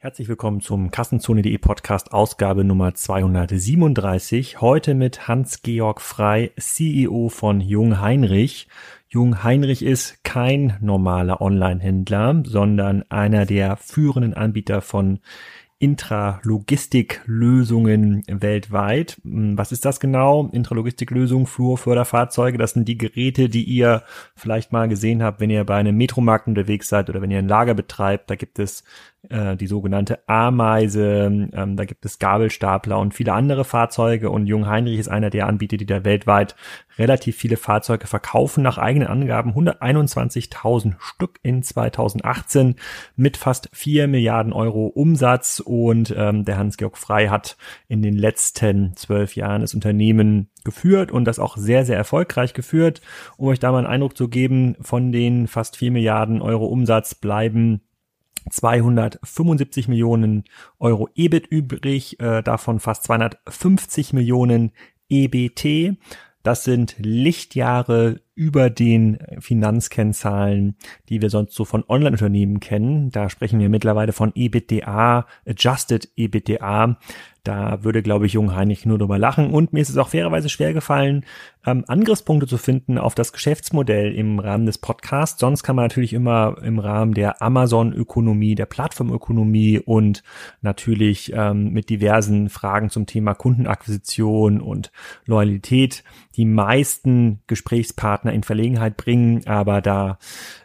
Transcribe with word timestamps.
Herzlich 0.00 0.28
willkommen 0.28 0.60
zum 0.60 0.92
Kassenzone.de 0.92 1.58
Podcast 1.58 2.12
Ausgabe 2.12 2.62
Nummer 2.62 2.94
237. 2.94 4.60
Heute 4.60 4.94
mit 4.94 5.26
Hans-Georg 5.26 6.00
Frei, 6.00 6.52
CEO 6.56 7.28
von 7.30 7.60
Jung 7.60 8.00
Heinrich. 8.00 8.68
Jung 9.08 9.42
Heinrich 9.42 9.84
ist 9.84 10.22
kein 10.22 10.78
normaler 10.80 11.40
Online-Händler, 11.40 12.44
sondern 12.46 13.02
einer 13.10 13.44
der 13.44 13.76
führenden 13.76 14.34
Anbieter 14.34 14.82
von 14.82 15.18
Intralogistiklösungen 15.80 18.24
weltweit. 18.26 19.20
Was 19.22 19.70
ist 19.70 19.84
das 19.84 20.00
genau? 20.00 20.48
Intralogistiklösung, 20.52 21.46
Flurförderfahrzeuge, 21.46 22.58
das 22.58 22.72
sind 22.72 22.88
die 22.88 22.98
Geräte, 22.98 23.48
die 23.48 23.62
ihr 23.62 24.02
vielleicht 24.34 24.72
mal 24.72 24.88
gesehen 24.88 25.22
habt, 25.22 25.38
wenn 25.38 25.50
ihr 25.50 25.62
bei 25.62 25.76
einem 25.76 25.96
Metromarkt 25.96 26.48
unterwegs 26.48 26.88
seid 26.88 27.08
oder 27.10 27.22
wenn 27.22 27.30
ihr 27.30 27.38
ein 27.38 27.46
Lager 27.46 27.74
betreibt. 27.74 28.28
Da 28.28 28.34
gibt 28.34 28.58
es 28.58 28.82
äh, 29.30 29.56
die 29.56 29.66
sogenannte 29.66 30.28
Ameise, 30.28 31.48
ähm, 31.52 31.76
da 31.76 31.84
gibt 31.84 32.04
es 32.04 32.18
Gabelstapler 32.18 32.98
und 32.98 33.14
viele 33.14 33.32
andere 33.32 33.64
Fahrzeuge. 33.64 34.30
Und 34.30 34.46
Jung 34.46 34.66
Heinrich 34.66 34.98
ist 34.98 35.08
einer 35.08 35.30
der 35.30 35.46
Anbieter, 35.46 35.76
die 35.76 35.86
da 35.86 36.04
weltweit 36.04 36.56
relativ 36.98 37.36
viele 37.36 37.56
Fahrzeuge 37.56 38.06
verkaufen, 38.06 38.62
nach 38.62 38.78
eigenen 38.78 39.08
Angaben 39.08 39.52
121.000 39.52 40.94
Stück 40.98 41.38
in 41.42 41.62
2018 41.62 42.76
mit 43.16 43.36
fast 43.36 43.68
4 43.72 44.08
Milliarden 44.08 44.52
Euro 44.52 44.86
Umsatz. 44.86 45.60
Und 45.60 46.14
ähm, 46.16 46.44
der 46.44 46.58
Hans-Georg 46.58 46.98
Frei 46.98 47.28
hat 47.28 47.56
in 47.88 48.02
den 48.02 48.16
letzten 48.16 48.96
zwölf 48.96 49.36
Jahren 49.36 49.60
das 49.60 49.74
Unternehmen 49.74 50.50
geführt 50.64 51.10
und 51.12 51.24
das 51.24 51.38
auch 51.38 51.56
sehr, 51.56 51.84
sehr 51.84 51.96
erfolgreich 51.96 52.52
geführt. 52.52 53.00
Um 53.36 53.48
euch 53.48 53.58
da 53.58 53.72
mal 53.72 53.78
einen 53.78 53.86
Eindruck 53.86 54.16
zu 54.16 54.28
geben, 54.28 54.76
von 54.80 55.12
den 55.12 55.46
fast 55.46 55.76
4 55.76 55.92
Milliarden 55.92 56.42
Euro 56.42 56.66
Umsatz 56.66 57.14
bleiben 57.14 57.82
275 58.50 59.88
Millionen 59.88 60.44
Euro 60.78 61.08
EBIT 61.14 61.46
übrig, 61.46 62.20
äh, 62.20 62.42
davon 62.42 62.80
fast 62.80 63.04
250 63.04 64.12
Millionen 64.12 64.72
EBT. 65.08 65.96
Das 66.42 66.64
sind 66.64 66.94
Lichtjahre 66.98 68.20
über 68.38 68.70
den 68.70 69.18
Finanzkennzahlen, 69.40 70.76
die 71.08 71.20
wir 71.20 71.28
sonst 71.28 71.54
so 71.54 71.64
von 71.64 71.82
Online-Unternehmen 71.88 72.60
kennen. 72.60 73.10
Da 73.10 73.28
sprechen 73.30 73.58
wir 73.58 73.68
mittlerweile 73.68 74.12
von 74.12 74.30
EBITDA, 74.32 75.26
Adjusted 75.44 76.08
EBITDA. 76.14 76.96
Da 77.48 77.82
würde, 77.82 78.02
glaube 78.02 78.26
ich, 78.26 78.34
Jung 78.34 78.54
Heinrich 78.54 78.84
nur 78.84 78.98
drüber 78.98 79.18
lachen. 79.18 79.50
Und 79.50 79.72
mir 79.72 79.80
ist 79.80 79.88
es 79.88 79.96
auch 79.96 80.10
fairerweise 80.10 80.48
schwer 80.48 80.74
gefallen, 80.74 81.24
ähm, 81.66 81.82
Angriffspunkte 81.86 82.46
zu 82.46 82.58
finden 82.58 82.98
auf 82.98 83.14
das 83.14 83.32
Geschäftsmodell 83.32 84.14
im 84.14 84.38
Rahmen 84.38 84.66
des 84.66 84.78
Podcasts. 84.78 85.40
Sonst 85.40 85.62
kann 85.62 85.74
man 85.74 85.86
natürlich 85.86 86.12
immer 86.12 86.58
im 86.62 86.78
Rahmen 86.78 87.14
der 87.14 87.40
Amazon-Ökonomie, 87.40 88.54
der 88.54 88.66
Plattformökonomie 88.66 89.78
und 89.78 90.22
natürlich 90.60 91.32
ähm, 91.34 91.72
mit 91.72 91.88
diversen 91.88 92.50
Fragen 92.50 92.90
zum 92.90 93.06
Thema 93.06 93.34
Kundenakquisition 93.34 94.60
und 94.60 94.92
Loyalität 95.24 96.04
die 96.36 96.44
meisten 96.44 97.40
Gesprächspartner 97.46 98.27
in 98.32 98.42
Verlegenheit 98.42 98.96
bringen. 98.96 99.46
Aber 99.46 99.80
da 99.80 100.18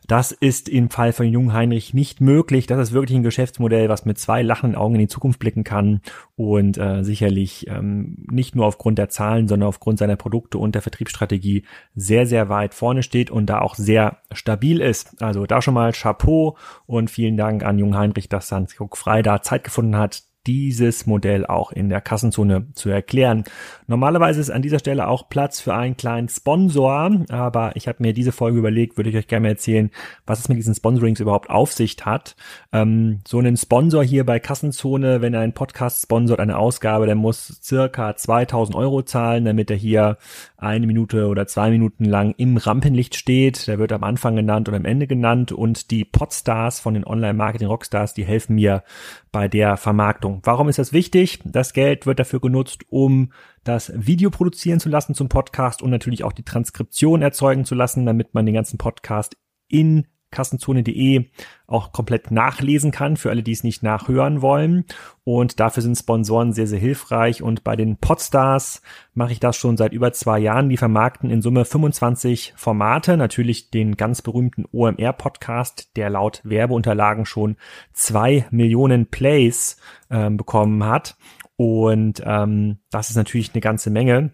das 0.07 0.31
ist 0.31 0.67
im 0.67 0.89
Fall 0.89 1.13
von 1.13 1.27
Jung 1.27 1.53
Heinrich 1.53 1.93
nicht 1.93 2.19
möglich. 2.19 2.67
Das 2.67 2.79
ist 2.79 2.93
wirklich 2.93 3.17
ein 3.17 3.23
Geschäftsmodell, 3.23 3.87
was 3.89 4.05
mit 4.05 4.17
zwei 4.17 4.41
lachenden 4.41 4.75
Augen 4.75 4.95
in 4.95 5.01
die 5.01 5.07
Zukunft 5.07 5.39
blicken 5.39 5.63
kann 5.63 6.01
und 6.35 6.77
äh, 6.77 7.03
sicherlich 7.03 7.67
ähm, 7.67 8.25
nicht 8.29 8.55
nur 8.55 8.65
aufgrund 8.65 8.97
der 8.97 9.09
Zahlen, 9.09 9.47
sondern 9.47 9.69
aufgrund 9.69 9.99
seiner 9.99 10.17
Produkte 10.17 10.57
und 10.57 10.75
der 10.75 10.81
Vertriebsstrategie 10.81 11.63
sehr, 11.95 12.25
sehr 12.25 12.49
weit 12.49 12.73
vorne 12.73 13.03
steht 13.03 13.31
und 13.31 13.45
da 13.45 13.61
auch 13.61 13.75
sehr 13.75 14.17
stabil 14.33 14.81
ist. 14.81 15.21
Also 15.21 15.45
da 15.45 15.61
schon 15.61 15.73
mal 15.73 15.93
Chapeau 15.93 16.57
und 16.85 17.09
vielen 17.09 17.37
Dank 17.37 17.63
an 17.63 17.79
Jung 17.79 17.95
Heinrich, 17.95 18.27
dass 18.27 18.51
Hans 18.51 18.75
Frei 18.93 19.21
da 19.21 19.41
Zeit 19.41 19.63
gefunden 19.63 19.97
hat, 19.97 20.23
dieses 20.47 21.05
Modell 21.05 21.45
auch 21.45 21.71
in 21.71 21.89
der 21.89 22.01
Kassenzone 22.01 22.67
zu 22.73 22.89
erklären. 22.89 23.43
Normalerweise 23.87 24.41
ist 24.41 24.49
an 24.49 24.61
dieser 24.61 24.79
Stelle 24.79 25.07
auch 25.07 25.29
Platz 25.29 25.61
für 25.61 25.73
einen 25.73 25.97
kleinen 25.97 26.29
Sponsor, 26.29 27.23
aber 27.29 27.75
ich 27.75 27.87
habe 27.87 27.99
mir 28.01 28.13
diese 28.13 28.31
Folge 28.31 28.59
überlegt, 28.59 28.97
würde 28.97 29.09
ich 29.09 29.15
euch 29.15 29.27
gerne 29.27 29.47
erzählen, 29.47 29.89
was 30.25 30.39
es 30.39 30.49
mit 30.49 30.57
diesen 30.57 30.75
Sponsorings 30.75 31.19
überhaupt 31.19 31.49
auf 31.49 31.71
sich 31.71 31.97
hat. 32.03 32.35
Ähm, 32.71 33.19
so 33.27 33.39
einen 33.39 33.57
Sponsor 33.57 34.03
hier 34.03 34.25
bei 34.25 34.39
Kassenzone, 34.39 35.21
wenn 35.21 35.33
er 35.33 35.41
einen 35.41 35.53
Podcast 35.53 36.03
sponsort, 36.03 36.39
eine 36.39 36.57
Ausgabe, 36.57 37.05
der 37.05 37.15
muss 37.15 37.59
circa 37.63 38.15
2000 38.15 38.75
Euro 38.75 39.03
zahlen, 39.03 39.45
damit 39.45 39.69
er 39.69 39.77
hier 39.77 40.17
eine 40.57 40.87
Minute 40.87 41.27
oder 41.27 41.45
zwei 41.47 41.69
Minuten 41.69 42.05
lang 42.05 42.33
im 42.37 42.57
Rampenlicht 42.57 43.15
steht. 43.15 43.67
Der 43.67 43.79
wird 43.79 43.91
am 43.91 44.03
Anfang 44.03 44.35
genannt 44.35 44.67
oder 44.67 44.77
am 44.77 44.85
Ende 44.85 45.07
genannt 45.07 45.51
und 45.51 45.91
die 45.91 46.05
Podstars 46.05 46.79
von 46.79 46.93
den 46.93 47.05
Online-Marketing-Rockstars, 47.05 48.13
die 48.13 48.25
helfen 48.25 48.55
mir 48.55 48.83
bei 49.33 49.49
der 49.49 49.75
Vermarktung. 49.75 50.39
Warum 50.43 50.69
ist 50.69 50.79
das 50.79 50.93
wichtig? 50.93 51.39
Das 51.43 51.73
Geld 51.73 52.05
wird 52.05 52.19
dafür 52.19 52.39
genutzt, 52.39 52.83
um 52.87 53.33
das 53.65 53.91
Video 53.93 54.29
produzieren 54.29 54.79
zu 54.79 54.87
lassen 54.87 55.15
zum 55.15 55.27
Podcast 55.27 55.81
und 55.81 55.89
natürlich 55.89 56.23
auch 56.23 56.31
die 56.31 56.43
Transkription 56.43 57.21
erzeugen 57.21 57.65
zu 57.65 57.75
lassen, 57.75 58.05
damit 58.05 58.33
man 58.33 58.45
den 58.45 58.55
ganzen 58.55 58.77
Podcast 58.77 59.35
in 59.67 60.07
kassenzone.de 60.33 61.25
auch 61.67 61.91
komplett 61.91 62.31
nachlesen 62.31 62.91
kann, 62.91 63.17
für 63.17 63.29
alle, 63.29 63.43
die 63.43 63.51
es 63.51 63.63
nicht 63.63 63.83
nachhören 63.83 64.41
wollen. 64.41 64.85
Und 65.23 65.59
dafür 65.59 65.81
sind 65.81 65.95
Sponsoren 65.95 66.51
sehr, 66.53 66.67
sehr 66.67 66.79
hilfreich. 66.79 67.41
Und 67.41 67.63
bei 67.63 67.75
den 67.75 67.97
Podstars 67.97 68.81
mache 69.13 69.31
ich 69.31 69.39
das 69.39 69.55
schon 69.55 69.77
seit 69.77 69.93
über 69.93 70.11
zwei 70.11 70.39
Jahren. 70.39 70.69
Die 70.69 70.77
vermarkten 70.77 71.29
in 71.29 71.41
Summe 71.41 71.65
25 71.65 72.53
Formate. 72.55 73.15
Natürlich 73.15 73.71
den 73.71 73.95
ganz 73.95 74.21
berühmten 74.21 74.65
OMR-Podcast, 74.71 75.95
der 75.95 76.09
laut 76.09 76.41
Werbeunterlagen 76.43 77.25
schon 77.25 77.55
zwei 77.93 78.45
Millionen 78.51 79.07
Plays 79.07 79.77
äh, 80.09 80.29
bekommen 80.29 80.83
hat. 80.83 81.15
Und 81.55 82.21
ähm, 82.25 82.79
das 82.91 83.09
ist 83.09 83.15
natürlich 83.15 83.53
eine 83.53 83.61
ganze 83.61 83.89
Menge. 83.89 84.31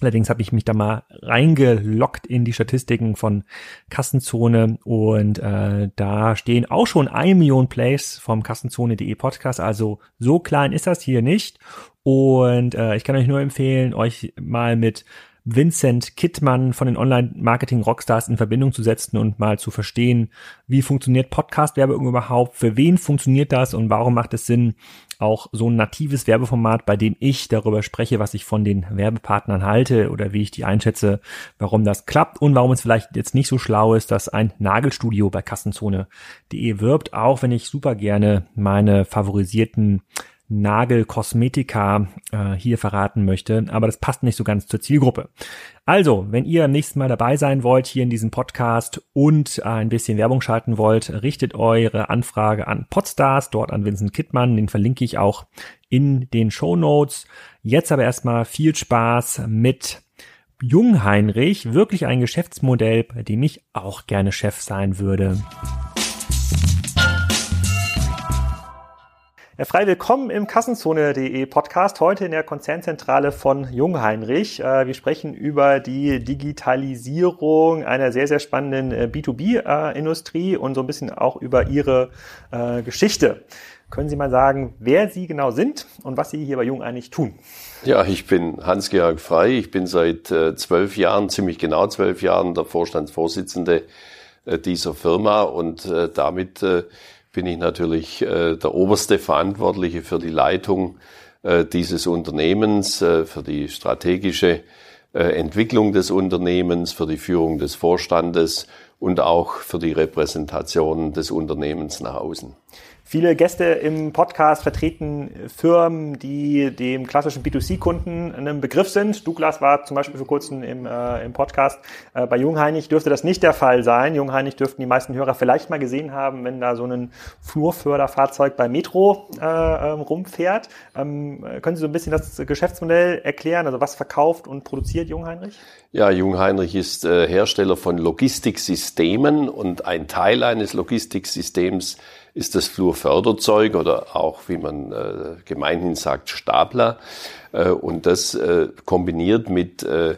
Allerdings 0.00 0.30
habe 0.30 0.42
ich 0.42 0.52
mich 0.52 0.64
da 0.64 0.74
mal 0.74 1.04
reingelockt 1.10 2.26
in 2.26 2.44
die 2.44 2.52
Statistiken 2.52 3.16
von 3.16 3.44
Kassenzone 3.90 4.78
und 4.84 5.38
äh, 5.38 5.90
da 5.96 6.36
stehen 6.36 6.70
auch 6.70 6.86
schon 6.86 7.08
eine 7.08 7.34
Million 7.34 7.68
Plays 7.68 8.18
vom 8.18 8.42
Kassenzone.de 8.42 9.14
Podcast. 9.14 9.60
Also 9.60 10.00
so 10.18 10.38
klein 10.38 10.72
ist 10.72 10.86
das 10.86 11.00
hier 11.00 11.22
nicht. 11.22 11.58
Und 12.02 12.74
äh, 12.74 12.94
ich 12.96 13.04
kann 13.04 13.16
euch 13.16 13.26
nur 13.26 13.40
empfehlen, 13.40 13.94
euch 13.94 14.32
mal 14.40 14.76
mit 14.76 15.04
Vincent 15.48 16.16
Kittmann 16.16 16.72
von 16.72 16.88
den 16.88 16.96
Online-Marketing-Rockstars 16.96 18.28
in 18.28 18.36
Verbindung 18.36 18.72
zu 18.72 18.82
setzen 18.82 19.16
und 19.16 19.38
mal 19.38 19.60
zu 19.60 19.70
verstehen, 19.70 20.30
wie 20.66 20.82
funktioniert 20.82 21.30
Podcast-Werbung 21.30 22.08
überhaupt, 22.08 22.56
für 22.56 22.76
wen 22.76 22.98
funktioniert 22.98 23.52
das 23.52 23.72
und 23.72 23.88
warum 23.88 24.14
macht 24.14 24.34
es 24.34 24.46
Sinn, 24.46 24.74
auch 25.20 25.46
so 25.52 25.70
ein 25.70 25.76
natives 25.76 26.26
Werbeformat, 26.26 26.84
bei 26.84 26.96
dem 26.96 27.14
ich 27.20 27.46
darüber 27.46 27.84
spreche, 27.84 28.18
was 28.18 28.34
ich 28.34 28.44
von 28.44 28.64
den 28.64 28.86
Werbepartnern 28.90 29.64
halte 29.64 30.10
oder 30.10 30.32
wie 30.32 30.42
ich 30.42 30.50
die 30.50 30.64
einschätze, 30.64 31.20
warum 31.58 31.84
das 31.84 32.06
klappt 32.06 32.42
und 32.42 32.56
warum 32.56 32.72
es 32.72 32.80
vielleicht 32.80 33.14
jetzt 33.14 33.34
nicht 33.34 33.48
so 33.48 33.56
schlau 33.56 33.94
ist, 33.94 34.10
dass 34.10 34.28
ein 34.28 34.52
Nagelstudio 34.58 35.30
bei 35.30 35.42
Kassenzone.de 35.42 36.80
wirbt, 36.80 37.14
auch 37.14 37.42
wenn 37.42 37.52
ich 37.52 37.68
super 37.68 37.94
gerne 37.94 38.46
meine 38.56 39.04
favorisierten 39.04 40.02
Nagelkosmetika 40.48 42.08
äh, 42.30 42.52
hier 42.52 42.78
verraten 42.78 43.24
möchte, 43.24 43.64
aber 43.68 43.86
das 43.86 43.98
passt 43.98 44.22
nicht 44.22 44.36
so 44.36 44.44
ganz 44.44 44.66
zur 44.66 44.80
Zielgruppe. 44.80 45.28
Also, 45.84 46.26
wenn 46.30 46.44
ihr 46.44 46.64
am 46.64 46.72
nächsten 46.72 46.98
Mal 46.98 47.08
dabei 47.08 47.36
sein 47.36 47.62
wollt 47.62 47.86
hier 47.86 48.02
in 48.02 48.10
diesem 48.10 48.30
Podcast 48.30 49.02
und 49.12 49.64
ein 49.64 49.88
bisschen 49.88 50.18
Werbung 50.18 50.40
schalten 50.40 50.78
wollt, 50.78 51.10
richtet 51.22 51.54
eure 51.54 52.10
Anfrage 52.10 52.66
an 52.68 52.86
Podstars, 52.90 53.50
dort 53.50 53.72
an 53.72 53.84
Vincent 53.84 54.12
Kittmann, 54.12 54.56
den 54.56 54.68
verlinke 54.68 55.04
ich 55.04 55.18
auch 55.18 55.46
in 55.88 56.28
den 56.30 56.50
Show 56.50 56.76
Notes. 56.76 57.26
Jetzt 57.62 57.92
aber 57.92 58.02
erstmal 58.02 58.44
viel 58.44 58.74
Spaß 58.74 59.42
mit 59.48 60.02
Jung 60.62 61.04
Heinrich, 61.04 61.74
wirklich 61.74 62.06
ein 62.06 62.20
Geschäftsmodell, 62.20 63.04
bei 63.04 63.22
dem 63.22 63.42
ich 63.42 63.62
auch 63.72 64.06
gerne 64.06 64.32
Chef 64.32 64.60
sein 64.60 64.98
würde. 64.98 65.38
Frei, 69.64 69.86
willkommen 69.86 70.28
im 70.28 70.46
Kassenzone.de 70.46 71.46
Podcast, 71.46 72.00
heute 72.00 72.26
in 72.26 72.30
der 72.30 72.42
Konzernzentrale 72.42 73.32
von 73.32 73.66
Jungheinrich. 73.72 74.60
Äh, 74.60 74.86
wir 74.86 74.92
sprechen 74.92 75.32
über 75.32 75.80
die 75.80 76.22
Digitalisierung 76.22 77.82
einer 77.82 78.12
sehr, 78.12 78.28
sehr 78.28 78.38
spannenden 78.38 78.92
äh, 78.92 79.08
B2B-Industrie 79.10 80.58
und 80.58 80.74
so 80.74 80.82
ein 80.82 80.86
bisschen 80.86 81.10
auch 81.10 81.36
über 81.36 81.68
Ihre 81.68 82.10
äh, 82.50 82.82
Geschichte. 82.82 83.46
Können 83.88 84.10
Sie 84.10 84.16
mal 84.16 84.28
sagen, 84.28 84.74
wer 84.78 85.08
Sie 85.08 85.26
genau 85.26 85.50
sind 85.50 85.86
und 86.02 86.18
was 86.18 86.30
Sie 86.30 86.44
hier 86.44 86.58
bei 86.58 86.64
Jung 86.64 86.82
eigentlich 86.82 87.08
tun? 87.08 87.38
Ja, 87.82 88.04
ich 88.04 88.26
bin 88.26 88.58
Hans-Georg 88.62 89.20
Frei. 89.20 89.52
Ich 89.52 89.70
bin 89.70 89.86
seit 89.86 90.26
zwölf 90.26 90.98
Jahren, 90.98 91.30
ziemlich 91.30 91.58
genau 91.58 91.86
zwölf 91.86 92.20
Jahren, 92.20 92.52
der 92.52 92.66
Vorstandsvorsitzende 92.66 93.84
dieser 94.44 94.92
Firma 94.92 95.42
und 95.42 95.90
damit 96.14 96.62
bin 97.36 97.46
ich 97.46 97.58
natürlich 97.58 98.22
äh, 98.22 98.56
der 98.56 98.74
oberste 98.74 99.18
Verantwortliche 99.18 100.00
für 100.00 100.18
die 100.18 100.30
Leitung 100.30 100.96
äh, 101.42 101.66
dieses 101.66 102.06
Unternehmens, 102.06 103.02
äh, 103.02 103.26
für 103.26 103.42
die 103.42 103.68
strategische 103.68 104.62
äh, 105.12 105.18
Entwicklung 105.18 105.92
des 105.92 106.10
Unternehmens, 106.10 106.92
für 106.92 107.06
die 107.06 107.18
Führung 107.18 107.58
des 107.58 107.74
Vorstandes 107.74 108.66
und 108.98 109.20
auch 109.20 109.56
für 109.56 109.78
die 109.78 109.92
Repräsentation 109.92 111.12
des 111.12 111.30
Unternehmens 111.30 112.00
nach 112.00 112.14
außen. 112.14 112.56
Viele 113.08 113.36
Gäste 113.36 113.62
im 113.62 114.12
Podcast 114.12 114.64
vertreten 114.64 115.30
Firmen, 115.46 116.18
die 116.18 116.74
dem 116.74 117.06
klassischen 117.06 117.44
B2C-Kunden 117.44 118.34
ein 118.34 118.60
Begriff 118.60 118.88
sind. 118.88 119.24
Douglas 119.24 119.60
war 119.60 119.84
zum 119.84 119.94
Beispiel 119.94 120.16
vor 120.16 120.26
kurzem 120.26 120.64
im, 120.64 120.86
äh, 120.86 121.24
im 121.24 121.32
Podcast. 121.32 121.78
Äh, 122.14 122.26
bei 122.26 122.36
Jungheinrich 122.36 122.88
dürfte 122.88 123.08
das 123.08 123.22
nicht 123.22 123.44
der 123.44 123.52
Fall 123.52 123.84
sein. 123.84 124.16
Jungheinrich 124.16 124.56
dürften 124.56 124.82
die 124.82 124.88
meisten 124.88 125.14
Hörer 125.14 125.36
vielleicht 125.36 125.70
mal 125.70 125.78
gesehen 125.78 126.10
haben, 126.10 126.42
wenn 126.42 126.60
da 126.60 126.74
so 126.74 126.84
ein 126.84 127.12
Flurförderfahrzeug 127.42 128.56
bei 128.56 128.68
Metro 128.68 129.30
äh, 129.40 129.44
ähm, 129.44 130.00
rumfährt. 130.00 130.68
Ähm, 130.96 131.44
können 131.62 131.76
Sie 131.76 131.82
so 131.82 131.86
ein 131.86 131.92
bisschen 131.92 132.10
das 132.10 132.42
Geschäftsmodell 132.44 133.20
erklären? 133.22 133.66
Also 133.66 133.80
was 133.80 133.94
verkauft 133.94 134.48
und 134.48 134.64
produziert 134.64 135.08
Jungheinrich? 135.08 135.56
Ja, 135.92 136.10
Jungheinrich 136.10 136.74
ist 136.74 137.04
äh, 137.04 137.28
Hersteller 137.28 137.76
von 137.76 137.98
Logistiksystemen 137.98 139.48
und 139.48 139.86
ein 139.86 140.08
Teil 140.08 140.42
eines 140.42 140.72
Logistiksystems 140.72 141.98
ist 142.36 142.54
das 142.54 142.68
Flurförderzeug 142.68 143.74
oder 143.74 144.14
auch, 144.14 144.40
wie 144.48 144.58
man 144.58 144.92
äh, 144.92 145.36
gemeinhin 145.46 145.94
sagt, 145.94 146.28
Stapler. 146.28 146.98
Äh, 147.52 147.70
und 147.70 148.04
das 148.04 148.34
äh, 148.34 148.68
kombiniert 148.84 149.48
mit 149.48 149.82
äh, 149.82 150.16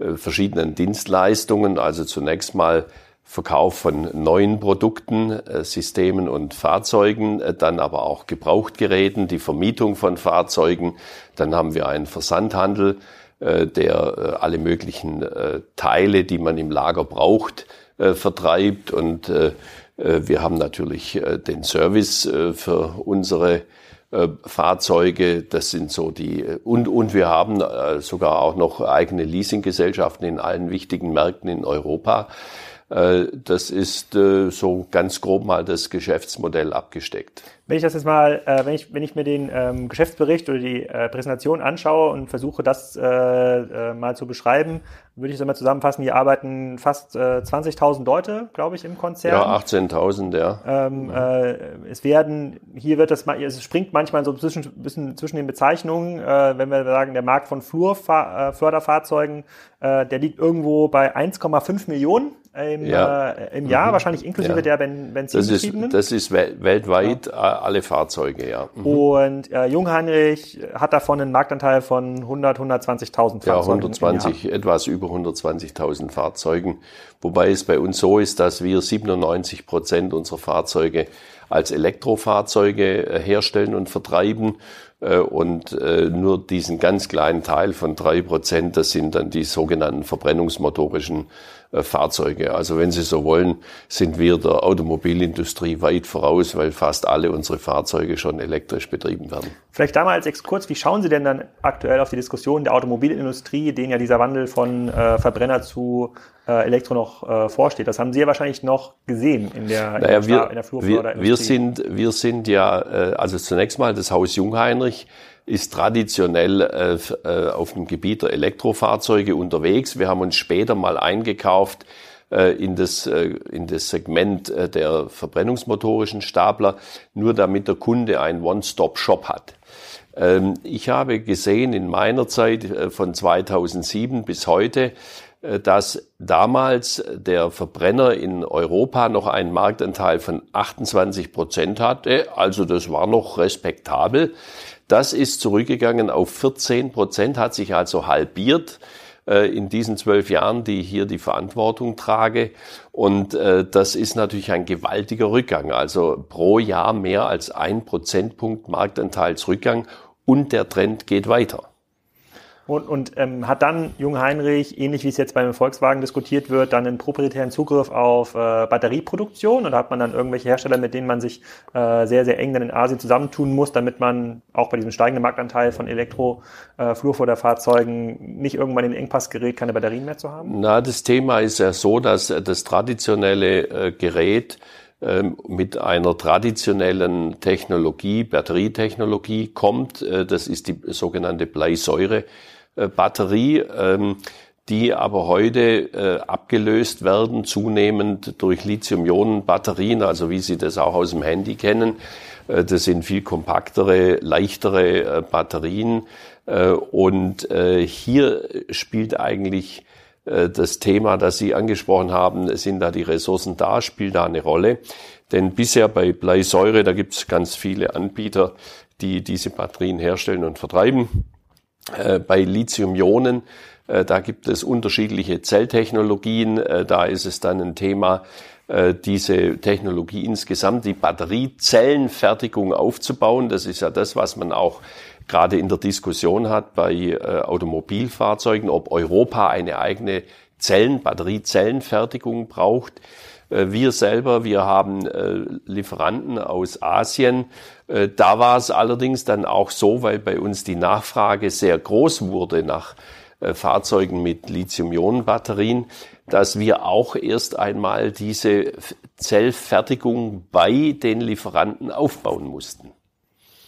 äh, 0.00 0.16
verschiedenen 0.16 0.74
Dienstleistungen, 0.74 1.78
also 1.78 2.04
zunächst 2.04 2.56
mal 2.56 2.86
Verkauf 3.22 3.78
von 3.78 4.08
neuen 4.12 4.58
Produkten, 4.58 5.30
äh, 5.30 5.62
Systemen 5.62 6.28
und 6.28 6.54
Fahrzeugen, 6.54 7.40
äh, 7.40 7.54
dann 7.54 7.78
aber 7.78 8.02
auch 8.02 8.26
Gebrauchtgeräten, 8.26 9.28
die 9.28 9.38
Vermietung 9.38 9.94
von 9.94 10.16
Fahrzeugen. 10.16 10.96
Dann 11.36 11.54
haben 11.54 11.74
wir 11.74 11.86
einen 11.86 12.06
Versandhandel, 12.06 12.96
äh, 13.38 13.68
der 13.68 14.42
alle 14.42 14.58
möglichen 14.58 15.24
Teile, 15.76 16.24
die 16.24 16.38
man 16.38 16.58
im 16.58 16.72
Lager 16.72 17.04
braucht, 17.04 17.66
vertreibt 17.96 18.90
und 18.90 19.30
wir 20.02 20.40
haben 20.42 20.56
natürlich 20.56 21.16
äh, 21.16 21.38
den 21.38 21.62
Service 21.62 22.26
äh, 22.26 22.52
für 22.52 23.00
unsere 23.04 23.62
Fahrzeuge, 24.44 25.44
das 25.44 25.70
sind 25.70 25.92
so 25.92 26.10
die, 26.10 26.44
und, 26.64 26.88
und 26.88 27.14
wir 27.14 27.28
haben 27.28 27.62
sogar 28.00 28.40
auch 28.42 28.56
noch 28.56 28.80
eigene 28.80 29.22
Leasinggesellschaften 29.22 30.26
in 30.26 30.40
allen 30.40 30.68
wichtigen 30.68 31.12
Märkten 31.12 31.48
in 31.48 31.64
Europa. 31.64 32.26
Das 32.88 33.70
ist 33.70 34.12
so 34.12 34.86
ganz 34.90 35.20
grob 35.20 35.44
mal 35.44 35.64
das 35.64 35.90
Geschäftsmodell 35.90 36.72
abgesteckt. 36.72 37.44
Wenn 37.70 37.76
ich 37.76 37.84
das 37.84 37.94
jetzt 37.94 38.04
mal, 38.04 38.42
äh, 38.46 38.66
wenn 38.66 38.74
ich 38.74 38.92
wenn 38.92 39.04
ich 39.04 39.14
mir 39.14 39.22
den 39.22 39.48
ähm, 39.52 39.88
Geschäftsbericht 39.88 40.48
oder 40.48 40.58
die 40.58 40.86
äh, 40.86 41.08
Präsentation 41.08 41.60
anschaue 41.60 42.10
und 42.10 42.28
versuche 42.28 42.64
das 42.64 42.96
äh, 42.96 43.04
äh, 43.04 43.94
mal 43.94 44.16
zu 44.16 44.26
beschreiben, 44.26 44.80
würde 45.14 45.32
ich 45.32 45.38
das 45.38 45.46
mal 45.46 45.54
zusammenfassen. 45.54 46.02
Hier 46.02 46.16
arbeiten 46.16 46.78
fast 46.78 47.14
äh, 47.14 47.18
20.000 47.18 48.04
Leute, 48.04 48.48
glaube 48.54 48.74
ich, 48.74 48.84
im 48.84 48.98
Konzern. 48.98 49.34
Ja, 49.34 49.56
18.000, 49.56 50.36
ja. 50.36 50.60
Ähm, 50.66 51.10
äh, 51.10 51.88
es 51.88 52.02
werden 52.02 52.58
hier 52.74 52.98
wird 52.98 53.12
das 53.12 53.24
mal, 53.24 53.40
es 53.40 53.62
springt 53.62 53.92
manchmal 53.92 54.24
so 54.24 54.32
zwischen 54.32 54.62
bisschen 54.82 55.16
zwischen 55.16 55.36
den 55.36 55.46
Bezeichnungen, 55.46 56.18
äh, 56.18 56.58
wenn 56.58 56.70
wir 56.70 56.82
sagen, 56.82 57.12
der 57.12 57.22
Markt 57.22 57.46
von 57.46 57.62
Flurförderfahrzeugen, 57.62 59.44
äh, 59.78 60.06
der 60.06 60.18
liegt 60.18 60.40
irgendwo 60.40 60.88
bei 60.88 61.14
1,5 61.14 61.88
Millionen 61.88 62.32
im, 62.52 62.84
ja. 62.84 63.30
äh, 63.30 63.58
im 63.58 63.66
Jahr, 63.66 63.88
mhm. 63.88 63.92
wahrscheinlich 63.92 64.24
inklusive 64.24 64.56
ja. 64.56 64.62
der 64.62 64.76
ben 64.76 65.14
Benzinbetriebenen. 65.14 65.90
Das 65.90 66.10
ist, 66.10 66.30
das 66.30 66.50
ist 66.50 66.62
weltweit 66.62 67.26
ja. 67.26 67.59
Alle 67.62 67.82
Fahrzeuge, 67.82 68.48
ja. 68.48 68.68
Mhm. 68.74 68.86
Und 68.86 69.52
äh, 69.52 69.66
Jungheinrich 69.66 70.58
hat 70.74 70.92
davon 70.92 71.20
einen 71.20 71.32
Marktanteil 71.32 71.82
von 71.82 72.16
100, 72.16 72.58
120.000 72.58 73.14
Fahrzeugen. 73.14 73.40
Ja, 73.46 73.60
120, 73.60 74.52
etwas 74.52 74.86
über 74.86 75.08
120.000 75.08 76.10
Fahrzeugen. 76.10 76.78
Wobei 77.20 77.50
es 77.50 77.64
bei 77.64 77.78
uns 77.78 77.98
so 77.98 78.18
ist, 78.18 78.40
dass 78.40 78.62
wir 78.62 78.80
97 78.80 79.66
Prozent 79.66 80.14
unserer 80.14 80.38
Fahrzeuge 80.38 81.06
als 81.50 81.70
Elektrofahrzeuge 81.72 83.06
äh, 83.06 83.20
herstellen 83.20 83.74
und 83.74 83.90
vertreiben 83.90 84.56
äh, 85.00 85.18
und 85.18 85.72
äh, 85.72 86.08
nur 86.08 86.46
diesen 86.46 86.78
ganz 86.78 87.08
kleinen 87.08 87.42
Teil 87.42 87.72
von 87.72 87.96
drei 87.96 88.22
Prozent, 88.22 88.76
das 88.76 88.90
sind 88.90 89.14
dann 89.14 89.30
die 89.30 89.44
sogenannten 89.44 90.04
verbrennungsmotorischen 90.04 91.26
Fahrzeuge. 91.72 92.52
Also 92.52 92.78
wenn 92.78 92.90
Sie 92.90 93.02
so 93.02 93.24
wollen, 93.24 93.58
sind 93.88 94.18
wir 94.18 94.38
der 94.38 94.64
Automobilindustrie 94.64 95.80
weit 95.80 96.06
voraus, 96.06 96.56
weil 96.56 96.72
fast 96.72 97.06
alle 97.06 97.30
unsere 97.30 97.58
Fahrzeuge 97.58 98.16
schon 98.16 98.40
elektrisch 98.40 98.90
betrieben 98.90 99.30
werden. 99.30 99.50
Vielleicht 99.70 99.94
da 99.94 100.04
mal 100.04 100.14
als 100.14 100.26
Exkurs, 100.26 100.68
wie 100.68 100.74
schauen 100.74 101.02
Sie 101.02 101.08
denn 101.08 101.22
dann 101.22 101.44
aktuell 101.62 102.00
auf 102.00 102.10
die 102.10 102.16
Diskussion 102.16 102.64
der 102.64 102.74
Automobilindustrie, 102.74 103.72
denen 103.72 103.90
ja 103.90 103.98
dieser 103.98 104.18
Wandel 104.18 104.48
von 104.48 104.88
äh, 104.88 105.18
Verbrenner 105.18 105.62
zu 105.62 106.12
äh, 106.48 106.64
Elektro 106.66 106.94
noch 106.94 107.28
äh, 107.28 107.48
vorsteht? 107.48 107.86
Das 107.86 108.00
haben 108.00 108.12
Sie 108.12 108.18
ja 108.18 108.26
wahrscheinlich 108.26 108.64
noch 108.64 108.94
gesehen 109.06 109.52
in 109.54 109.68
der, 109.68 109.92
naja, 109.92 109.96
in 109.96 110.02
der, 110.02 110.26
wir, 110.26 110.50
in 110.50 110.54
der 110.56 110.72
wir, 110.72 111.22
wir 111.22 111.36
sind 111.36 111.84
Wir 111.86 112.10
sind 112.10 112.48
ja, 112.48 112.80
äh, 112.80 113.14
also 113.14 113.38
zunächst 113.38 113.78
mal 113.78 113.94
das 113.94 114.10
Haus 114.10 114.34
Jungheinrich 114.34 115.06
ist 115.50 115.72
traditionell 115.72 116.60
äh, 116.60 117.28
äh, 117.28 117.50
auf 117.50 117.72
dem 117.72 117.86
Gebiet 117.86 118.22
der 118.22 118.32
Elektrofahrzeuge 118.32 119.34
unterwegs. 119.34 119.98
Wir 119.98 120.08
haben 120.08 120.20
uns 120.20 120.36
später 120.36 120.76
mal 120.76 120.96
eingekauft 120.96 121.84
äh, 122.30 122.52
in 122.52 122.76
das, 122.76 123.08
äh, 123.08 123.34
in 123.50 123.66
das 123.66 123.88
Segment 123.88 124.48
äh, 124.48 124.68
der 124.68 125.08
verbrennungsmotorischen 125.08 126.22
Stapler, 126.22 126.76
nur 127.14 127.34
damit 127.34 127.66
der 127.66 127.74
Kunde 127.74 128.20
einen 128.20 128.44
One-Stop-Shop 128.44 129.24
hat. 129.24 129.54
Ähm, 130.16 130.54
ich 130.62 130.88
habe 130.88 131.18
gesehen 131.18 131.72
in 131.72 131.88
meiner 131.88 132.28
Zeit 132.28 132.64
äh, 132.64 132.90
von 132.90 133.12
2007 133.12 134.24
bis 134.24 134.46
heute, 134.46 134.92
dass 135.62 136.10
damals 136.18 137.02
der 137.08 137.50
Verbrenner 137.50 138.12
in 138.12 138.44
Europa 138.44 139.08
noch 139.08 139.26
einen 139.26 139.52
Marktanteil 139.52 140.18
von 140.18 140.42
28 140.52 141.32
Prozent 141.32 141.80
hatte. 141.80 142.36
Also 142.36 142.66
das 142.66 142.90
war 142.90 143.06
noch 143.06 143.38
respektabel. 143.38 144.34
Das 144.90 145.12
ist 145.12 145.40
zurückgegangen 145.40 146.10
auf 146.10 146.30
14 146.30 146.90
Prozent, 146.90 147.38
hat 147.38 147.54
sich 147.54 147.76
also 147.76 148.08
halbiert 148.08 148.80
äh, 149.24 149.48
in 149.48 149.68
diesen 149.68 149.96
zwölf 149.96 150.30
Jahren, 150.30 150.64
die 150.64 150.80
ich 150.80 150.88
hier 150.88 151.06
die 151.06 151.18
Verantwortung 151.18 151.94
trage. 151.94 152.50
Und 152.90 153.34
äh, 153.34 153.64
das 153.64 153.94
ist 153.94 154.16
natürlich 154.16 154.50
ein 154.50 154.64
gewaltiger 154.64 155.30
Rückgang. 155.30 155.70
Also 155.70 156.24
pro 156.28 156.58
Jahr 156.58 156.92
mehr 156.92 157.26
als 157.26 157.52
ein 157.52 157.84
Prozentpunkt 157.84 158.68
Marktanteilsrückgang 158.68 159.86
und 160.24 160.50
der 160.50 160.68
Trend 160.68 161.06
geht 161.06 161.28
weiter 161.28 161.69
und, 162.70 162.88
und 162.88 163.12
ähm, 163.16 163.48
hat 163.48 163.62
dann 163.62 163.90
Jung 163.98 164.20
Heinrich, 164.20 164.78
ähnlich 164.78 165.02
wie 165.02 165.08
es 165.08 165.16
jetzt 165.16 165.34
beim 165.34 165.52
Volkswagen 165.52 166.00
diskutiert 166.00 166.50
wird, 166.50 166.72
dann 166.72 166.86
einen 166.86 166.98
proprietären 166.98 167.50
Zugriff 167.50 167.90
auf 167.90 168.36
äh, 168.36 168.66
Batterieproduktion 168.66 169.66
oder 169.66 169.76
hat 169.76 169.90
man 169.90 169.98
dann 169.98 170.14
irgendwelche 170.14 170.48
Hersteller, 170.48 170.78
mit 170.78 170.94
denen 170.94 171.08
man 171.08 171.20
sich 171.20 171.42
äh, 171.74 172.06
sehr, 172.06 172.24
sehr 172.24 172.38
eng 172.38 172.52
dann 172.52 172.62
in 172.62 172.70
Asien 172.70 173.00
zusammentun 173.00 173.56
muss, 173.56 173.72
damit 173.72 173.98
man 173.98 174.42
auch 174.52 174.70
bei 174.70 174.76
diesem 174.76 174.92
steigenden 174.92 175.22
Marktanteil 175.22 175.72
von 175.72 175.88
Elektro-Flurförderfahrzeugen 175.88 178.08
äh, 178.08 178.16
nicht 178.40 178.54
irgendwann 178.54 178.84
den 178.84 178.94
Engpass 178.94 179.30
gerät, 179.30 179.56
keine 179.56 179.72
Batterien 179.72 180.04
mehr 180.04 180.18
zu 180.18 180.30
haben? 180.30 180.60
Na, 180.60 180.80
das 180.80 181.02
Thema 181.02 181.40
ist 181.40 181.58
ja 181.58 181.72
so, 181.72 181.98
dass 181.98 182.28
das 182.28 182.62
traditionelle 182.62 183.68
äh, 183.68 183.90
Gerät 183.90 184.58
ähm, 185.02 185.38
mit 185.48 185.76
einer 185.76 186.16
traditionellen 186.16 187.40
Technologie, 187.40 188.22
Batterietechnologie 188.22 189.48
kommt. 189.48 190.02
Äh, 190.02 190.24
das 190.24 190.46
ist 190.46 190.68
die 190.68 190.78
sogenannte 190.86 191.46
Bleisäure 191.46 192.18
äh, 192.18 192.24
Batterie, 192.76 193.58
ähm, 193.58 194.16
die 194.68 194.94
aber 194.94 195.26
heute 195.26 195.90
äh, 195.92 196.20
abgelöst 196.20 197.02
werden, 197.02 197.44
zunehmend 197.44 198.40
durch 198.40 198.64
Lithium-Ionen-Batterien, 198.64 200.02
also 200.02 200.30
wie 200.30 200.38
Sie 200.38 200.56
das 200.56 200.78
auch 200.78 200.94
aus 200.94 201.10
dem 201.10 201.22
Handy 201.22 201.56
kennen. 201.56 201.96
Äh, 202.48 202.64
das 202.64 202.84
sind 202.84 203.04
viel 203.04 203.22
kompaktere, 203.22 204.18
leichtere 204.20 205.22
Batterien. 205.22 206.02
Und 206.90 207.46
hier 207.86 208.48
spielt 208.70 209.20
eigentlich 209.20 209.84
das 210.24 210.80
Thema, 210.80 211.16
das 211.16 211.38
Sie 211.38 211.54
angesprochen 211.54 212.10
haben, 212.10 212.56
sind 212.56 212.80
da 212.80 212.90
die 212.90 213.02
Ressourcen 213.02 213.56
da, 213.56 213.80
spielt 213.80 214.16
da 214.16 214.24
eine 214.24 214.42
Rolle. 214.42 214.78
Denn 215.30 215.52
bisher 215.54 215.86
bei 215.86 216.12
Bleisäure, 216.12 216.82
da 216.82 216.92
gibt 216.92 217.14
es 217.14 217.28
ganz 217.28 217.54
viele 217.54 217.94
Anbieter, 217.94 218.54
die 219.00 219.22
diese 219.22 219.50
Batterien 219.50 220.00
herstellen 220.00 220.42
und 220.42 220.58
vertreiben. 220.58 221.24
Äh, 221.96 222.18
bei 222.18 222.42
Lithium-Ionen, 222.42 223.42
äh, 223.86 224.04
da 224.04 224.20
gibt 224.20 224.48
es 224.48 224.64
unterschiedliche 224.64 225.42
Zelltechnologien. 225.42 226.58
Äh, 226.58 226.84
da 226.84 227.04
ist 227.04 227.26
es 227.26 227.40
dann 227.40 227.60
ein 227.60 227.74
Thema, 227.74 228.24
diese 229.04 229.58
Technologie 229.58 230.24
insgesamt, 230.24 230.84
die 230.84 230.92
Batteriezellenfertigung 230.92 232.72
aufzubauen. 232.72 233.48
Das 233.48 233.66
ist 233.66 233.80
ja 233.80 233.90
das, 233.90 234.14
was 234.14 234.36
man 234.36 234.52
auch 234.52 234.80
gerade 235.26 235.58
in 235.58 235.68
der 235.68 235.78
Diskussion 235.78 236.48
hat 236.48 236.76
bei 236.76 237.20
Automobilfahrzeugen, 237.20 238.70
ob 238.70 238.92
Europa 238.92 239.48
eine 239.48 239.80
eigene 239.80 240.22
Zellen, 240.58 241.02
Batteriezellenfertigung 241.02 242.46
braucht. 242.46 243.00
Wir 243.50 243.90
selber, 243.90 244.44
wir 244.44 244.64
haben 244.64 245.08
Lieferanten 245.66 246.38
aus 246.38 246.82
Asien, 246.82 247.46
äh, 247.90 248.08
da 248.08 248.38
war 248.38 248.56
es 248.56 248.70
allerdings 248.70 249.24
dann 249.24 249.44
auch 249.44 249.70
so, 249.70 250.02
weil 250.02 250.18
bei 250.18 250.38
uns 250.38 250.64
die 250.64 250.76
Nachfrage 250.76 251.50
sehr 251.50 251.78
groß 251.78 252.22
wurde 252.28 252.62
nach 252.62 252.94
äh, 253.40 253.54
Fahrzeugen 253.54 254.22
mit 254.22 254.48
Lithium-Ionen-Batterien, 254.48 255.86
dass 256.26 256.58
wir 256.58 256.84
auch 256.84 257.16
erst 257.16 257.58
einmal 257.58 258.12
diese 258.12 258.72
Zellfertigung 259.16 260.46
bei 260.52 260.92
den 260.92 261.20
Lieferanten 261.20 261.90
aufbauen 261.90 262.44
mussten. 262.44 262.92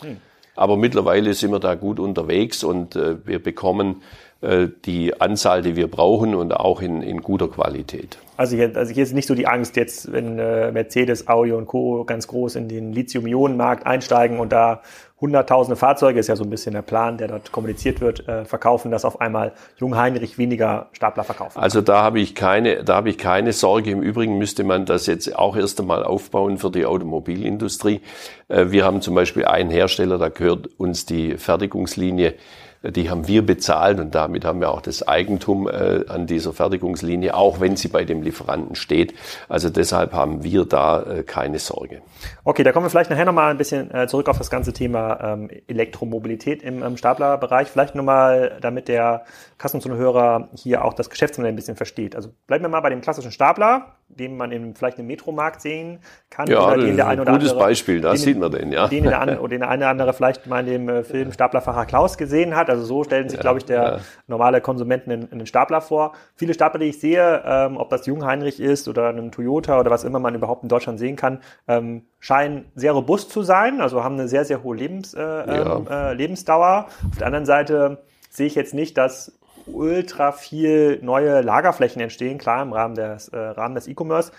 Hm. 0.01 0.19
Aber 0.55 0.77
mittlerweile 0.77 1.35
sind 1.35 1.51
wir 1.51 1.61
da 1.61 1.75
gut 1.75 1.99
unterwegs 1.99 2.63
und 2.63 2.95
äh, 2.95 3.27
wir 3.27 3.43
bekommen 3.43 3.97
äh, 3.97 4.32
die 4.43 5.21
Anzahl, 5.21 5.63
die 5.63 5.77
wir 5.77 5.89
brauchen 5.89 6.35
und 6.35 6.53
auch 6.53 6.83
in, 6.83 7.01
in 7.01 7.23
guter 7.23 7.49
Qualität. 7.49 8.19
Also 8.37 8.57
hier, 8.57 8.73
also 8.75 8.93
hier 8.93 9.05
ist 9.05 9.15
nicht 9.15 9.29
so 9.29 9.37
die 9.37 9.47
Angst 9.47 9.77
jetzt, 9.77 10.11
wenn 10.11 10.39
äh, 10.39 10.73
Mercedes, 10.73 11.29
Audi 11.29 11.53
und 11.53 11.67
Co. 11.67 12.05
ganz 12.05 12.27
groß 12.27 12.57
in 12.57 12.67
den 12.67 12.93
Lithium-Ionen-Markt 12.93 13.87
einsteigen 13.87 14.41
und 14.41 14.51
da 14.51 14.83
hunderttausende 15.21 15.77
Fahrzeuge, 15.77 16.19
ist 16.19 16.27
ja 16.27 16.35
so 16.35 16.43
ein 16.43 16.51
bisschen 16.51 16.73
der 16.73 16.83
Plan, 16.83 17.17
der 17.17 17.29
dort 17.29 17.53
kommuniziert 17.53 18.01
wird, 18.01 18.27
äh, 18.27 18.45
verkaufen, 18.45 18.91
dass 18.91 19.05
auf 19.05 19.21
einmal 19.21 19.53
Jungheinrich 19.77 20.37
weniger 20.37 20.89
Stapler 20.93 21.23
verkaufen. 21.23 21.61
Also 21.61 21.81
da 21.81 22.03
habe 22.03 22.19
ich 22.19 22.35
keine, 22.35 22.83
da 22.83 22.97
habe 22.97 23.11
ich 23.11 23.19
keine 23.19 23.53
Sorge. 23.53 23.93
Im 23.93 24.03
Übrigen 24.03 24.37
müsste 24.39 24.65
man 24.65 24.85
das 24.85 25.07
jetzt 25.07 25.37
auch 25.37 25.57
erst 25.57 25.79
einmal 25.79 26.03
aufbauen 26.03 26.59
für 26.59 26.73
die 26.73 26.85
Automobilindustrie. 26.85 28.01
Äh, 28.49 28.67
wir 28.71 28.85
haben 28.85 29.01
zum 29.01 29.15
Beispiel 29.15 29.45
einen 29.45 29.71
Hersteller, 29.71 30.19
da 30.19 30.29
gehört 30.29 30.69
uns 30.79 31.07
die 31.07 31.39
Fertigungslinie 31.39 32.35
die 32.83 33.11
haben 33.11 33.29
wir 33.29 33.47
bezahlt 33.47 34.01
und 34.01 34.15
damit 34.15 34.45
haben 34.45 34.61
wir 34.61 34.71
auch 34.71 34.81
das 34.81 35.07
Eigentum 35.07 35.69
äh, 35.69 36.05
an 36.09 36.27
dieser 36.27 36.53
Fertigungslinie, 36.53 37.35
auch 37.35 37.61
wenn 37.61 37.77
sie 37.77 37.89
bei 37.89 38.05
dem 38.05 38.23
Lieferanten 38.23 38.75
steht. 38.75 39.15
Also 39.49 39.71
deshalb 39.71 40.13
haben 40.13 40.43
wir 40.43 40.65
da 40.65 41.03
äh, 41.03 41.23
keine 41.23 41.59
Sorge. 41.59 42.03
Okay, 42.45 42.63
da 42.65 42.73
kommen 42.73 42.87
wir 42.87 42.91
vielleicht 42.91 43.11
nachher 43.11 43.25
nochmal 43.25 43.51
ein 43.51 43.59
bisschen 43.59 43.93
äh, 43.95 44.07
zurück 44.07 44.29
auf 44.29 44.39
das 44.39 44.51
ganze 44.51 44.73
Thema 44.73 45.21
ähm, 45.23 45.51
Elektromobilität 45.69 46.63
im, 46.63 46.83
im 46.83 46.97
Staplerbereich. 46.97 47.69
Vielleicht 47.69 47.95
nochmal, 47.95 48.59
damit 48.61 48.89
der 48.89 49.25
Kassenzuhörer 49.59 50.49
hier 50.55 50.85
auch 50.85 50.95
das 50.95 51.09
Geschäftsmodell 51.09 51.53
ein 51.53 51.57
bisschen 51.57 51.77
versteht. 51.77 52.17
Also 52.17 52.31
bleiben 52.47 52.65
wir 52.65 52.69
mal 52.69 52.81
bei 52.81 52.91
dem 52.91 53.01
klassischen 53.01 53.31
Stapler, 53.31 53.97
den 54.19 54.37
man 54.37 54.53
in, 54.53 54.75
vielleicht 54.75 54.99
im 54.99 55.07
Metromarkt 55.07 55.61
sehen 55.61 56.01
kann. 56.31 56.49
Ja, 56.49 56.67
oder 56.67 56.79
den 56.79 56.97
der 56.97 57.09
ein 57.09 57.21
oder 57.21 57.33
gutes 57.33 57.51
andere, 57.51 57.67
Beispiel, 57.67 58.01
da 58.01 58.17
sieht 58.17 58.39
man 58.39 58.51
den, 58.51 58.73
ja. 58.73 58.89
Den, 58.89 59.05
der, 59.05 59.27
den 59.27 59.61
der 59.61 59.69
eine 59.69 59.83
oder 59.83 59.89
andere 59.89 60.13
vielleicht 60.13 60.47
mal 60.47 60.61
in 60.61 60.67
dem 60.67 60.89
äh, 60.89 61.05
Film 61.05 61.33
Staplerfahrer 61.33 61.87
Klaus 61.87 62.19
gesehen 62.19 62.55
hat. 62.55 62.71
Also 62.71 62.85
so 62.85 63.05
stellen 63.05 63.29
sich, 63.29 63.39
ja, 63.39 63.43
glaube 63.43 63.59
ich, 63.59 63.65
der 63.65 63.83
ja. 63.83 63.99
normale 64.27 64.61
Konsumenten 64.61 65.11
in, 65.11 65.39
den 65.39 65.47
Stapler 65.47 65.81
vor. 65.81 66.13
Viele 66.35 66.55
Stapler, 66.55 66.81
die 66.81 66.87
ich 66.87 67.01
sehe, 67.01 67.43
ähm, 67.45 67.77
ob 67.77 67.91
das 67.91 68.07
Jungheinrich 68.07 68.61
ist 68.61 68.89
oder 68.89 69.09
ein 69.09 69.33
Toyota 69.33 69.79
oder 69.81 69.91
was 69.91 70.05
immer 70.05 70.19
man 70.19 70.35
überhaupt 70.35 70.63
in 70.63 70.69
Deutschland 70.69 70.99
sehen 70.99 71.17
kann, 71.17 71.41
ähm, 71.69 72.07
scheinen 72.21 72.67
sehr 72.75 72.93
robust 72.93 73.31
zu 73.31 73.43
sein, 73.43 73.81
also 73.81 74.05
haben 74.05 74.15
eine 74.15 74.29
sehr, 74.29 74.45
sehr 74.45 74.63
hohe 74.63 74.77
Lebens, 74.77 75.15
äh, 75.15 75.21
ja. 75.21 75.77
Ähm, 75.77 75.87
äh, 75.91 76.15
Lebensdauer. 76.15 76.87
Auf 77.11 77.19
der 77.19 77.27
anderen 77.27 77.47
Seite 77.47 77.99
sehe 78.31 78.47
ich 78.47 78.55
jetzt 78.55 78.75
nicht, 78.75 78.97
dass 78.97 79.39
ultra 79.67 80.33
viel 80.33 80.99
neue 81.03 81.41
Lagerflächen 81.41 82.01
entstehen, 82.01 82.39
klar 82.39 82.63
im 82.63 82.73
Rahmen 82.73 82.95
des, 82.95 83.29
äh, 83.29 83.39
Rahmen 83.39 83.75
des 83.75 83.89
E-Commerce. 83.89 84.33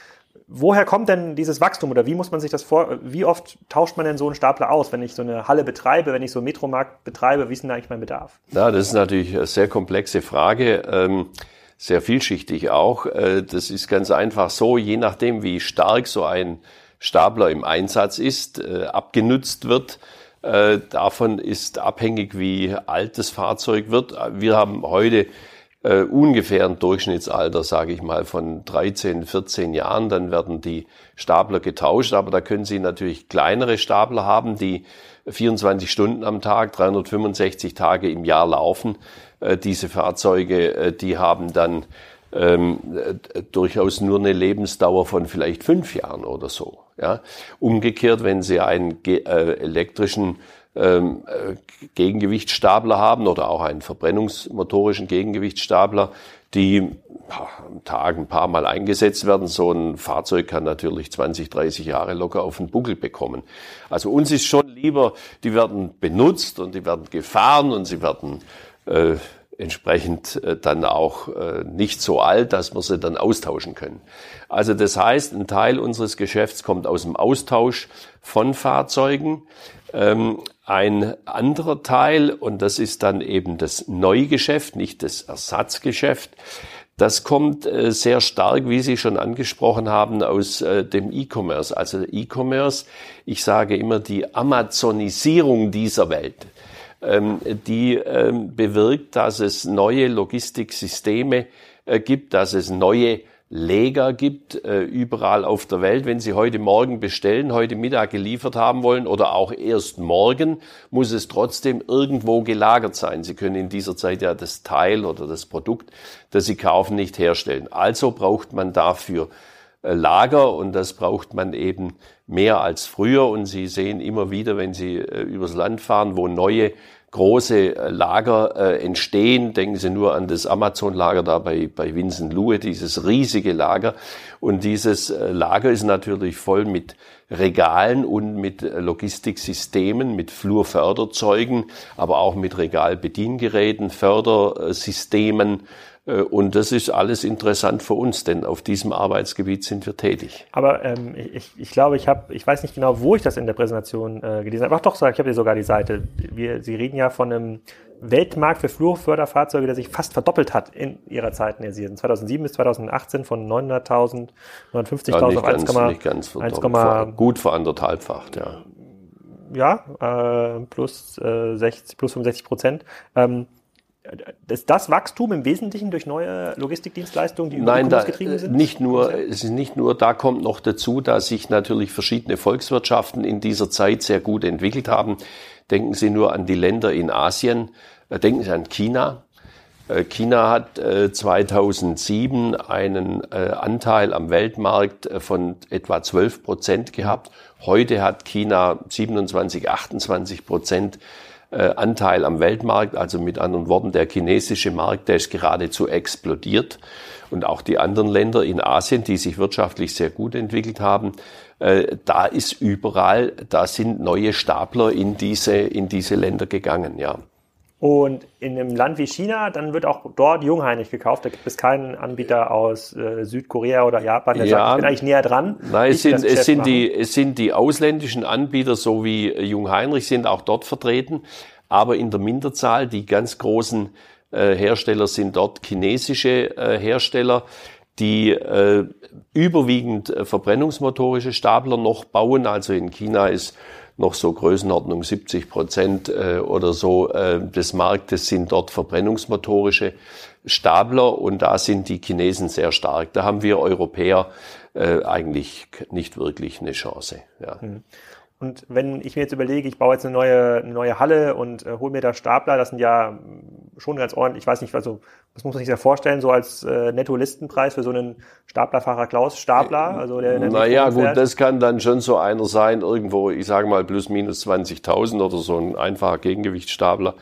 Woher 0.48 0.86
kommt 0.86 1.10
denn 1.10 1.36
dieses 1.36 1.62
Wachstum 1.62 1.92
oder 1.92 2.06
wie 2.06 2.16
muss 2.16 2.32
man 2.32 2.40
sich 2.40 2.52
das 2.52 2.64
vor, 2.64 3.00
wie 3.02 3.24
oft 3.24 3.58
tauscht 3.70 3.98
man 3.98 4.06
denn 4.06 4.18
so 4.18 4.26
einen 4.26 4.36
Stapler 4.36 4.72
aus, 4.72 4.92
wenn 4.92 5.02
ich 5.02 5.16
so 5.16 5.22
eine 5.22 5.48
Halle 5.48 5.64
betreibe, 5.64 6.12
wenn 6.12 6.22
ich 6.22 6.32
so 6.32 6.40
einen 6.40 6.46
Metromarkt 6.46 7.04
betreibe, 7.04 7.50
wie 7.50 7.54
ist 7.54 7.64
denn 7.64 7.72
eigentlich 7.72 7.90
mein 7.90 8.00
Bedarf? 8.00 8.40
Ja, 8.52 8.70
das 8.72 8.88
ist 8.88 8.94
natürlich 8.94 9.36
eine 9.36 9.48
sehr 9.48 9.68
komplexe 9.68 10.22
Frage, 10.22 10.84
ähm, 10.92 11.28
sehr 11.78 12.02
vielschichtig 12.02 12.70
auch. 12.70 13.06
Äh, 13.06 13.44
das 13.44 13.70
ist 13.70 13.88
ganz 13.88 14.12
einfach 14.12 14.50
so, 14.50 14.78
je 14.78 14.98
nachdem, 14.98 15.44
wie 15.44 15.60
stark 15.60 16.08
so 16.08 16.26
ein 16.26 16.60
Stapler 17.00 17.50
im 17.50 17.64
Einsatz 17.64 18.18
ist, 18.18 18.60
äh, 18.60 18.86
abgenutzt 18.86 19.68
wird, 19.68 20.00
äh, 20.44 20.80
davon 20.90 21.40
ist 21.40 21.80
abhängig, 21.80 22.38
wie 22.38 22.76
alt 22.86 23.18
das 23.18 23.30
Fahrzeug 23.30 23.90
wird. 23.90 24.14
Wir 24.34 24.56
haben 24.56 24.84
heute 24.84 25.28
äh, 25.84 26.04
ungefähr 26.04 26.66
ein 26.66 26.80
Durchschnittsalter, 26.80 27.64
sage 27.64 27.94
ich 27.94 28.02
mal, 28.02 28.26
von 28.26 28.64
13, 28.66 29.26
14 29.26 29.74
Jahren. 29.74 30.10
Dann 30.10 30.32
werden 30.32 30.62
die 30.62 30.86
Stapler 31.16 31.60
getauscht, 31.60 32.14
aber 32.14 32.32
da 32.32 32.42
können 32.42 32.66
Sie 32.66 32.80
natürlich 32.80 33.30
kleinere 33.30 33.78
Stapler 33.78 34.26
haben, 34.26 34.58
die 34.58 34.86
24 35.28 35.90
Stunden 35.92 36.24
am 36.24 36.42
Tag, 36.42 36.74
365 36.74 37.74
Tage 37.74 38.10
im 38.10 38.26
Jahr 38.26 38.48
laufen. 38.48 38.98
Äh, 39.40 39.58
diese 39.58 39.90
Fahrzeuge, 39.90 40.76
äh, 40.76 40.92
die 40.94 41.18
haben 41.18 41.54
dann 41.54 41.86
ähm, 42.34 42.80
äh, 42.98 43.44
durchaus 43.52 44.02
nur 44.02 44.20
eine 44.20 44.34
Lebensdauer 44.34 45.06
von 45.06 45.26
vielleicht 45.26 45.64
fünf 45.64 45.96
Jahren 45.96 46.26
oder 46.26 46.50
so. 46.50 46.83
Ja? 47.00 47.22
Umgekehrt, 47.60 48.24
wenn 48.24 48.42
Sie 48.42 48.60
einen 48.60 49.04
äh, 49.06 49.20
elektrischen 49.54 50.38
ähm, 50.76 51.24
äh, 51.28 51.56
Gegengewichtsstapler 51.96 52.98
haben 52.98 53.28
oder 53.28 53.50
auch 53.50 53.62
einen 53.62 53.82
verbrennungsmotorischen 53.82 55.08
Gegengewichtsstapler, 55.08 56.12
die 56.54 56.92
am 57.30 57.84
Tag 57.84 58.18
ein 58.18 58.28
paar 58.28 58.48
Mal 58.48 58.66
eingesetzt 58.66 59.26
werden. 59.26 59.48
So 59.48 59.72
ein 59.72 59.98
Fahrzeug 59.98 60.48
kann 60.48 60.64
natürlich 60.64 61.12
20, 61.12 61.50
30 61.50 61.86
Jahre 61.86 62.14
locker 62.14 62.44
auf 62.44 62.58
den 62.58 62.70
Buckel 62.70 62.96
bekommen. 62.96 63.44
Also 63.90 64.12
uns 64.12 64.32
ist 64.32 64.46
schon 64.46 64.68
lieber, 64.68 65.14
die 65.44 65.54
werden 65.54 65.96
benutzt 66.00 66.60
und 66.60 66.76
die 66.76 66.86
werden 66.86 67.06
gefahren 67.10 67.72
und 67.72 67.86
sie 67.86 68.02
werden 68.02 68.42
äh, 68.86 69.16
entsprechend 69.58 70.44
äh, 70.44 70.58
dann 70.58 70.86
auch 70.86 71.28
äh, 71.28 71.64
nicht 71.64 72.02
so 72.02 72.20
alt, 72.20 72.54
dass 72.54 72.74
wir 72.74 72.82
sie 72.82 72.98
dann 72.98 73.18
austauschen 73.18 73.76
können. 73.76 74.02
Also 74.50 74.74
das 74.74 74.98
heißt, 74.98 75.34
ein 75.34 75.48
Teil 75.48 75.80
unseres 75.80 76.18
Geschäfts 76.18 76.64
kommt 76.64 76.88
aus 76.88 77.04
dem 77.04 77.16
Austausch 77.16 77.88
von 78.22 78.54
Fahrzeugen. 78.54 79.44
Ähm, 79.94 80.40
ein 80.66 81.16
anderer 81.26 81.84
Teil, 81.84 82.32
und 82.32 82.62
das 82.62 82.80
ist 82.80 83.04
dann 83.04 83.22
eben 83.22 83.58
das 83.58 83.88
Neugeschäft, 83.88 84.76
nicht 84.76 85.04
das 85.04 85.24
Ersatzgeschäft, 85.24 86.32
das 86.98 87.24
kommt 87.24 87.66
äh, 87.66 87.92
sehr 87.92 88.22
stark, 88.22 88.70
wie 88.70 88.80
Sie 88.80 88.98
schon 88.98 89.18
angesprochen 89.18 89.90
haben, 89.90 90.22
aus 90.24 90.60
dem 90.60 91.12
E-Commerce. 91.12 91.76
Also 91.76 92.04
E-Commerce, 92.04 92.86
ich 93.26 93.44
sage 93.44 93.76
immer 93.76 94.00
die 94.00 94.34
Amazonisierung 94.36 95.72
dieser 95.72 96.10
Welt. 96.10 96.48
Ähm, 97.06 97.40
die 97.68 97.96
ähm, 97.96 98.56
bewirkt, 98.56 99.16
dass 99.16 99.40
es 99.40 99.66
neue 99.66 100.08
Logistiksysteme 100.08 101.48
äh, 101.86 102.00
gibt, 102.00 102.34
dass 102.34 102.54
es 102.54 102.70
neue 102.70 103.22
Leger 103.50 104.14
gibt, 104.14 104.66
äh, 104.66 104.82
überall 104.82 105.46
auf 105.46 105.68
der 105.68 105.82
Welt. 105.82 106.06
Wenn 106.06 106.20
Sie 106.20 106.34
heute 106.34 106.58
Morgen 106.58 107.00
bestellen, 107.00 107.52
heute 107.52 107.76
Mittag 107.76 108.10
geliefert 108.10 108.56
haben 108.56 108.82
wollen 108.82 109.06
oder 109.06 109.36
auch 109.36 109.52
erst 109.52 110.00
morgen, 110.00 110.58
muss 110.90 111.12
es 111.12 111.28
trotzdem 111.28 111.84
irgendwo 111.88 112.42
gelagert 112.42 112.96
sein. 112.96 113.24
Sie 113.24 113.36
können 113.36 113.56
in 113.56 113.70
dieser 113.70 113.96
Zeit 113.96 114.24
ja 114.24 114.34
das 114.34 114.64
Teil 114.64 115.06
oder 115.06 115.28
das 115.28 115.46
Produkt, 115.46 115.92
das 116.32 116.46
Sie 116.46 116.56
kaufen, 116.56 116.96
nicht 116.96 117.20
herstellen. 117.20 117.68
Also 117.72 118.10
braucht 118.10 118.54
man 118.54 118.74
dafür 118.74 119.30
Lager 119.84 120.54
und 120.56 120.72
das 120.74 120.94
braucht 120.94 121.34
man 121.34 121.54
eben 121.54 121.96
mehr 122.26 122.62
als 122.62 122.86
früher. 122.86 123.28
Und 123.28 123.46
Sie 123.46 123.68
sehen 123.68 124.00
immer 124.00 124.32
wieder, 124.32 124.58
wenn 124.58 124.74
Sie 124.74 124.96
übers 124.96 125.54
Land 125.54 125.82
fahren, 125.82 126.16
wo 126.16 126.28
neue 126.28 126.72
große 127.14 127.76
äh, 127.76 127.90
Lager 127.90 128.56
äh, 128.56 128.84
entstehen. 128.84 129.54
Denken 129.54 129.78
Sie 129.78 129.90
nur 129.90 130.16
an 130.16 130.28
das 130.28 130.46
Amazon-Lager 130.46 131.24
da 131.24 131.40
bei, 131.40 131.70
bei 131.74 131.96
Vincent 131.96 132.34
Lue, 132.34 132.60
dieses 132.60 133.06
riesige 133.06 133.54
Lager. 133.54 133.94
Und 134.40 134.64
dieses 134.64 135.10
äh, 135.10 135.32
Lager 135.32 135.72
ist 135.72 135.84
natürlich 135.84 136.36
voll 136.36 136.66
mit 136.66 136.96
Regalen 137.30 138.04
und 138.04 138.36
mit 138.36 138.64
äh, 138.64 138.80
Logistiksystemen, 138.80 140.16
mit 140.16 140.32
Flurförderzeugen, 140.32 141.66
aber 141.98 142.18
auch 142.18 142.36
mit 142.36 142.58
Regalbediengeräten, 142.58 143.92
Fördersystemen 143.92 145.60
äh, 145.60 145.64
und 146.06 146.56
das 146.56 146.74
ist 146.74 146.90
alles 146.90 147.24
interessant 147.24 147.82
für 147.82 147.94
uns, 147.94 148.26
denn 148.26 148.44
auf 148.44 148.62
diesem 148.62 148.92
Arbeitsgebiet 148.92 149.64
sind 149.64 149.86
wir 149.86 149.96
tätig. 149.96 150.46
Aber 150.52 150.84
ähm, 150.84 151.16
ich, 151.16 151.52
ich 151.58 151.72
glaube, 151.72 151.96
ich 151.96 152.10
habe, 152.10 152.34
ich 152.34 152.46
weiß 152.46 152.62
nicht 152.64 152.76
genau, 152.76 153.00
wo 153.00 153.16
ich 153.16 153.22
das 153.22 153.38
in 153.38 153.46
der 153.46 153.54
Präsentation 153.54 154.22
äh, 154.22 154.44
gelesen 154.44 154.66
habe. 154.66 154.76
Ach 154.76 154.82
doch, 154.82 154.96
ich 154.96 155.02
habe 155.02 155.24
hier 155.24 155.34
sogar 155.34 155.56
die 155.56 155.64
Seite. 155.64 156.04
Wir, 156.18 156.62
Sie 156.62 156.76
reden 156.76 156.98
ja 156.98 157.10
von 157.10 157.32
einem 157.32 157.62
Weltmarkt 158.02 158.60
für 158.60 158.68
Flurförderfahrzeuge, 158.68 159.66
der 159.66 159.76
sich 159.76 159.88
fast 159.88 160.12
verdoppelt 160.12 160.54
hat 160.54 160.76
in 160.76 161.00
ihrer 161.08 161.32
Zeit 161.32 161.60
in 161.60 161.68
Asien. 161.68 161.96
2007 161.96 162.44
bis 162.44 162.54
2018 162.54 163.24
von 163.24 163.48
900.000, 163.48 164.30
950.000 164.74 165.12
ja, 165.12 165.40
auf 165.40 165.44
1, 165.46 165.74
nicht 165.74 166.04
ganz 166.04 166.28
verdoppelt, 166.28 167.16
gut 167.16 167.40
veranderthalbfacht, 167.40 168.36
ja. 168.36 168.64
Ja, 169.54 170.56
äh, 170.58 170.66
plus, 170.66 171.18
äh, 171.20 171.56
60, 171.56 171.96
plus 171.98 172.14
65 172.14 172.44
Prozent. 172.44 172.86
Ähm, 173.16 173.48
ist 174.50 174.70
das 174.70 174.90
Wachstum 174.90 175.32
im 175.32 175.46
Wesentlichen 175.46 175.90
durch 175.90 176.06
neue 176.06 176.54
Logistikdienstleistungen, 176.58 177.50
die 177.50 177.58
Nein, 177.58 177.90
da, 177.90 178.04
getrieben 178.04 178.38
sind? 178.38 178.54
Nicht 178.54 178.80
nur, 178.80 179.14
es 179.14 179.44
ist 179.44 179.52
nicht 179.52 179.78
nur, 179.78 179.96
da 179.96 180.14
kommt 180.14 180.44
noch 180.44 180.60
dazu, 180.60 181.00
dass 181.00 181.28
sich 181.28 181.50
natürlich 181.50 181.92
verschiedene 181.92 182.38
Volkswirtschaften 182.38 183.24
in 183.24 183.40
dieser 183.40 183.70
Zeit 183.70 184.04
sehr 184.04 184.20
gut 184.20 184.44
entwickelt 184.44 184.88
haben. 184.90 185.18
Denken 185.72 185.94
Sie 185.94 186.10
nur 186.10 186.34
an 186.34 186.46
die 186.46 186.56
Länder 186.56 186.92
in 186.92 187.10
Asien, 187.10 187.72
äh, 188.10 188.20
denken 188.20 188.44
Sie 188.44 188.52
an 188.52 188.68
China. 188.68 189.24
Äh, 189.88 190.04
China 190.04 190.50
hat 190.50 190.78
2007 190.78 192.54
äh, 192.54 192.58
einen 192.58 193.32
Anteil 193.32 194.14
am 194.14 194.30
Weltmarkt 194.30 195.10
von 195.20 195.56
etwa 195.70 196.04
12 196.04 196.44
Prozent 196.44 196.94
gehabt. 196.94 197.32
Heute 197.62 198.02
hat 198.02 198.26
China 198.26 198.80
27, 198.90 199.70
28 199.70 200.46
Prozent 200.46 201.00
Anteil 201.60 202.26
am 202.26 202.40
Weltmarkt. 202.40 202.96
Also 202.96 203.20
mit 203.20 203.40
anderen 203.40 203.68
Worten, 203.68 203.92
der 203.92 204.08
chinesische 204.10 204.72
Markt, 204.72 205.08
der 205.08 205.18
ist 205.18 205.32
geradezu 205.32 205.88
explodiert. 205.88 206.80
Und 207.32 207.46
auch 207.46 207.62
die 207.62 207.80
anderen 207.80 208.08
Länder 208.08 208.44
in 208.44 208.62
Asien, 208.62 209.04
die 209.04 209.18
sich 209.18 209.38
wirtschaftlich 209.38 209.96
sehr 209.96 210.10
gut 210.10 210.36
entwickelt 210.36 210.80
haben, 210.80 211.14
äh, 211.60 211.98
da 212.06 212.26
ist 212.26 212.62
überall, 212.62 213.34
da 213.50 213.68
sind 213.68 214.00
neue 214.00 214.34
Stapler 214.34 214.92
in 214.92 215.18
diese, 215.18 215.56
in 215.56 215.90
diese 215.90 216.16
Länder 216.16 216.46
gegangen, 216.46 217.00
ja. 217.00 217.20
Und 217.84 218.26
in 218.40 218.58
einem 218.58 218.74
Land 218.74 218.98
wie 218.98 219.06
China, 219.06 219.50
dann 219.50 219.74
wird 219.74 219.86
auch 219.86 220.06
dort 220.16 220.42
Jungheinrich 220.42 220.90
gekauft. 220.90 221.26
Da 221.26 221.30
gibt 221.30 221.46
es 221.46 221.58
keinen 221.58 221.96
Anbieter 221.96 222.50
aus 222.50 222.96
äh, 222.96 223.26
Südkorea 223.26 223.84
oder 223.84 224.02
Japan, 224.02 224.38
der 224.38 224.46
ja, 224.46 224.58
sagt, 224.58 224.70
ich 224.70 224.76
bin 224.78 224.86
eigentlich 224.86 225.04
näher 225.04 225.22
dran. 225.22 225.58
Nein, 225.70 225.92
es 225.92 226.02
sind, 226.02 226.24
es, 226.24 226.46
sind 226.46 226.66
die, 226.66 226.90
es 226.90 227.14
sind 227.14 227.38
die 227.38 227.52
ausländischen 227.52 228.24
Anbieter, 228.24 228.78
so 228.78 229.04
wie 229.04 229.38
Jungheinrich, 229.38 230.08
sind 230.08 230.28
auch 230.28 230.40
dort 230.40 230.64
vertreten. 230.64 231.24
Aber 231.68 231.98
in 231.98 232.10
der 232.10 232.22
Minderzahl, 232.22 232.88
die 232.88 233.06
ganz 233.06 233.38
großen 233.38 233.90
äh, 234.32 234.56
Hersteller 234.56 235.08
sind 235.08 235.36
dort 235.36 235.60
chinesische 235.66 236.56
äh, 236.56 236.80
Hersteller, 236.80 237.44
die 238.00 238.32
äh, 238.32 238.86
überwiegend 239.34 240.10
äh, 240.10 240.24
verbrennungsmotorische 240.24 241.34
Stapler 241.34 241.76
noch 241.76 242.06
bauen. 242.06 242.48
Also 242.48 242.72
in 242.72 242.92
China 242.92 243.28
ist 243.28 243.58
noch 243.98 244.14
so 244.14 244.34
Größenordnung 244.34 245.04
70 245.04 245.50
Prozent 245.50 246.10
äh, 246.10 246.40
oder 246.40 246.74
so 246.74 247.12
äh, 247.12 247.40
des 247.40 247.74
Marktes 247.74 248.28
sind 248.28 248.52
dort 248.52 248.72
verbrennungsmotorische 248.72 249.94
Stapler 250.46 251.20
und 251.20 251.42
da 251.42 251.58
sind 251.58 251.90
die 251.90 252.02
Chinesen 252.04 252.50
sehr 252.50 252.72
stark. 252.72 253.14
Da 253.14 253.24
haben 253.24 253.44
wir 253.44 253.60
Europäer 253.60 254.28
äh, 254.74 255.04
eigentlich 255.04 255.68
nicht 255.92 256.18
wirklich 256.18 256.60
eine 256.60 256.72
Chance. 256.72 257.22
Ja. 257.40 257.60
Mhm. 257.62 257.84
Und 258.40 258.66
wenn 258.68 259.00
ich 259.00 259.16
mir 259.16 259.22
jetzt 259.22 259.32
überlege, 259.32 259.70
ich 259.70 259.78
baue 259.78 259.94
jetzt 259.94 260.06
eine 260.06 260.12
neue, 260.12 260.58
eine 260.58 260.74
neue 260.74 261.00
Halle 261.00 261.36
und 261.36 261.66
äh, 261.66 261.78
hole 261.80 261.94
mir 261.94 262.02
da 262.02 262.14
Stapler, 262.14 262.58
das 262.58 262.70
sind 262.70 262.80
ja 262.80 263.18
schon 263.78 263.96
ganz 263.96 264.14
ordentlich, 264.14 264.44
ich 264.44 264.48
weiß 264.48 264.62
nicht, 264.62 264.74
also 264.76 265.02
was 265.34 265.44
muss 265.44 265.54
man 265.54 265.60
sich 265.60 265.70
da 265.70 265.78
vorstellen, 265.78 266.22
so 266.22 266.32
als 266.32 266.64
äh, 266.64 266.92
Netto-Listenpreis 266.92 267.74
für 267.74 267.84
so 267.84 267.90
einen 267.90 268.18
Staplerfahrer 268.46 269.08
Klaus 269.08 269.38
Stapler? 269.38 269.98
Also 269.98 270.22
der, 270.22 270.40
der 270.40 270.50
naja, 270.50 270.90
gut, 270.90 271.16
das 271.16 271.36
kann 271.36 271.60
dann 271.60 271.80
schon 271.80 272.02
so 272.02 272.18
einer 272.18 272.46
sein, 272.46 272.82
irgendwo, 272.82 273.30
ich 273.30 273.46
sage 273.46 273.68
mal, 273.68 273.84
plus 273.84 274.10
minus 274.10 274.46
20.000 274.46 275.22
oder 275.22 275.38
so 275.38 275.58
ein 275.58 275.76
einfacher 275.76 276.18
Gegengewichtsstapler. 276.18 277.16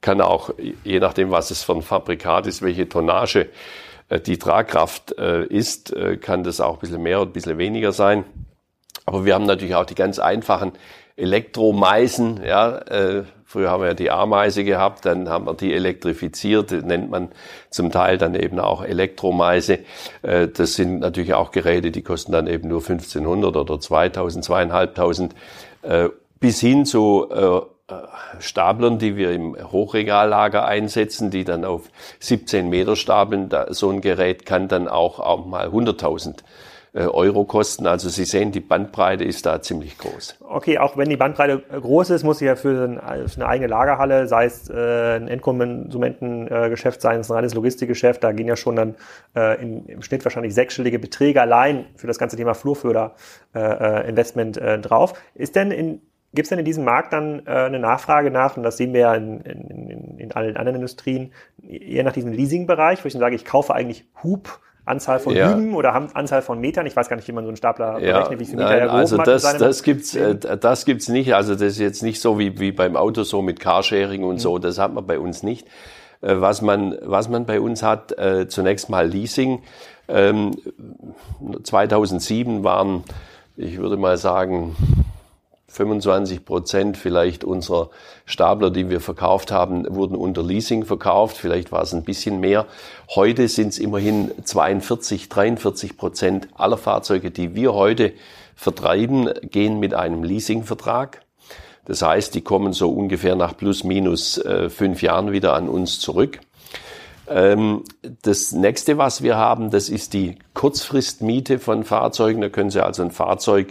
Kann 0.00 0.20
auch, 0.20 0.50
je 0.84 1.00
nachdem, 1.00 1.30
was 1.30 1.50
es 1.50 1.62
für 1.62 1.74
ein 1.74 1.82
Fabrikat 1.82 2.46
ist, 2.46 2.62
welche 2.62 2.88
Tonnage 2.88 3.48
äh, 4.08 4.20
die 4.20 4.38
Tragkraft 4.38 5.18
äh, 5.18 5.44
ist, 5.44 5.92
äh, 5.94 6.16
kann 6.16 6.42
das 6.42 6.60
auch 6.60 6.74
ein 6.74 6.80
bisschen 6.80 7.02
mehr 7.02 7.20
oder 7.20 7.30
ein 7.30 7.32
bisschen 7.32 7.58
weniger 7.58 7.92
sein. 7.92 8.24
Aber 9.06 9.24
wir 9.24 9.34
haben 9.34 9.46
natürlich 9.46 9.74
auch 9.74 9.86
die 9.86 9.94
ganz 9.94 10.18
einfachen 10.18 10.72
Elektromeisen. 11.16 12.42
Ja, 12.44 12.78
äh, 12.78 13.24
früher 13.50 13.68
haben 13.68 13.80
wir 13.80 13.88
ja 13.88 13.94
die 13.94 14.12
Ameise 14.12 14.62
gehabt, 14.62 15.04
dann 15.04 15.28
haben 15.28 15.46
wir 15.46 15.54
die 15.54 15.74
elektrifiziert, 15.74 16.70
nennt 16.70 17.10
man 17.10 17.30
zum 17.68 17.90
Teil 17.90 18.16
dann 18.16 18.36
eben 18.36 18.60
auch 18.60 18.84
Elektromeise. 18.84 19.80
Äh, 20.22 20.46
das 20.46 20.74
sind 20.74 21.00
natürlich 21.00 21.34
auch 21.34 21.50
Geräte, 21.50 21.90
die 21.90 22.02
kosten 22.02 22.30
dann 22.30 22.46
eben 22.46 22.68
nur 22.68 22.78
1500 22.78 23.56
oder 23.56 23.80
2000, 23.80 24.44
2500, 24.44 25.34
äh, 25.82 26.10
bis 26.38 26.60
hin 26.60 26.86
zu 26.86 27.28
äh, 27.28 27.60
Staplern, 28.38 29.00
die 29.00 29.16
wir 29.16 29.32
im 29.32 29.56
Hochregallager 29.72 30.64
einsetzen, 30.64 31.32
die 31.32 31.42
dann 31.42 31.64
auf 31.64 31.90
17 32.20 32.68
Meter 32.68 32.94
stapeln. 32.94 33.50
So 33.70 33.90
ein 33.90 34.00
Gerät 34.00 34.46
kann 34.46 34.68
dann 34.68 34.86
auch, 34.86 35.18
auch 35.18 35.44
mal 35.44 35.66
100.000 35.66 36.28
äh, 36.28 36.42
Euro 36.94 37.44
kosten. 37.44 37.86
Also 37.86 38.08
Sie 38.08 38.24
sehen, 38.24 38.50
die 38.52 38.60
Bandbreite 38.60 39.24
ist 39.24 39.44
da 39.46 39.62
ziemlich 39.62 39.98
groß. 39.98 40.36
Okay, 40.40 40.78
auch 40.78 40.96
wenn 40.96 41.08
die 41.08 41.16
Bandbreite 41.16 41.62
äh, 41.70 41.80
groß 41.80 42.10
ist, 42.10 42.24
muss 42.24 42.38
sie 42.38 42.46
ja 42.46 42.56
für 42.56 42.98
eine 43.00 43.46
eigene 43.46 43.68
Lagerhalle, 43.68 44.26
sei 44.26 44.46
es 44.46 44.68
äh, 44.68 45.14
ein 45.16 45.28
Endkonsumentengeschäft, 45.28 47.00
sei 47.00 47.14
es 47.16 47.30
ein 47.30 47.34
reines 47.34 47.54
Logistikgeschäft, 47.54 48.24
da 48.24 48.32
gehen 48.32 48.48
ja 48.48 48.56
schon 48.56 48.74
dann 48.76 48.96
im 49.34 50.02
Schnitt 50.02 50.24
wahrscheinlich 50.24 50.54
sechsstellige 50.54 50.98
Beträge 50.98 51.40
allein 51.40 51.86
für 51.94 52.08
das 52.08 52.18
ganze 52.18 52.36
Thema 52.36 52.54
Flurförder-Investment 52.54 54.60
drauf. 54.82 55.14
Ist 55.34 55.56
denn 55.56 55.70
in 55.70 56.00
Gibt 56.32 56.44
es 56.44 56.50
denn 56.50 56.60
in 56.60 56.64
diesem 56.64 56.84
Markt 56.84 57.12
dann 57.12 57.44
äh, 57.46 57.50
eine 57.50 57.80
Nachfrage 57.80 58.30
nach, 58.30 58.56
und 58.56 58.62
das 58.62 58.76
sehen 58.76 58.92
wir 58.92 59.00
ja 59.00 59.14
in, 59.14 59.40
in, 59.40 60.18
in 60.18 60.32
allen 60.32 60.56
anderen 60.56 60.76
Industrien, 60.76 61.32
eher 61.60 62.04
nach 62.04 62.12
diesem 62.12 62.32
Leasing-Bereich, 62.32 63.02
wo 63.02 63.08
ich 63.08 63.14
dann 63.14 63.20
sage, 63.20 63.34
ich 63.34 63.44
kaufe 63.44 63.74
eigentlich 63.74 64.04
Hub, 64.22 64.60
Anzahl 64.90 65.20
von 65.20 65.34
ja. 65.34 65.54
Hüben 65.54 65.74
oder 65.74 65.94
Anzahl 66.14 66.42
von 66.42 66.60
Metern. 66.60 66.86
Ich 66.86 66.96
weiß 66.96 67.08
gar 67.08 67.16
nicht, 67.16 67.28
wie 67.28 67.32
man 67.32 67.44
so 67.44 67.48
einen 67.48 67.56
Stapler 67.56 67.98
ja. 68.00 68.14
berechnet, 68.14 68.40
wie 68.40 68.44
viele 68.44 68.58
Meter 68.58 68.70
Nein, 68.70 68.80
er 68.80 68.92
Also 68.92 69.16
das, 69.16 69.42
das 69.56 69.82
gibt's, 69.82 70.14
äh, 70.14 70.36
das 70.36 70.84
gibt's 70.84 71.08
nicht. 71.08 71.34
Also 71.34 71.54
das 71.54 71.62
ist 71.62 71.78
jetzt 71.78 72.02
nicht 72.02 72.20
so 72.20 72.38
wie, 72.38 72.58
wie 72.58 72.72
beim 72.72 72.96
Auto 72.96 73.22
so 73.22 73.40
mit 73.40 73.60
Carsharing 73.60 74.24
und 74.24 74.34
mhm. 74.34 74.38
so. 74.38 74.58
Das 74.58 74.78
hat 74.78 74.92
man 74.92 75.06
bei 75.06 75.18
uns 75.18 75.42
nicht. 75.42 75.66
Äh, 76.20 76.40
was 76.40 76.60
man, 76.60 76.98
was 77.02 77.28
man 77.28 77.46
bei 77.46 77.60
uns 77.60 77.82
hat, 77.82 78.18
äh, 78.18 78.48
zunächst 78.48 78.90
mal 78.90 79.06
Leasing. 79.06 79.62
Ähm, 80.08 80.52
2007 81.62 82.64
waren, 82.64 83.04
ich 83.56 83.78
würde 83.78 83.96
mal 83.96 84.16
sagen, 84.18 84.76
25 85.70 86.44
Prozent 86.44 86.96
vielleicht 86.96 87.44
unserer 87.44 87.90
Stapler, 88.26 88.70
die 88.70 88.90
wir 88.90 89.00
verkauft 89.00 89.52
haben, 89.52 89.86
wurden 89.94 90.16
unter 90.16 90.42
Leasing 90.42 90.84
verkauft. 90.84 91.36
Vielleicht 91.36 91.70
war 91.70 91.82
es 91.82 91.94
ein 91.94 92.02
bisschen 92.02 92.40
mehr. 92.40 92.66
Heute 93.14 93.46
sind 93.46 93.68
es 93.68 93.78
immerhin 93.78 94.32
42, 94.42 95.28
43 95.28 95.96
Prozent 95.96 96.48
aller 96.54 96.76
Fahrzeuge, 96.76 97.30
die 97.30 97.54
wir 97.54 97.72
heute 97.72 98.12
vertreiben, 98.56 99.30
gehen 99.42 99.78
mit 99.78 99.94
einem 99.94 100.24
Leasingvertrag. 100.24 101.22
Das 101.84 102.02
heißt, 102.02 102.34
die 102.34 102.42
kommen 102.42 102.72
so 102.72 102.90
ungefähr 102.90 103.36
nach 103.36 103.56
plus 103.56 103.84
minus 103.84 104.38
äh, 104.38 104.68
fünf 104.70 105.02
Jahren 105.02 105.32
wieder 105.32 105.54
an 105.54 105.68
uns 105.68 106.00
zurück. 106.00 106.40
Ähm, 107.28 107.84
das 108.22 108.50
nächste, 108.52 108.98
was 108.98 109.22
wir 109.22 109.36
haben, 109.36 109.70
das 109.70 109.88
ist 109.88 110.14
die 110.14 110.36
Kurzfristmiete 110.52 111.60
von 111.60 111.84
Fahrzeugen. 111.84 112.40
Da 112.40 112.48
können 112.48 112.70
Sie 112.70 112.84
also 112.84 113.02
ein 113.02 113.12
Fahrzeug 113.12 113.68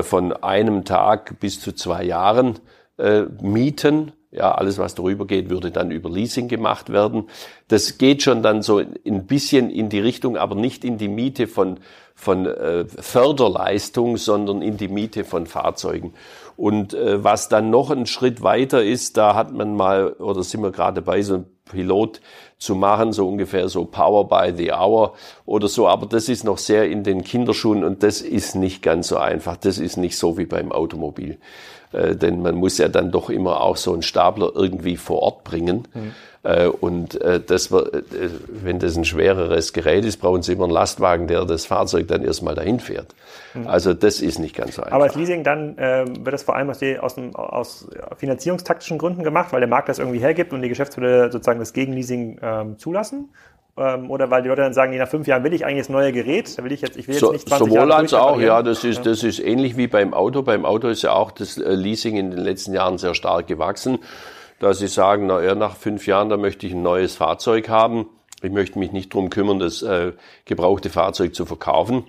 von 0.00 0.32
einem 0.32 0.84
Tag 0.84 1.38
bis 1.40 1.60
zu 1.60 1.72
zwei 1.72 2.04
Jahren 2.04 2.58
äh, 2.98 3.22
mieten. 3.40 4.12
Ja, 4.30 4.54
alles, 4.54 4.78
was 4.78 4.94
darüber 4.94 5.26
geht, 5.26 5.50
würde 5.50 5.70
dann 5.70 5.90
über 5.90 6.08
Leasing 6.08 6.48
gemacht 6.48 6.90
werden. 6.90 7.28
Das 7.68 7.98
geht 7.98 8.22
schon 8.22 8.42
dann 8.42 8.62
so 8.62 8.78
ein 8.78 9.26
bisschen 9.26 9.68
in 9.68 9.90
die 9.90 10.00
Richtung, 10.00 10.38
aber 10.38 10.54
nicht 10.54 10.84
in 10.86 10.96
die 10.96 11.08
Miete 11.08 11.46
von, 11.46 11.80
von 12.14 12.46
äh, 12.46 12.86
Förderleistung, 12.86 14.16
sondern 14.16 14.62
in 14.62 14.78
die 14.78 14.88
Miete 14.88 15.24
von 15.24 15.46
Fahrzeugen. 15.46 16.14
Und 16.56 16.94
äh, 16.94 17.22
was 17.22 17.48
dann 17.48 17.70
noch 17.70 17.90
ein 17.90 18.06
Schritt 18.06 18.42
weiter 18.42 18.82
ist, 18.82 19.16
da 19.16 19.34
hat 19.34 19.52
man 19.52 19.74
mal, 19.74 20.12
oder 20.12 20.42
sind 20.42 20.62
wir 20.62 20.70
gerade 20.70 21.02
bei 21.02 21.22
so 21.22 21.34
einem 21.34 21.46
Pilot 21.70 22.20
zu 22.58 22.74
machen, 22.74 23.12
so 23.12 23.26
ungefähr 23.28 23.68
so 23.68 23.84
Power 23.84 24.28
by 24.28 24.52
the 24.56 24.72
Hour 24.72 25.14
oder 25.46 25.68
so. 25.68 25.88
Aber 25.88 26.06
das 26.06 26.28
ist 26.28 26.44
noch 26.44 26.58
sehr 26.58 26.88
in 26.88 27.02
den 27.02 27.24
Kinderschuhen 27.24 27.82
und 27.82 28.02
das 28.02 28.20
ist 28.20 28.54
nicht 28.54 28.82
ganz 28.82 29.08
so 29.08 29.16
einfach. 29.16 29.56
Das 29.56 29.78
ist 29.78 29.96
nicht 29.96 30.16
so 30.16 30.38
wie 30.38 30.46
beim 30.46 30.70
Automobil. 30.70 31.38
Äh, 31.92 32.16
denn 32.16 32.42
man 32.42 32.54
muss 32.54 32.78
ja 32.78 32.88
dann 32.88 33.10
doch 33.10 33.30
immer 33.30 33.60
auch 33.60 33.76
so 33.76 33.92
einen 33.92 34.02
Stapler 34.02 34.52
irgendwie 34.54 34.96
vor 34.96 35.20
Ort 35.22 35.44
bringen. 35.44 35.88
Mhm. 35.94 36.12
Äh, 36.44 36.66
und 36.66 37.20
äh, 37.20 37.40
das, 37.40 37.70
äh, 37.70 38.02
wenn 38.48 38.80
das 38.80 38.96
ein 38.96 39.04
schwereres 39.04 39.72
Gerät 39.72 40.04
ist, 40.04 40.16
brauchen 40.16 40.42
Sie 40.42 40.52
immer 40.52 40.64
einen 40.64 40.72
Lastwagen, 40.72 41.28
der 41.28 41.44
das 41.44 41.66
Fahrzeug 41.66 42.08
dann 42.08 42.24
erstmal 42.24 42.54
dahin 42.54 42.80
fährt. 42.80 43.14
Mhm. 43.54 43.68
Also 43.68 43.94
das 43.94 44.20
ist 44.20 44.40
nicht 44.40 44.56
ganz 44.56 44.74
so 44.74 44.82
einfach. 44.82 44.94
Aber 44.94 45.04
als 45.04 45.14
Leasing 45.14 45.44
dann 45.44 45.78
äh, 45.78 46.04
wird 46.06 46.32
das 46.32 46.42
vor 46.42 46.56
allem 46.56 46.68
aus, 46.70 46.78
die, 46.78 46.98
aus, 46.98 47.14
dem, 47.14 47.36
aus 47.36 47.88
finanzierungstaktischen 48.16 48.98
Gründen 48.98 49.22
gemacht, 49.22 49.52
weil 49.52 49.60
der 49.60 49.68
Markt 49.68 49.88
das 49.88 50.00
irgendwie 50.00 50.18
hergibt 50.18 50.52
und 50.52 50.62
die 50.62 50.68
Geschäftsführer 50.68 51.30
sozusagen 51.30 51.60
das 51.60 51.72
Gegenleasing 51.72 52.40
ähm, 52.42 52.78
zulassen? 52.78 53.28
Ähm, 53.76 54.10
oder 54.10 54.28
weil 54.30 54.42
die 54.42 54.48
Leute 54.48 54.62
dann 54.62 54.74
sagen, 54.74 54.96
nach 54.98 55.08
fünf 55.08 55.28
Jahren 55.28 55.44
will 55.44 55.52
ich 55.54 55.64
eigentlich 55.64 55.86
das 55.86 55.88
neue 55.88 56.12
Gerät, 56.12 56.58
da 56.58 56.64
will 56.64 56.72
ich 56.72 56.82
jetzt, 56.82 56.96
ich 56.96 57.06
will 57.06 57.14
jetzt 57.14 57.20
so, 57.20 57.32
nicht 57.32 57.48
20 57.48 57.72
Sowohl 57.72 57.92
als 57.92 58.12
auch, 58.12 58.40
ja, 58.40 58.62
das 58.62 58.82
ist, 58.82 59.06
das 59.06 59.22
ist 59.22 59.38
ähnlich 59.38 59.76
wie 59.76 59.86
beim 59.86 60.12
Auto. 60.12 60.42
Beim 60.42 60.64
Auto 60.64 60.88
ist 60.88 61.02
ja 61.02 61.12
auch 61.12 61.30
das 61.30 61.56
Leasing 61.56 62.16
in 62.16 62.32
den 62.32 62.40
letzten 62.40 62.74
Jahren 62.74 62.98
sehr 62.98 63.14
stark 63.14 63.46
gewachsen 63.46 64.00
dass 64.62 64.78
sie 64.78 64.86
sagen, 64.86 65.26
na 65.26 65.42
ja, 65.42 65.56
nach 65.56 65.74
fünf 65.74 66.06
Jahren, 66.06 66.28
da 66.28 66.36
möchte 66.36 66.66
ich 66.68 66.72
ein 66.72 66.82
neues 66.82 67.16
Fahrzeug 67.16 67.68
haben. 67.68 68.06
Ich 68.42 68.52
möchte 68.52 68.78
mich 68.78 68.92
nicht 68.92 69.12
drum 69.12 69.28
kümmern, 69.28 69.58
das 69.58 69.82
äh, 69.82 70.12
gebrauchte 70.44 70.88
Fahrzeug 70.88 71.34
zu 71.34 71.46
verkaufen. 71.46 72.04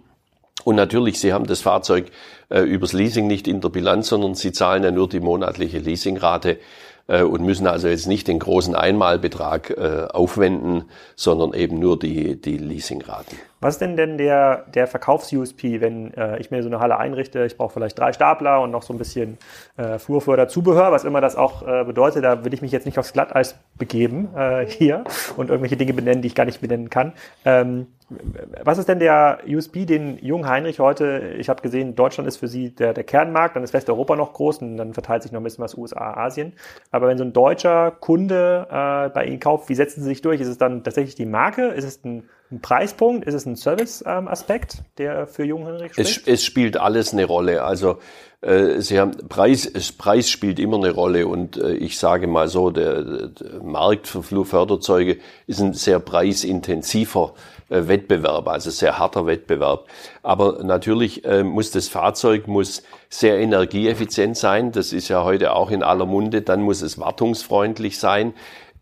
Und 0.63 0.75
natürlich, 0.75 1.19
Sie 1.19 1.33
haben 1.33 1.47
das 1.47 1.61
Fahrzeug 1.61 2.11
äh, 2.49 2.61
übers 2.61 2.93
Leasing 2.93 3.25
nicht 3.25 3.47
in 3.47 3.59
der 3.59 3.69
Bilanz, 3.69 4.09
sondern 4.09 4.35
Sie 4.35 4.51
zahlen 4.51 4.83
ja 4.83 4.91
nur 4.91 5.09
die 5.09 5.19
monatliche 5.19 5.79
Leasingrate 5.79 6.59
äh, 7.07 7.23
und 7.23 7.43
müssen 7.43 7.65
also 7.65 7.87
jetzt 7.87 8.05
nicht 8.05 8.27
den 8.27 8.37
großen 8.37 8.75
Einmalbetrag 8.75 9.71
äh, 9.71 10.07
aufwenden, 10.13 10.85
sondern 11.15 11.53
eben 11.53 11.79
nur 11.79 11.97
die, 11.97 12.39
die 12.39 12.57
Leasingraten. 12.57 13.35
Was 13.63 13.75
ist 13.75 13.79
denn 13.79 13.95
denn 13.95 14.17
der, 14.17 14.65
der 14.73 14.87
Verkaufs-USP, 14.87 15.79
wenn 15.79 16.13
äh, 16.15 16.37
ich 16.39 16.51
mir 16.51 16.61
so 16.61 16.67
eine 16.67 16.81
Halle 16.81 16.97
einrichte? 16.97 17.45
Ich 17.45 17.55
brauche 17.55 17.71
vielleicht 17.71 17.97
drei 17.97 18.11
Stapler 18.11 18.59
und 18.59 18.71
noch 18.71 18.83
so 18.83 18.93
ein 18.93 18.97
bisschen 18.97 19.37
äh, 19.77 19.99
Flurförderzubehör, 19.99 20.91
was 20.91 21.05
immer 21.05 21.21
das 21.21 21.37
auch 21.37 21.65
äh, 21.65 21.85
bedeutet. 21.85 22.25
Da 22.25 22.43
will 22.43 22.53
ich 22.53 22.61
mich 22.61 22.73
jetzt 22.73 22.85
nicht 22.85 22.99
aufs 22.99 23.13
Glatteis 23.13 23.57
begeben 23.77 24.35
äh, 24.35 24.65
hier 24.65 25.05
und 25.37 25.49
irgendwelche 25.49 25.77
Dinge 25.77 25.93
benennen, 25.93 26.21
die 26.21 26.27
ich 26.27 26.35
gar 26.35 26.43
nicht 26.43 26.59
benennen 26.59 26.89
kann. 26.89 27.13
Ähm, 27.45 27.87
was 28.63 28.77
ist 28.77 28.89
denn 28.89 28.99
der 28.99 29.39
USB, 29.47 29.85
den 29.85 30.17
jungen 30.19 30.47
Heinrich 30.47 30.79
heute, 30.79 31.35
ich 31.37 31.49
habe 31.49 31.61
gesehen, 31.61 31.95
Deutschland 31.95 32.27
ist 32.27 32.37
für 32.37 32.47
Sie 32.47 32.69
der, 32.69 32.93
der 32.93 33.03
Kernmarkt, 33.03 33.55
dann 33.55 33.63
ist 33.63 33.73
Westeuropa 33.73 34.15
noch 34.15 34.33
groß 34.33 34.57
und 34.57 34.77
dann 34.77 34.93
verteilt 34.93 35.23
sich 35.23 35.31
noch 35.31 35.39
ein 35.39 35.43
bisschen 35.43 35.63
was 35.63 35.75
USA, 35.75 36.13
Asien. 36.13 36.53
Aber 36.91 37.07
wenn 37.07 37.17
so 37.17 37.23
ein 37.23 37.33
deutscher 37.33 37.91
Kunde 37.91 38.67
äh, 38.69 39.09
bei 39.09 39.25
Ihnen 39.25 39.39
kauft, 39.39 39.69
wie 39.69 39.75
setzen 39.75 40.01
Sie 40.01 40.09
sich 40.09 40.21
durch? 40.21 40.41
Ist 40.41 40.49
es 40.49 40.57
dann 40.57 40.83
tatsächlich 40.83 41.15
die 41.15 41.25
Marke? 41.25 41.67
Ist 41.67 41.85
es 41.85 42.03
ein, 42.03 42.29
ein 42.53 42.61
Preispunkt? 42.61 43.25
Ist 43.25 43.33
es 43.33 43.45
ein 43.45 43.55
Service-Aspekt, 43.55 44.75
ähm, 44.77 44.85
der 44.97 45.27
für 45.27 45.43
jungen 45.43 45.67
Heinrich 45.67 45.93
spricht? 45.93 46.27
Es, 46.27 46.27
es 46.27 46.43
spielt 46.43 46.77
alles 46.77 47.13
eine 47.13 47.25
Rolle. 47.25 47.63
Also 47.63 47.99
äh, 48.41 48.81
Sie 48.81 48.99
haben 48.99 49.11
Preis, 49.29 49.71
Preis 49.97 50.29
spielt 50.29 50.59
immer 50.59 50.77
eine 50.77 50.91
Rolle 50.91 51.27
und 51.27 51.57
äh, 51.57 51.73
ich 51.73 51.97
sage 51.97 52.27
mal 52.27 52.47
so, 52.47 52.69
der, 52.69 53.01
der 53.03 53.63
Markt 53.63 54.07
für 54.07 54.21
Flugförderzeuge 54.21 55.17
ist 55.47 55.61
ein 55.61 55.73
sehr 55.73 55.99
preisintensiver 55.99 57.33
äh, 57.69 57.87
Wettbewerb, 57.87 58.47
also 58.47 58.69
sehr 58.69 58.99
harter 58.99 59.25
Wettbewerb. 59.25 59.87
Aber 60.21 60.63
natürlich 60.63 61.23
äh, 61.25 61.43
muss 61.43 61.71
das 61.71 61.87
Fahrzeug 61.87 62.47
muss 62.47 62.83
sehr 63.09 63.39
energieeffizient 63.39 64.37
sein. 64.37 64.71
Das 64.71 64.91
ist 64.91 65.07
ja 65.07 65.23
heute 65.23 65.53
auch 65.53 65.71
in 65.71 65.81
aller 65.81 66.05
Munde. 66.05 66.41
Dann 66.41 66.61
muss 66.61 66.81
es 66.81 66.99
wartungsfreundlich 66.99 67.97
sein. 67.97 68.33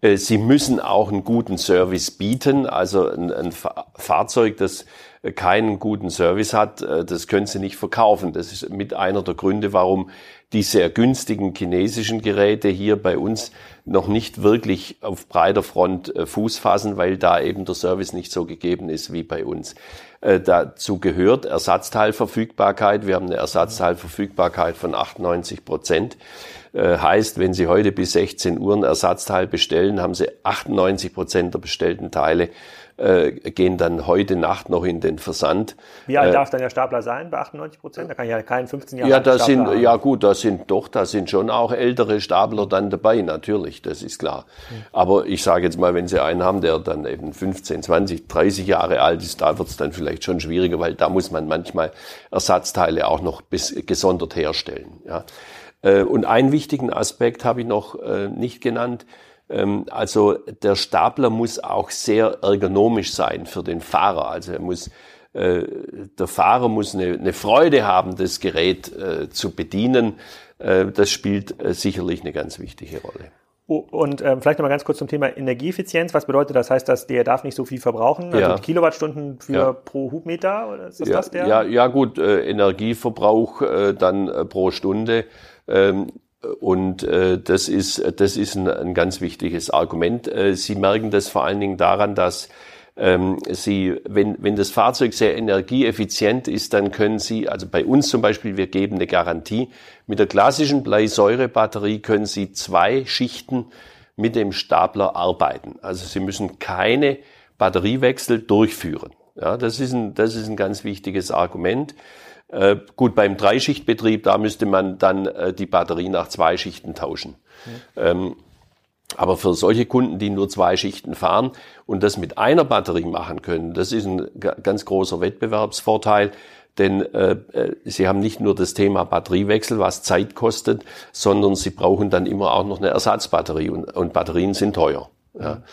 Äh, 0.01 0.17
Sie 0.17 0.37
müssen 0.37 0.79
auch 0.79 1.11
einen 1.11 1.23
guten 1.23 1.57
Service 1.57 2.11
bieten. 2.11 2.65
Also 2.65 3.07
ein, 3.07 3.31
ein 3.31 3.53
Fahrzeug, 3.95 4.57
das 4.57 4.85
keinen 5.35 5.77
guten 5.79 6.09
Service 6.09 6.53
hat, 6.53 6.81
äh, 6.81 7.05
das 7.05 7.27
können 7.27 7.45
Sie 7.45 7.59
nicht 7.59 7.77
verkaufen. 7.77 8.33
Das 8.33 8.51
ist 8.51 8.69
mit 8.69 8.93
einer 8.93 9.21
der 9.21 9.35
Gründe, 9.35 9.71
warum 9.73 10.09
die 10.51 10.63
sehr 10.63 10.89
günstigen 10.89 11.53
chinesischen 11.55 12.21
Geräte 12.21 12.67
hier 12.67 13.01
bei 13.01 13.17
uns 13.17 13.51
noch 13.85 14.07
nicht 14.07 14.43
wirklich 14.43 14.97
auf 15.01 15.27
breiter 15.27 15.63
Front 15.63 16.13
äh, 16.15 16.25
Fuß 16.25 16.57
fassen, 16.57 16.97
weil 16.97 17.17
da 17.17 17.39
eben 17.39 17.65
der 17.65 17.75
Service 17.75 18.13
nicht 18.13 18.31
so 18.31 18.45
gegeben 18.45 18.89
ist 18.89 19.13
wie 19.13 19.23
bei 19.23 19.45
uns. 19.45 19.75
Dazu 20.23 20.99
gehört 20.99 21.45
Ersatzteilverfügbarkeit. 21.45 23.07
Wir 23.07 23.15
haben 23.15 23.25
eine 23.25 23.37
Ersatzteilverfügbarkeit 23.37 24.77
von 24.77 24.93
98 24.93 25.65
Prozent. 25.65 26.15
Heißt, 26.73 27.37
wenn 27.37 27.53
Sie 27.53 27.67
heute 27.67 27.91
bis 27.91 28.13
16 28.13 28.57
Uhr 28.57 28.75
ein 28.75 28.83
Ersatzteil 28.83 29.45
bestellen, 29.47 30.01
haben 30.01 30.13
Sie 30.13 30.27
98 30.43 31.13
Prozent 31.13 31.53
der 31.53 31.59
bestellten 31.59 32.11
Teile 32.11 32.49
äh, 33.01 33.31
gehen 33.31 33.77
dann 33.77 34.05
heute 34.07 34.35
Nacht 34.35 34.69
noch 34.69 34.83
in 34.83 35.01
den 35.01 35.17
Versand. 35.17 35.75
Wie 36.07 36.17
alt 36.17 36.29
äh, 36.29 36.33
darf 36.33 36.49
dann 36.49 36.61
der 36.61 36.69
Stapler 36.69 37.01
sein 37.01 37.29
bei 37.31 37.39
98 37.39 37.81
Prozent? 37.81 38.09
Da 38.09 38.13
kann 38.13 38.27
ja 38.27 38.41
kein 38.41 38.67
15 38.67 38.99
Jahre 38.99 39.09
Ja, 39.09 39.19
da 39.19 39.39
sind, 39.39 39.67
haben. 39.67 39.81
ja 39.81 39.95
gut, 39.95 40.23
da 40.23 40.33
sind 40.33 40.69
doch, 40.69 40.87
da 40.87 41.05
sind 41.05 41.29
schon 41.29 41.49
auch 41.49 41.71
ältere 41.71 42.21
Stapler 42.21 42.67
dann 42.67 42.89
dabei, 42.89 43.21
natürlich, 43.21 43.81
das 43.81 44.03
ist 44.03 44.19
klar. 44.19 44.45
Mhm. 44.69 44.75
Aber 44.93 45.25
ich 45.25 45.43
sage 45.43 45.65
jetzt 45.65 45.79
mal, 45.79 45.93
wenn 45.93 46.07
Sie 46.07 46.21
einen 46.21 46.43
haben, 46.43 46.61
der 46.61 46.79
dann 46.79 47.05
eben 47.05 47.33
15, 47.33 47.83
20, 47.83 48.27
30 48.27 48.67
Jahre 48.67 49.01
alt 49.01 49.21
ist, 49.21 49.41
da 49.41 49.57
wird 49.57 49.69
es 49.69 49.77
dann 49.77 49.91
vielleicht 49.91 50.23
schon 50.23 50.39
schwieriger, 50.39 50.79
weil 50.79 50.93
da 50.93 51.09
muss 51.09 51.31
man 51.31 51.47
manchmal 51.47 51.91
Ersatzteile 52.29 53.07
auch 53.07 53.21
noch 53.21 53.41
bis, 53.41 53.75
gesondert 53.85 54.35
herstellen. 54.35 55.01
Ja. 55.05 55.23
Äh, 55.81 56.03
und 56.03 56.25
einen 56.25 56.51
wichtigen 56.51 56.91
Aspekt 56.91 57.45
habe 57.45 57.61
ich 57.61 57.67
noch 57.67 57.99
äh, 58.01 58.27
nicht 58.29 58.61
genannt. 58.61 59.05
Ähm, 59.49 59.85
also 59.89 60.33
der 60.33 60.75
Stapler 60.75 61.29
muss 61.29 61.59
auch 61.59 61.89
sehr 61.89 62.39
ergonomisch 62.41 63.13
sein 63.13 63.45
für 63.45 63.63
den 63.63 63.81
Fahrer. 63.81 64.29
Also 64.29 64.53
er 64.53 64.61
muss 64.61 64.89
äh, 65.33 65.63
der 66.19 66.27
Fahrer 66.27 66.67
muss 66.67 66.93
eine, 66.93 67.13
eine 67.13 67.33
Freude 67.33 67.85
haben, 67.85 68.15
das 68.15 68.39
Gerät 68.39 68.91
zu 69.31 69.55
bedienen. 69.55 70.15
Das 70.57 71.09
spielt 71.09 71.55
sicherlich 71.75 72.21
eine 72.21 72.33
ganz 72.33 72.59
wichtige 72.59 73.01
Rolle. 73.01 73.31
Oh, 73.71 73.87
und 73.89 74.21
ähm, 74.21 74.41
vielleicht 74.41 74.59
nochmal 74.59 74.69
ganz 74.69 74.83
kurz 74.83 74.97
zum 74.97 75.07
Thema 75.07 75.37
Energieeffizienz. 75.37 76.13
Was 76.13 76.25
bedeutet 76.25 76.57
das? 76.57 76.69
Heißt 76.69 76.89
das, 76.89 77.07
der 77.07 77.23
darf 77.23 77.45
nicht 77.45 77.55
so 77.55 77.63
viel 77.63 77.79
verbrauchen? 77.79 78.25
Also 78.25 78.37
ja. 78.37 78.57
Kilowattstunden 78.57 79.39
für 79.39 79.53
ja. 79.53 79.71
pro 79.71 80.11
Hubmeter? 80.11 80.67
Oder 80.73 80.87
ist 80.87 80.99
das 80.99 81.07
ja, 81.07 81.15
das 81.15 81.31
der? 81.31 81.47
Ja, 81.47 81.61
ja 81.63 81.87
gut, 81.87 82.17
äh, 82.17 82.49
Energieverbrauch 82.49 83.61
äh, 83.61 83.93
dann 83.93 84.27
äh, 84.27 84.43
pro 84.43 84.71
Stunde. 84.71 85.23
Ähm, 85.71 86.11
und 86.59 87.03
äh, 87.03 87.39
das 87.39 87.69
ist, 87.69 88.03
das 88.19 88.35
ist 88.35 88.55
ein, 88.55 88.67
ein 88.67 88.93
ganz 88.93 89.21
wichtiges 89.21 89.69
Argument. 89.69 90.27
Äh, 90.27 90.55
Sie 90.55 90.75
merken 90.75 91.11
das 91.11 91.29
vor 91.29 91.45
allen 91.45 91.59
Dingen 91.59 91.77
daran, 91.77 92.15
dass 92.15 92.49
ähm, 92.97 93.37
Sie, 93.49 93.95
wenn, 94.07 94.37
wenn 94.39 94.55
das 94.55 94.71
Fahrzeug 94.71 95.13
sehr 95.13 95.37
energieeffizient 95.37 96.47
ist, 96.47 96.73
dann 96.73 96.91
können 96.91 97.19
Sie, 97.19 97.47
also 97.47 97.67
bei 97.67 97.85
uns 97.85 98.09
zum 98.09 98.21
Beispiel, 98.21 98.57
wir 98.57 98.67
geben 98.67 98.95
eine 98.95 99.07
Garantie, 99.07 99.69
mit 100.07 100.19
der 100.19 100.27
klassischen 100.27 100.83
Bleisäurebatterie 100.83 101.99
können 101.99 102.25
Sie 102.25 102.51
zwei 102.51 103.05
Schichten 103.05 103.67
mit 104.15 104.35
dem 104.35 104.51
Stapler 104.51 105.15
arbeiten. 105.15 105.75
Also 105.81 106.05
Sie 106.05 106.19
müssen 106.19 106.59
keine 106.59 107.19
Batteriewechsel 107.57 108.39
durchführen. 108.39 109.11
Ja, 109.35 109.57
das 109.57 109.79
ist 109.79 109.93
ein, 109.93 110.15
das 110.15 110.35
ist 110.35 110.49
ein 110.49 110.55
ganz 110.57 110.83
wichtiges 110.83 111.31
Argument. 111.31 111.95
Äh, 112.51 112.77
gut, 112.95 113.15
beim 113.15 113.37
Dreischichtbetrieb, 113.37 114.23
da 114.23 114.37
müsste 114.37 114.65
man 114.65 114.97
dann 114.97 115.25
äh, 115.25 115.53
die 115.53 115.65
Batterie 115.65 116.09
nach 116.09 116.27
zwei 116.27 116.57
Schichten 116.57 116.95
tauschen. 116.95 117.35
Mhm. 117.65 117.71
Ähm, 117.95 118.35
aber 119.17 119.37
für 119.37 119.53
solche 119.53 119.85
Kunden, 119.85 120.19
die 120.19 120.29
nur 120.29 120.49
zwei 120.49 120.77
Schichten 120.77 121.15
fahren 121.15 121.51
und 121.85 122.03
das 122.03 122.17
mit 122.17 122.37
einer 122.37 122.63
Batterie 122.63 123.05
machen 123.05 123.41
können, 123.41 123.73
das 123.73 123.91
ist 123.91 124.05
ein 124.05 124.29
ganz 124.39 124.85
großer 124.85 125.19
Wettbewerbsvorteil. 125.19 126.31
Denn 126.77 127.01
äh, 127.13 127.31
äh, 127.51 127.75
sie 127.83 128.07
haben 128.07 128.19
nicht 128.19 128.39
nur 128.39 128.55
das 128.55 128.73
Thema 128.73 129.03
Batteriewechsel, 129.03 129.77
was 129.79 130.03
Zeit 130.03 130.35
kostet, 130.35 130.85
sondern 131.11 131.55
sie 131.55 131.71
brauchen 131.71 132.09
dann 132.09 132.25
immer 132.25 132.53
auch 132.53 132.65
noch 132.65 132.77
eine 132.77 132.87
Ersatzbatterie 132.87 133.69
und, 133.69 133.93
und 133.93 134.13
Batterien 134.13 134.53
sind 134.53 134.73
teuer. 134.73 135.09
Ja. 135.37 135.63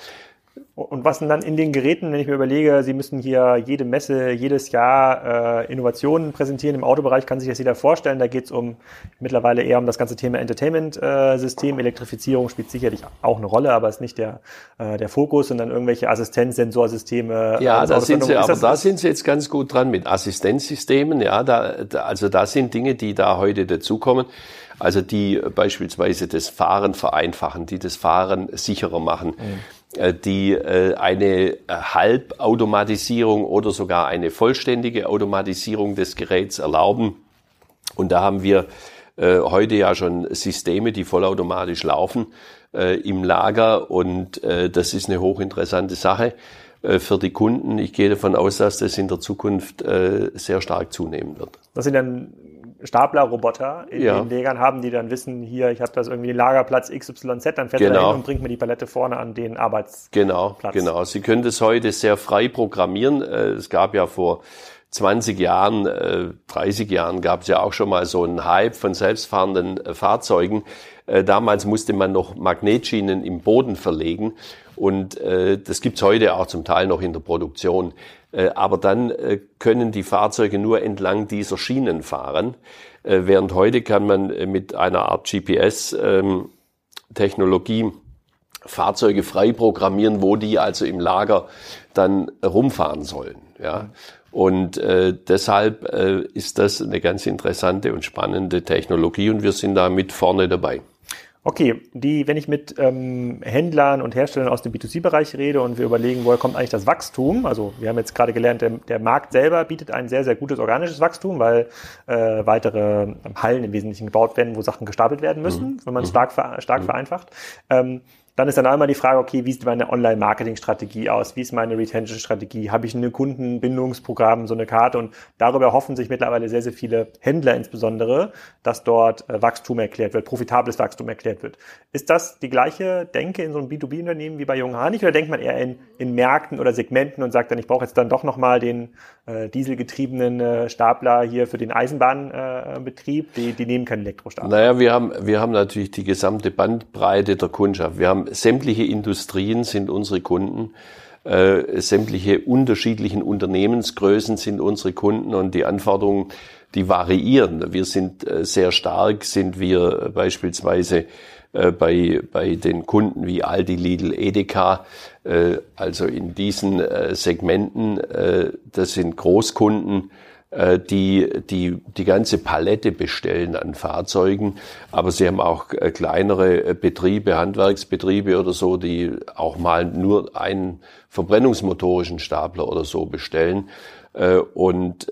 Und 0.78 1.04
was 1.04 1.18
sind 1.18 1.28
dann 1.28 1.42
in 1.42 1.56
den 1.56 1.72
Geräten, 1.72 2.12
wenn 2.12 2.20
ich 2.20 2.28
mir 2.28 2.34
überlege, 2.34 2.84
Sie 2.84 2.92
müssen 2.92 3.18
hier 3.18 3.56
jede 3.56 3.84
Messe, 3.84 4.30
jedes 4.30 4.70
Jahr 4.70 5.64
äh, 5.64 5.72
Innovationen 5.72 6.30
präsentieren 6.30 6.76
im 6.76 6.84
Autobereich, 6.84 7.26
kann 7.26 7.40
sich 7.40 7.48
das 7.48 7.58
jeder 7.58 7.74
vorstellen. 7.74 8.20
Da 8.20 8.28
geht 8.28 8.44
es 8.44 8.52
um 8.52 8.76
mittlerweile 9.18 9.64
eher 9.64 9.78
um 9.78 9.86
das 9.86 9.98
ganze 9.98 10.14
Thema 10.14 10.38
Entertainment-System. 10.38 11.78
Äh, 11.78 11.80
Elektrifizierung 11.80 12.48
spielt 12.48 12.70
sicherlich 12.70 13.00
auch 13.22 13.38
eine 13.38 13.46
Rolle, 13.46 13.72
aber 13.72 13.88
ist 13.88 14.00
nicht 14.00 14.18
der, 14.18 14.38
äh, 14.78 14.98
der 14.98 15.08
Fokus, 15.08 15.48
sondern 15.48 15.72
irgendwelche 15.72 16.08
Assistenzsensorsysteme. 16.08 17.58
Ja, 17.60 17.84
da 17.84 18.00
sind 18.00 18.22
Sie, 18.22 18.36
aber 18.36 18.54
da 18.54 18.76
sind 18.76 19.00
Sie 19.00 19.08
jetzt 19.08 19.24
ganz 19.24 19.50
gut 19.50 19.72
dran 19.72 19.90
mit 19.90 20.06
Assistenzsystemen. 20.06 21.20
Ja, 21.20 21.42
da, 21.42 21.84
da, 21.88 22.02
also 22.02 22.28
da 22.28 22.46
sind 22.46 22.72
Dinge, 22.72 22.94
die 22.94 23.16
da 23.16 23.36
heute 23.38 23.66
dazukommen. 23.66 24.26
Also 24.78 25.00
die 25.00 25.40
beispielsweise 25.56 26.28
das 26.28 26.48
Fahren 26.48 26.94
vereinfachen, 26.94 27.66
die 27.66 27.80
das 27.80 27.96
Fahren 27.96 28.48
sicherer 28.52 29.00
machen. 29.00 29.30
Mhm 29.30 29.34
äh, 29.34 29.77
die 30.12 30.52
äh, 30.52 30.94
eine 30.94 31.52
äh, 31.52 31.58
Halbautomatisierung 31.68 33.44
oder 33.44 33.70
sogar 33.72 34.06
eine 34.06 34.30
vollständige 34.30 35.08
Automatisierung 35.08 35.94
des 35.94 36.16
Geräts 36.16 36.58
erlauben. 36.58 37.16
Und 37.94 38.12
da 38.12 38.20
haben 38.20 38.42
wir 38.42 38.66
heute 39.20 39.74
ja 39.74 39.96
schon 39.96 40.32
Systeme, 40.32 40.92
die 40.92 41.02
vollautomatisch 41.02 41.82
laufen 41.82 42.28
im 42.70 43.24
Lager 43.24 43.90
und 43.90 44.40
das 44.44 44.94
ist 44.94 45.08
eine 45.08 45.20
hochinteressante 45.20 45.96
Sache 45.96 46.34
für 46.82 47.18
die 47.18 47.30
Kunden. 47.30 47.78
Ich 47.78 47.92
gehe 47.92 48.10
davon 48.10 48.36
aus, 48.36 48.58
dass 48.58 48.78
das 48.78 48.96
in 48.96 49.08
der 49.08 49.18
Zukunft 49.18 49.82
sehr 49.82 50.60
stark 50.60 50.92
zunehmen 50.92 51.36
wird. 51.36 51.58
Das 51.74 51.84
sind 51.84 51.94
dann 51.94 52.32
Staplerroboter 52.82 53.86
in 53.90 54.02
ja. 54.02 54.20
den 54.20 54.28
Legern 54.28 54.58
haben, 54.58 54.82
die 54.82 54.90
dann 54.90 55.10
wissen, 55.10 55.42
hier, 55.42 55.70
ich 55.70 55.80
habe 55.80 55.92
das 55.92 56.08
irgendwie 56.08 56.32
Lagerplatz 56.32 56.90
XYZ, 56.90 57.54
dann 57.56 57.68
fährt 57.68 57.80
genau. 57.80 57.94
er 57.94 58.06
hin 58.08 58.16
und 58.16 58.24
bringt 58.24 58.42
mir 58.42 58.48
die 58.48 58.56
Palette 58.56 58.86
vorne 58.86 59.16
an 59.16 59.34
den 59.34 59.56
Arbeitsplatz. 59.56 60.10
Genau, 60.12 60.56
genau. 60.72 61.04
Sie 61.04 61.20
können 61.20 61.42
das 61.42 61.60
heute 61.60 61.90
sehr 61.92 62.16
frei 62.16 62.48
programmieren. 62.48 63.22
Äh, 63.22 63.50
es 63.50 63.68
gab 63.68 63.94
ja 63.94 64.06
vor 64.06 64.42
20 64.90 65.38
Jahren, 65.38 65.84
30 66.46 66.90
äh, 66.90 66.94
Jahren 66.94 67.20
gab 67.20 67.42
es 67.42 67.48
ja 67.48 67.60
auch 67.60 67.72
schon 67.72 67.88
mal 67.88 68.06
so 68.06 68.24
einen 68.24 68.44
Hype 68.44 68.74
von 68.74 68.94
selbstfahrenden 68.94 69.84
äh, 69.84 69.94
Fahrzeugen. 69.94 70.64
Damals 71.24 71.64
musste 71.64 71.94
man 71.94 72.12
noch 72.12 72.36
Magnetschienen 72.36 73.24
im 73.24 73.40
Boden 73.40 73.76
verlegen 73.76 74.34
und 74.76 75.18
das 75.18 75.80
gibt's 75.80 76.02
heute 76.02 76.34
auch 76.34 76.48
zum 76.48 76.66
Teil 76.66 76.86
noch 76.86 77.00
in 77.00 77.14
der 77.14 77.20
Produktion. 77.20 77.94
Äh, 78.32 78.48
aber 78.50 78.76
dann 78.78 79.10
äh, 79.10 79.40
können 79.58 79.90
die 79.90 80.02
Fahrzeuge 80.02 80.58
nur 80.58 80.82
entlang 80.82 81.28
dieser 81.28 81.56
Schienen 81.56 82.02
fahren, 82.02 82.56
äh, 83.02 83.22
während 83.24 83.54
heute 83.54 83.80
kann 83.82 84.06
man 84.06 84.26
mit 84.50 84.74
einer 84.74 85.10
Art 85.10 85.26
GPS-Technologie 85.30 87.80
ähm, 87.80 87.92
Fahrzeuge 88.66 89.22
frei 89.22 89.52
programmieren, 89.52 90.20
wo 90.20 90.36
die 90.36 90.58
also 90.58 90.84
im 90.84 91.00
Lager 91.00 91.48
dann 91.94 92.30
rumfahren 92.44 93.04
sollen. 93.04 93.36
Ja. 93.62 93.88
Und 94.30 94.76
deshalb 94.76 95.84
ist 96.34 96.58
das 96.58 96.82
eine 96.82 97.00
ganz 97.00 97.24
interessante 97.26 97.94
und 97.94 98.04
spannende 98.04 98.62
Technologie 98.62 99.30
und 99.30 99.42
wir 99.42 99.52
sind 99.52 99.74
da 99.74 99.88
mit 99.88 100.12
vorne 100.12 100.48
dabei. 100.48 100.82
Okay, 101.48 101.80
die, 101.94 102.28
wenn 102.28 102.36
ich 102.36 102.46
mit 102.46 102.74
ähm, 102.76 103.40
Händlern 103.42 104.02
und 104.02 104.14
Herstellern 104.14 104.50
aus 104.50 104.60
dem 104.60 104.70
B2C-Bereich 104.70 105.34
rede 105.34 105.62
und 105.62 105.78
wir 105.78 105.86
überlegen, 105.86 106.26
woher 106.26 106.36
kommt 106.36 106.56
eigentlich 106.56 106.68
das 106.68 106.86
Wachstum, 106.86 107.46
also 107.46 107.72
wir 107.80 107.88
haben 107.88 107.96
jetzt 107.96 108.14
gerade 108.14 108.34
gelernt, 108.34 108.60
der, 108.60 108.68
der 108.68 108.98
Markt 108.98 109.32
selber 109.32 109.64
bietet 109.64 109.90
ein 109.90 110.10
sehr, 110.10 110.24
sehr 110.24 110.36
gutes 110.36 110.58
organisches 110.58 111.00
Wachstum, 111.00 111.38
weil 111.38 111.70
äh, 112.06 112.44
weitere 112.44 113.14
Hallen 113.34 113.64
im 113.64 113.72
Wesentlichen 113.72 114.04
gebaut 114.08 114.36
werden, 114.36 114.56
wo 114.56 114.60
Sachen 114.60 114.84
gestapelt 114.84 115.22
werden 115.22 115.42
müssen, 115.42 115.68
mhm. 115.68 115.80
wenn 115.86 115.94
man 115.94 116.02
es 116.02 116.10
stark, 116.10 116.32
stark 116.32 116.82
mhm. 116.82 116.84
vereinfacht. 116.84 117.30
Ähm, 117.70 118.02
dann 118.38 118.46
ist 118.46 118.56
dann 118.56 118.72
immer 118.72 118.86
die 118.86 118.94
Frage, 118.94 119.18
okay, 119.18 119.44
wie 119.44 119.52
sieht 119.52 119.64
meine 119.64 119.90
Online-Marketing-Strategie 119.90 121.10
aus? 121.10 121.34
Wie 121.34 121.40
ist 121.40 121.50
meine 121.50 121.76
Retention-Strategie? 121.76 122.70
Habe 122.70 122.86
ich 122.86 122.94
ein 122.94 123.12
Kundenbindungsprogramm, 123.12 124.46
so 124.46 124.54
eine 124.54 124.64
Karte? 124.64 124.98
Und 124.98 125.12
darüber 125.38 125.72
hoffen 125.72 125.96
sich 125.96 126.08
mittlerweile 126.08 126.48
sehr, 126.48 126.62
sehr 126.62 126.72
viele 126.72 127.08
Händler 127.18 127.56
insbesondere, 127.56 128.32
dass 128.62 128.84
dort 128.84 129.28
äh, 129.28 129.42
Wachstum 129.42 129.80
erklärt 129.80 130.14
wird, 130.14 130.24
profitables 130.24 130.78
Wachstum 130.78 131.08
erklärt 131.08 131.42
wird. 131.42 131.58
Ist 131.90 132.10
das 132.10 132.38
die 132.38 132.48
gleiche 132.48 133.06
Denke 133.06 133.42
in 133.42 133.52
so 133.52 133.58
einem 133.58 133.68
B2B-Unternehmen 133.68 134.38
wie 134.38 134.44
bei 134.44 134.54
Jung 134.54 134.76
Hanich 134.76 135.02
oder 135.02 135.10
denkt 135.10 135.30
man 135.30 135.40
eher 135.40 135.58
in, 135.58 135.80
in 135.98 136.14
Märkten 136.14 136.60
oder 136.60 136.72
Segmenten 136.72 137.24
und 137.24 137.32
sagt 137.32 137.50
dann, 137.50 137.58
ich 137.58 137.66
brauche 137.66 137.84
jetzt 137.84 137.98
dann 137.98 138.08
doch 138.08 138.22
nochmal 138.22 138.60
den 138.60 138.90
äh, 139.26 139.48
dieselgetriebenen 139.48 140.40
äh, 140.40 140.68
Stapler 140.68 141.22
hier 141.22 141.48
für 141.48 141.58
den 141.58 141.72
Eisenbahnbetrieb? 141.72 143.34
die, 143.34 143.52
die 143.52 143.66
nehmen 143.66 143.84
keinen 143.84 144.02
Elektrostapler. 144.02 144.48
Naja, 144.48 144.78
wir 144.78 144.92
haben, 144.92 145.12
wir 145.22 145.40
haben 145.40 145.50
natürlich 145.50 145.90
die 145.90 146.04
gesamte 146.04 146.52
Bandbreite 146.52 147.34
der 147.34 147.48
Kundschaft. 147.48 147.98
Wir 147.98 148.08
haben 148.08 148.27
sämtliche 148.30 148.84
Industrien 148.84 149.64
sind 149.64 149.90
unsere 149.90 150.20
Kunden. 150.20 150.70
Äh, 151.24 151.80
sämtliche 151.80 152.40
unterschiedlichen 152.40 153.22
Unternehmensgrößen 153.22 154.36
sind 154.36 154.60
unsere 154.60 154.92
Kunden 154.92 155.34
und 155.34 155.54
die 155.54 155.64
Anforderungen, 155.64 156.28
die 156.74 156.88
variieren. 156.88 157.72
Wir 157.72 157.84
sind 157.84 158.26
äh, 158.26 158.44
sehr 158.44 158.72
stark, 158.72 159.24
sind 159.24 159.58
wir 159.58 160.10
beispielsweise 160.14 161.06
äh, 161.52 161.70
bei, 161.72 162.20
bei 162.32 162.54
den 162.54 162.86
Kunden 162.86 163.26
wie 163.26 163.42
Aldi, 163.42 163.76
Lidl, 163.76 164.14
Edeka, 164.14 164.86
äh, 165.24 165.58
also 165.76 166.06
in 166.06 166.34
diesen 166.34 166.80
äh, 166.80 167.14
Segmenten, 167.14 167.98
äh, 167.98 168.52
das 168.72 168.94
sind 168.94 169.16
Großkunden, 169.16 170.10
äh, 170.10 170.27
die, 170.50 171.28
die 171.50 171.76
die 171.98 172.04
ganze 172.04 172.38
Palette 172.38 172.90
bestellen 172.90 173.54
an 173.54 173.74
Fahrzeugen. 173.74 174.56
Aber 174.90 175.10
sie 175.12 175.26
haben 175.26 175.40
auch 175.40 175.72
äh, 175.74 175.90
kleinere 175.90 176.64
äh, 176.64 176.74
Betriebe, 176.74 177.36
Handwerksbetriebe 177.36 178.40
oder 178.40 178.54
so, 178.54 178.78
die 178.78 179.12
auch 179.34 179.58
mal 179.58 179.84
nur 179.84 180.34
einen 180.34 180.80
verbrennungsmotorischen 181.10 182.18
Stapler 182.18 182.66
oder 182.68 182.84
so 182.84 183.06
bestellen. 183.06 183.68
Und 184.54 185.06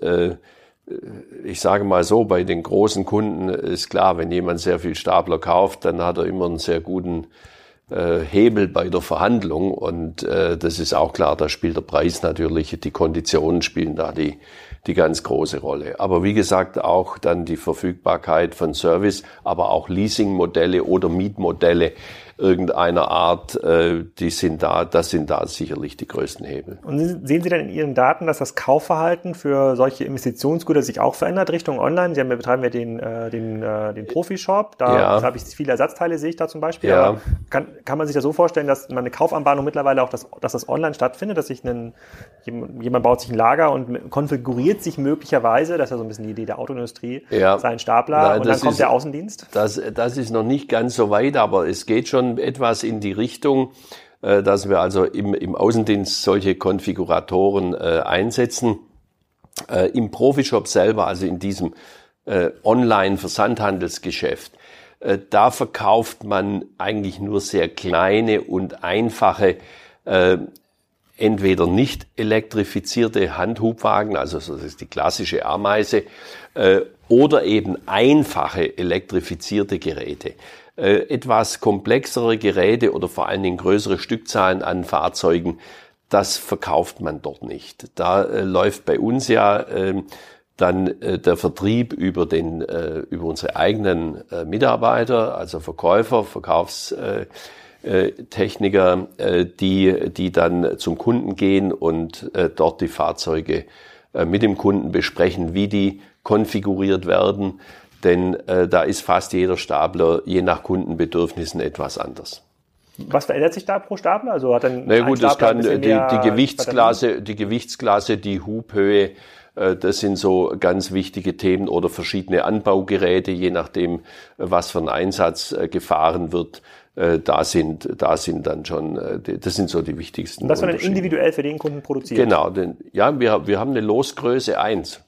ich 1.43 1.61
sage 1.61 1.83
mal 1.83 2.03
so, 2.03 2.25
bei 2.25 2.43
den 2.43 2.61
großen 2.61 3.05
Kunden 3.05 3.49
ist 3.49 3.89
klar, 3.89 4.17
wenn 4.17 4.31
jemand 4.31 4.59
sehr 4.59 4.79
viel 4.79 4.95
Stapler 4.95 5.39
kauft, 5.39 5.85
dann 5.85 6.01
hat 6.01 6.17
er 6.17 6.25
immer 6.25 6.45
einen 6.45 6.59
sehr 6.59 6.81
guten 6.81 7.27
Hebel 7.89 8.67
bei 8.67 8.89
der 8.89 9.01
Verhandlung 9.01 9.71
und 9.71 10.23
das 10.23 10.79
ist 10.79 10.93
auch 10.93 11.13
klar, 11.13 11.35
da 11.35 11.47
spielt 11.49 11.77
der 11.77 11.81
Preis 11.81 12.21
natürlich, 12.21 12.77
die 12.79 12.91
Konditionen 12.91 13.61
spielen 13.61 13.95
da 13.95 14.11
die, 14.11 14.39
die 14.87 14.93
ganz 14.93 15.23
große 15.23 15.59
Rolle. 15.59 15.99
Aber 15.99 16.23
wie 16.23 16.33
gesagt, 16.33 16.81
auch 16.83 17.17
dann 17.17 17.45
die 17.45 17.57
Verfügbarkeit 17.57 18.55
von 18.55 18.73
Service, 18.73 19.23
aber 19.43 19.69
auch 19.69 19.89
Leasingmodelle 19.89 20.83
oder 20.83 21.09
Mietmodelle 21.09 21.93
irgendeiner 22.37 23.09
Art, 23.09 23.61
äh, 23.63 24.05
die 24.19 24.29
sind 24.29 24.61
da, 24.61 24.85
das 24.85 25.09
sind 25.09 25.29
da 25.29 25.45
sicherlich 25.47 25.97
die 25.97 26.07
größten 26.07 26.45
Hebel. 26.45 26.77
Und 26.83 26.99
sehen 26.99 27.41
Sie 27.41 27.49
denn 27.49 27.61
in 27.61 27.69
Ihren 27.69 27.95
Daten, 27.95 28.27
dass 28.27 28.37
das 28.37 28.55
Kaufverhalten 28.55 29.33
für 29.33 29.75
solche 29.75 30.03
Investitionsgüter 30.03 30.83
sich 30.83 30.99
auch 30.99 31.15
verändert 31.15 31.49
Richtung 31.49 31.79
Online? 31.79 32.13
Sie 32.13 32.21
haben, 32.21 32.29
wir 32.29 32.37
betreiben 32.37 32.63
ja 32.63 32.69
den, 32.69 32.99
äh, 32.99 33.29
den, 33.31 33.63
äh, 33.63 33.93
den 33.93 34.05
Profi-Shop, 34.05 34.77
da 34.77 34.99
ja. 34.99 35.21
habe 35.23 35.37
ich 35.37 35.43
viele 35.43 35.71
Ersatzteile, 35.71 36.17
sehe 36.19 36.29
ich 36.29 36.35
da 36.35 36.47
zum 36.47 36.61
Beispiel. 36.61 36.91
Ja. 36.91 37.03
Aber 37.03 37.21
kann, 37.49 37.67
kann 37.85 37.97
man 37.97 38.05
sich 38.05 38.13
das 38.13 38.23
so 38.23 38.33
vorstellen, 38.33 38.67
dass 38.67 38.89
man 38.89 38.99
eine 38.99 39.11
Kaufanbahnung 39.11 39.65
mittlerweile 39.65 40.03
auch, 40.03 40.09
das, 40.09 40.27
dass 40.39 40.51
das 40.51 40.69
online 40.69 40.93
stattfindet, 40.93 41.37
dass 41.37 41.47
sich 41.47 41.63
ein, 41.63 41.93
jemand 42.45 43.03
baut 43.03 43.21
sich 43.21 43.31
ein 43.31 43.35
Lager 43.35 43.71
und 43.71 44.11
konfiguriert 44.11 44.83
sich 44.83 44.99
möglicherweise, 44.99 45.77
das 45.77 45.87
ist 45.87 45.91
ja 45.91 45.97
so 45.97 46.03
ein 46.03 46.07
bisschen 46.07 46.25
die 46.25 46.31
Idee 46.31 46.45
der 46.45 46.59
Autoindustrie, 46.59 47.25
ja. 47.31 47.57
seinen 47.57 47.79
Stapler 47.79 48.21
Nein, 48.21 48.39
und 48.41 48.47
dann 48.47 48.59
kommt 48.59 48.73
ist, 48.73 48.79
der 48.79 48.91
Außendienst? 48.91 49.47
Das, 49.53 49.81
das 49.93 50.17
ist 50.17 50.29
noch 50.29 50.43
nicht 50.43 50.69
ganz 50.69 50.95
so 50.95 51.09
weit, 51.09 51.35
aber 51.35 51.67
es 51.67 51.85
geht 51.87 52.07
schon 52.07 52.26
schon 52.27 52.37
etwas 52.37 52.83
in 52.83 52.99
die 52.99 53.13
Richtung, 53.13 53.71
äh, 54.21 54.43
dass 54.43 54.69
wir 54.69 54.79
also 54.79 55.03
im, 55.05 55.33
im 55.33 55.55
Außendienst 55.55 56.21
solche 56.23 56.53
Konfiguratoren 56.55 57.73
äh, 57.73 58.01
einsetzen. 58.05 58.79
Äh, 59.69 59.89
Im 59.91 60.11
Profishop 60.11 60.67
selber, 60.67 61.07
also 61.07 61.25
in 61.25 61.39
diesem 61.39 61.73
Online-Versandhandelsgeschäft, 62.65 64.51
da 65.29 65.49
verkauft 65.49 66.25
man 66.25 66.65
eigentlich 66.77 67.21
nur 67.21 67.39
sehr 67.39 67.69
kleine 67.69 68.41
und 68.41 68.83
einfache 68.83 69.55
äh, 70.03 70.37
entweder 71.17 71.67
nicht 71.67 72.05
elektrifizierte 72.15 73.37
Handhubwagen, 73.37 74.15
also 74.17 74.37
das 74.37 74.49
ist 74.63 74.81
die 74.81 74.85
klassische 74.85 75.45
Ameise, 75.45 76.03
äh, 76.53 76.81
oder 77.07 77.43
eben 77.43 77.77
einfache 77.87 78.77
elektrifizierte 78.77 79.79
Geräte. 79.79 80.33
Äh, 80.77 81.09
etwas 81.09 81.59
komplexere 81.59 82.37
Geräte 82.37 82.93
oder 82.93 83.07
vor 83.07 83.27
allen 83.27 83.41
Dingen 83.41 83.57
größere 83.57 83.97
Stückzahlen 83.97 84.61
an 84.61 84.83
Fahrzeugen, 84.83 85.57
das 86.09 86.37
verkauft 86.37 87.01
man 87.01 87.23
dort 87.23 87.41
nicht. 87.41 87.87
Da 87.95 88.21
äh, 88.21 88.43
läuft 88.43 88.85
bei 88.85 88.99
uns 88.99 89.27
ja 89.27 89.59
äh, 89.59 90.03
dann 90.55 91.01
äh, 91.01 91.17
der 91.17 91.35
Vertrieb 91.35 91.93
über 91.93 92.27
den 92.27 92.61
äh, 92.61 92.99
über 93.09 93.25
unsere 93.25 93.55
eigenen 93.55 94.21
äh, 94.29 94.45
Mitarbeiter, 94.45 95.35
also 95.35 95.59
Verkäufer, 95.59 96.23
Verkaufstechniker, 96.23 99.07
die 99.59 100.11
die 100.11 100.31
dann 100.31 100.77
zum 100.77 100.99
Kunden 100.99 101.35
gehen 101.35 101.71
und 101.71 102.29
dort 102.55 102.81
die 102.81 102.87
Fahrzeuge 102.87 103.65
mit 104.25 104.43
dem 104.43 104.57
Kunden 104.57 104.91
besprechen, 104.91 105.53
wie 105.53 105.67
die 105.67 106.01
konfiguriert 106.23 107.05
werden, 107.05 107.59
denn 108.07 108.35
äh, 108.47 108.67
da 108.67 108.83
ist 108.83 109.01
fast 109.01 109.33
jeder 109.33 109.57
Stapler 109.57 110.21
je 110.25 110.41
nach 110.41 110.63
Kundenbedürfnissen 110.63 111.59
etwas 111.59 111.97
anders. 111.97 112.41
Was 112.97 113.25
verändert 113.25 113.53
sich 113.53 113.65
da 113.65 113.79
pro 113.79 113.97
Stapler? 113.97 114.31
Also 114.31 114.55
hat 114.55 114.63
dann 114.63 114.85
Na 114.87 115.01
gut, 115.01 115.21
das 115.21 115.37
kann 115.37 115.61
die, 115.61 115.79
die 115.79 116.19
Gewichtsklasse, 116.23 117.21
die 117.21 117.35
Gewichtsklasse, 117.35 118.17
die 118.17 118.39
Hubhöhe, 118.41 119.11
äh, 119.55 119.75
das 119.75 119.99
sind 119.99 120.15
so 120.15 120.55
ganz 120.57 120.91
wichtige 120.91 121.35
Themen 121.35 121.67
oder 121.67 121.89
verschiedene 121.89 122.45
Anbaugeräte, 122.45 123.31
je 123.31 123.51
nachdem, 123.51 123.99
was 124.37 124.71
für 124.71 124.79
ein 124.79 124.89
Einsatz 124.89 125.51
äh, 125.51 125.67
gefahren 125.67 126.31
wird. 126.31 126.61
Äh, 126.95 127.19
da 127.19 127.43
sind, 127.43 127.89
da 127.97 128.15
sind 128.15 128.47
dann 128.47 128.65
schon, 128.65 129.21
das 129.23 129.53
sind 129.53 129.69
so 129.69 129.81
die 129.81 129.97
wichtigsten. 129.97 130.43
Und 130.43 130.47
das 130.47 130.61
wird 130.61 130.73
dann 130.73 130.79
individuell 130.79 131.33
für 131.33 131.43
den 131.43 131.59
Kunden 131.59 131.81
produziert? 131.81 132.19
Genau, 132.19 132.49
denn, 132.49 132.77
ja, 132.93 133.19
wir, 133.19 133.45
wir 133.45 133.59
haben 133.59 133.71
eine 133.71 133.81
Losgröße 133.81 134.59
eins. 134.59 135.03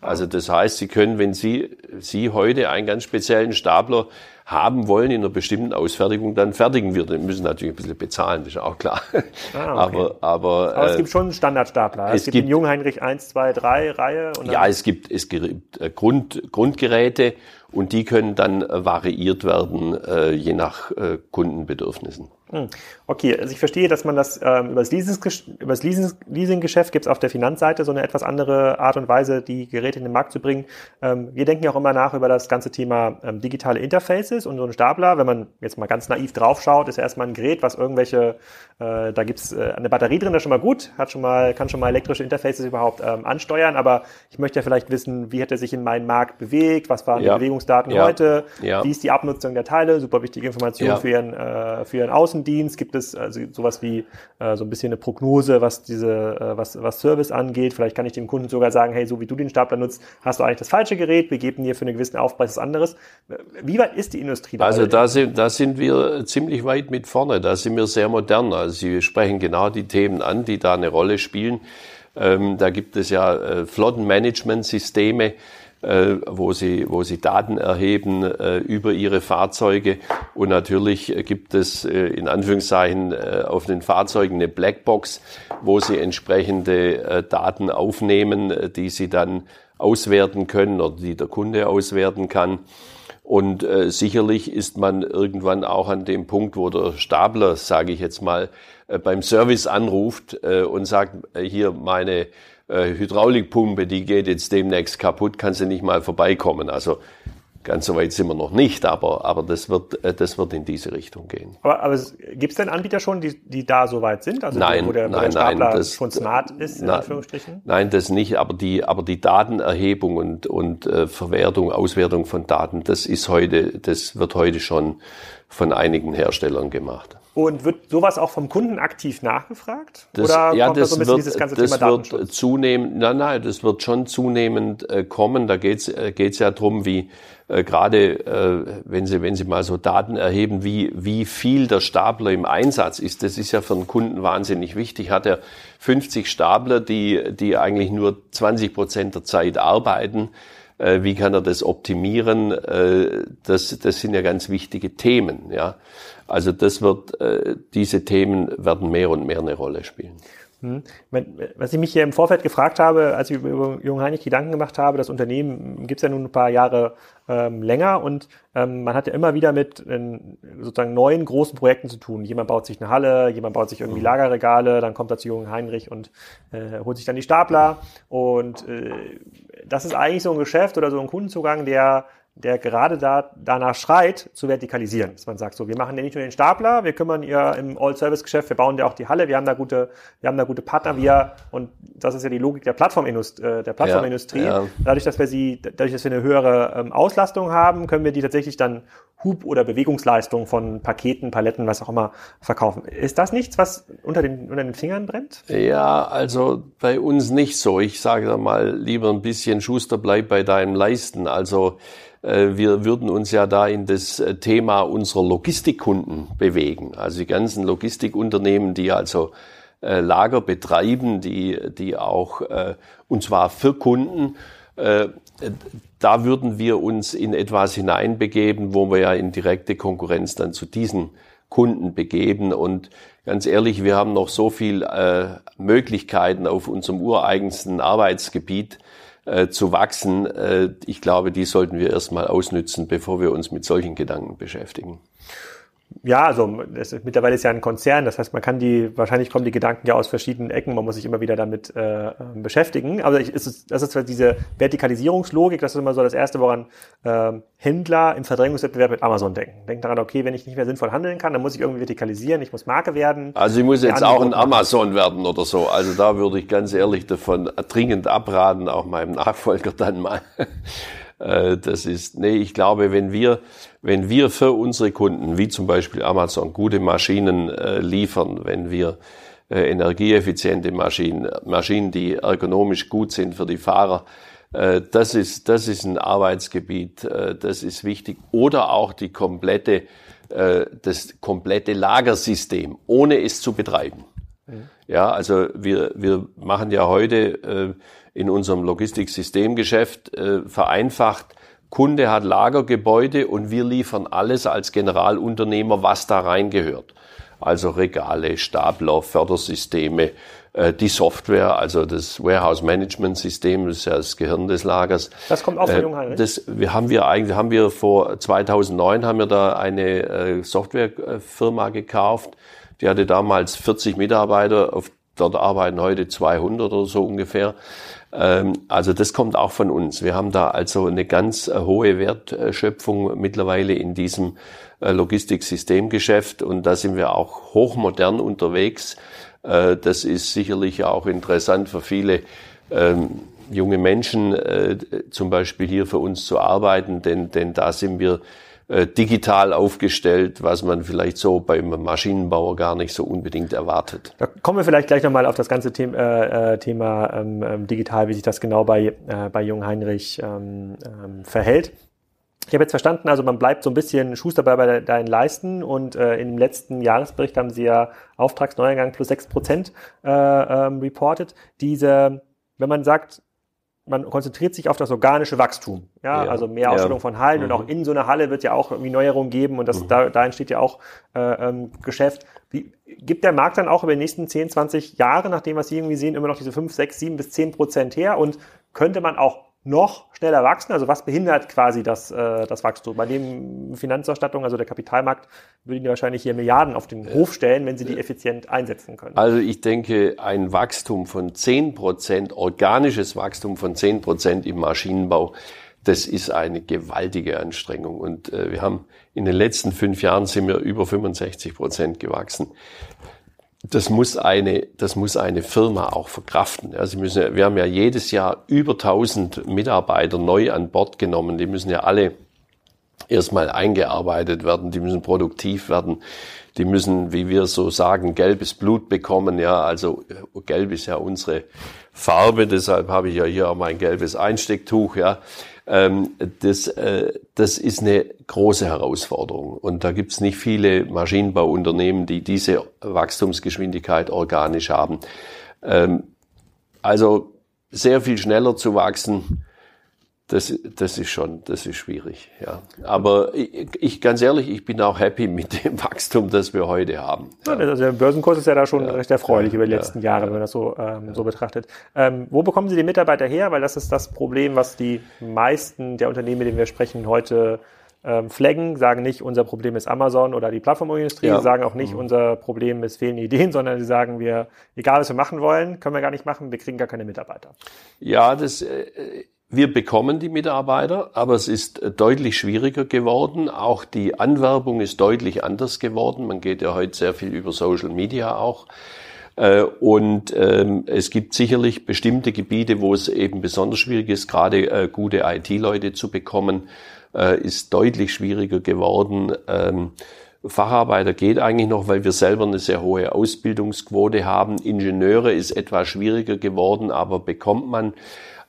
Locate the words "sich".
45.58-45.72, 172.66-172.78, 173.70-173.80, 176.98-177.06, 250.94-251.04, 358.14-358.22, 374.54-374.68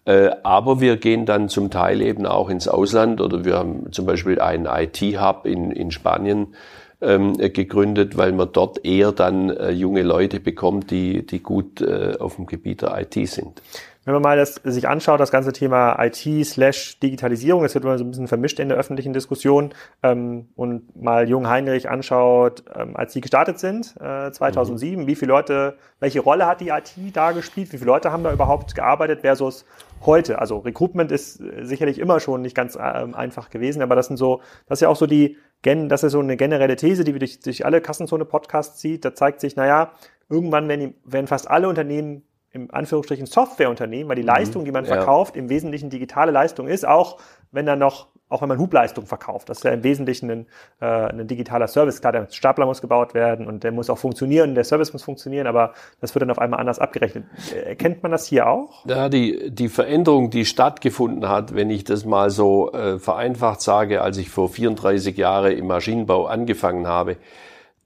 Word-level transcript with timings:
Äh, 0.06 0.32
aber 0.44 0.82
wir 0.82 0.98
gehen 0.98 1.26
dann 1.26 1.50
zum 1.50 1.70
Teil 1.70 2.02
eben 2.02 2.26
auch 2.26 2.50
ins 2.50 2.68
Ausland 2.68 3.22
oder 3.22 3.46
wir 3.46 3.58
haben 3.58 3.92
zum 3.92 4.06
Beispiel 4.06 4.40
einen 4.40 4.66
IT-Hub 4.66 5.46
in, 5.46 5.72
in 5.72 5.92
Spanien 5.92 6.56
ähm, 7.02 7.38
gegründet, 7.38 8.18
weil 8.18 8.32
man 8.32 8.50
dort 8.52 8.86
eher 8.86 9.12
dann 9.12 9.50
äh, 9.50 9.72
junge 9.72 10.04
Leute 10.04 10.40
bekommt, 10.40 10.92
die, 10.92 11.26
die 11.26 11.40
gut 11.40 11.82
äh, 11.82 12.16
auf 12.20 12.36
dem 12.36 12.46
Gebiet 12.46 12.82
der 12.82 13.00
IT 13.00 13.30
sind. 13.30 13.62
Wenn 14.04 14.16
man 14.16 14.24
mal 14.24 14.38
das 14.38 14.56
sich 14.64 14.88
anschaut, 14.88 15.20
das 15.20 15.30
ganze 15.30 15.54
Thema 15.54 15.96
IT 16.04 16.46
slash 16.46 17.00
Digitalisierung, 17.00 17.62
das 17.62 17.76
wird 17.76 17.84
immer 17.84 18.00
so 18.00 18.04
ein 18.04 18.10
bisschen 18.10 18.28
vermischt 18.28 18.60
in 18.60 18.70
der 18.70 18.78
öffentlichen 18.78 19.14
Diskussion, 19.14 19.74
ähm, 20.02 20.50
und 20.56 21.00
mal 21.00 21.30
Jung 21.30 21.48
Heinrich 21.48 21.88
anschaut, 21.88 22.64
ähm, 22.76 22.98
als 22.98 23.14
sie 23.14 23.22
gestartet 23.22 23.60
sind, 23.60 23.96
äh, 24.00 24.32
2007, 24.32 25.04
mhm. 25.04 25.08
wie 25.08 25.16
viele 25.16 25.32
Leute, 25.32 25.78
welche 26.00 26.22
Rolle 26.22 26.48
hat 26.48 26.62
die 26.62 26.70
IT 26.70 26.94
da 27.14 27.32
gespielt, 27.32 27.72
wie 27.74 27.78
viele 27.78 27.92
Leute 27.92 28.12
haben 28.12 28.24
da 28.24 28.34
überhaupt 28.34 28.74
gearbeitet 28.74 29.22
versus 29.22 29.66
heute. 30.04 30.40
Also 30.40 30.58
Recruitment 30.58 31.12
ist 31.12 31.40
äh, 31.40 31.64
sicherlich 31.64 32.00
immer 32.00 32.20
schon 32.20 32.42
nicht 32.42 32.56
ganz 32.56 32.76
ähm, 32.82 33.14
einfach 33.14 33.52
gewesen, 33.52 33.84
aber 33.84 33.96
das 33.96 34.08
sind 34.08 34.18
so, 34.18 34.42
das 34.68 34.78
ist 34.78 34.82
ja 34.82 34.90
auch 34.90 34.96
so 34.96 35.06
die, 35.06 35.38
das 35.62 36.02
ist 36.02 36.14
so 36.14 36.20
eine 36.20 36.38
generelle 36.38 36.76
These, 36.76 37.04
die 37.04 37.14
durch, 37.20 37.40
durch 37.40 37.66
alle 37.66 37.82
Kassenzone-Podcasts 37.82 38.80
zieht. 38.80 39.06
Da 39.06 39.14
zeigt 39.14 39.42
sich, 39.42 39.56
naja, 39.56 39.92
irgendwann 40.28 40.68
werden, 40.68 40.96
werden 41.06 41.28
fast 41.28 41.48
alle 41.52 41.70
Unternehmen 41.70 42.24
im 42.54 42.70
Anführungsstrichen 42.72 43.26
Softwareunternehmen, 43.26 44.10
weil 44.10 44.16
die 44.16 44.24
mhm. 44.24 44.28
Leistung, 44.28 44.66
die 44.66 44.72
man 44.72 44.86
verkauft, 44.86 45.36
ja. 45.36 45.42
im 45.42 45.50
Wesentlichen 45.50 45.90
digitale 45.90 46.32
Leistung 46.32 46.68
ist, 46.68 46.86
auch 46.86 47.18
wenn 47.52 47.66
dann 47.66 47.80
noch, 47.80 48.08
auch 48.28 48.42
wenn 48.42 48.50
man 48.50 48.60
Hubleistung 48.60 49.06
verkauft. 49.06 49.50
Das 49.50 49.58
ist 49.60 49.64
ja 49.64 49.72
im 49.72 49.84
Wesentlichen 49.84 50.30
ein, 50.30 50.46
äh, 50.82 50.86
ein 50.86 51.28
digitaler 51.28 51.68
Service. 51.68 52.02
Klar, 52.02 52.14
der 52.14 52.28
Stapler 52.30 52.66
muss 52.66 52.82
gebaut 52.82 53.14
werden 53.14 53.48
und 53.48 53.64
der 53.64 53.72
muss 53.72 53.90
auch 53.90 53.98
funktionieren, 53.98 54.56
der 54.56 54.64
Service 54.66 54.92
muss 54.92 55.04
funktionieren, 55.04 55.48
aber 55.48 55.74
das 56.02 56.14
wird 56.14 56.22
dann 56.22 56.32
auf 56.32 56.40
einmal 56.40 56.60
anders 56.60 56.80
abgerechnet. 56.80 57.26
Erkennt 57.54 58.04
man 58.04 58.12
das 58.12 58.26
hier 58.26 58.48
auch? 58.48 58.86
Ja, 58.86 59.08
die, 59.08 59.50
die 59.52 59.70
Veränderung, 59.70 60.30
die 60.30 60.46
stattgefunden 60.46 61.30
hat, 61.30 61.56
wenn 61.56 61.70
ich 61.70 61.86
das 61.86 62.06
mal 62.06 62.30
so 62.30 62.72
äh, 62.74 63.00
vereinfacht 63.00 63.62
sage, 63.62 64.02
als 64.02 64.18
ich 64.18 64.30
vor 64.30 64.50
34 64.50 65.16
Jahren 65.16 65.58
im 65.58 65.68
Maschinenbau 65.68 66.26
angefangen 66.26 66.88
habe, 66.88 67.18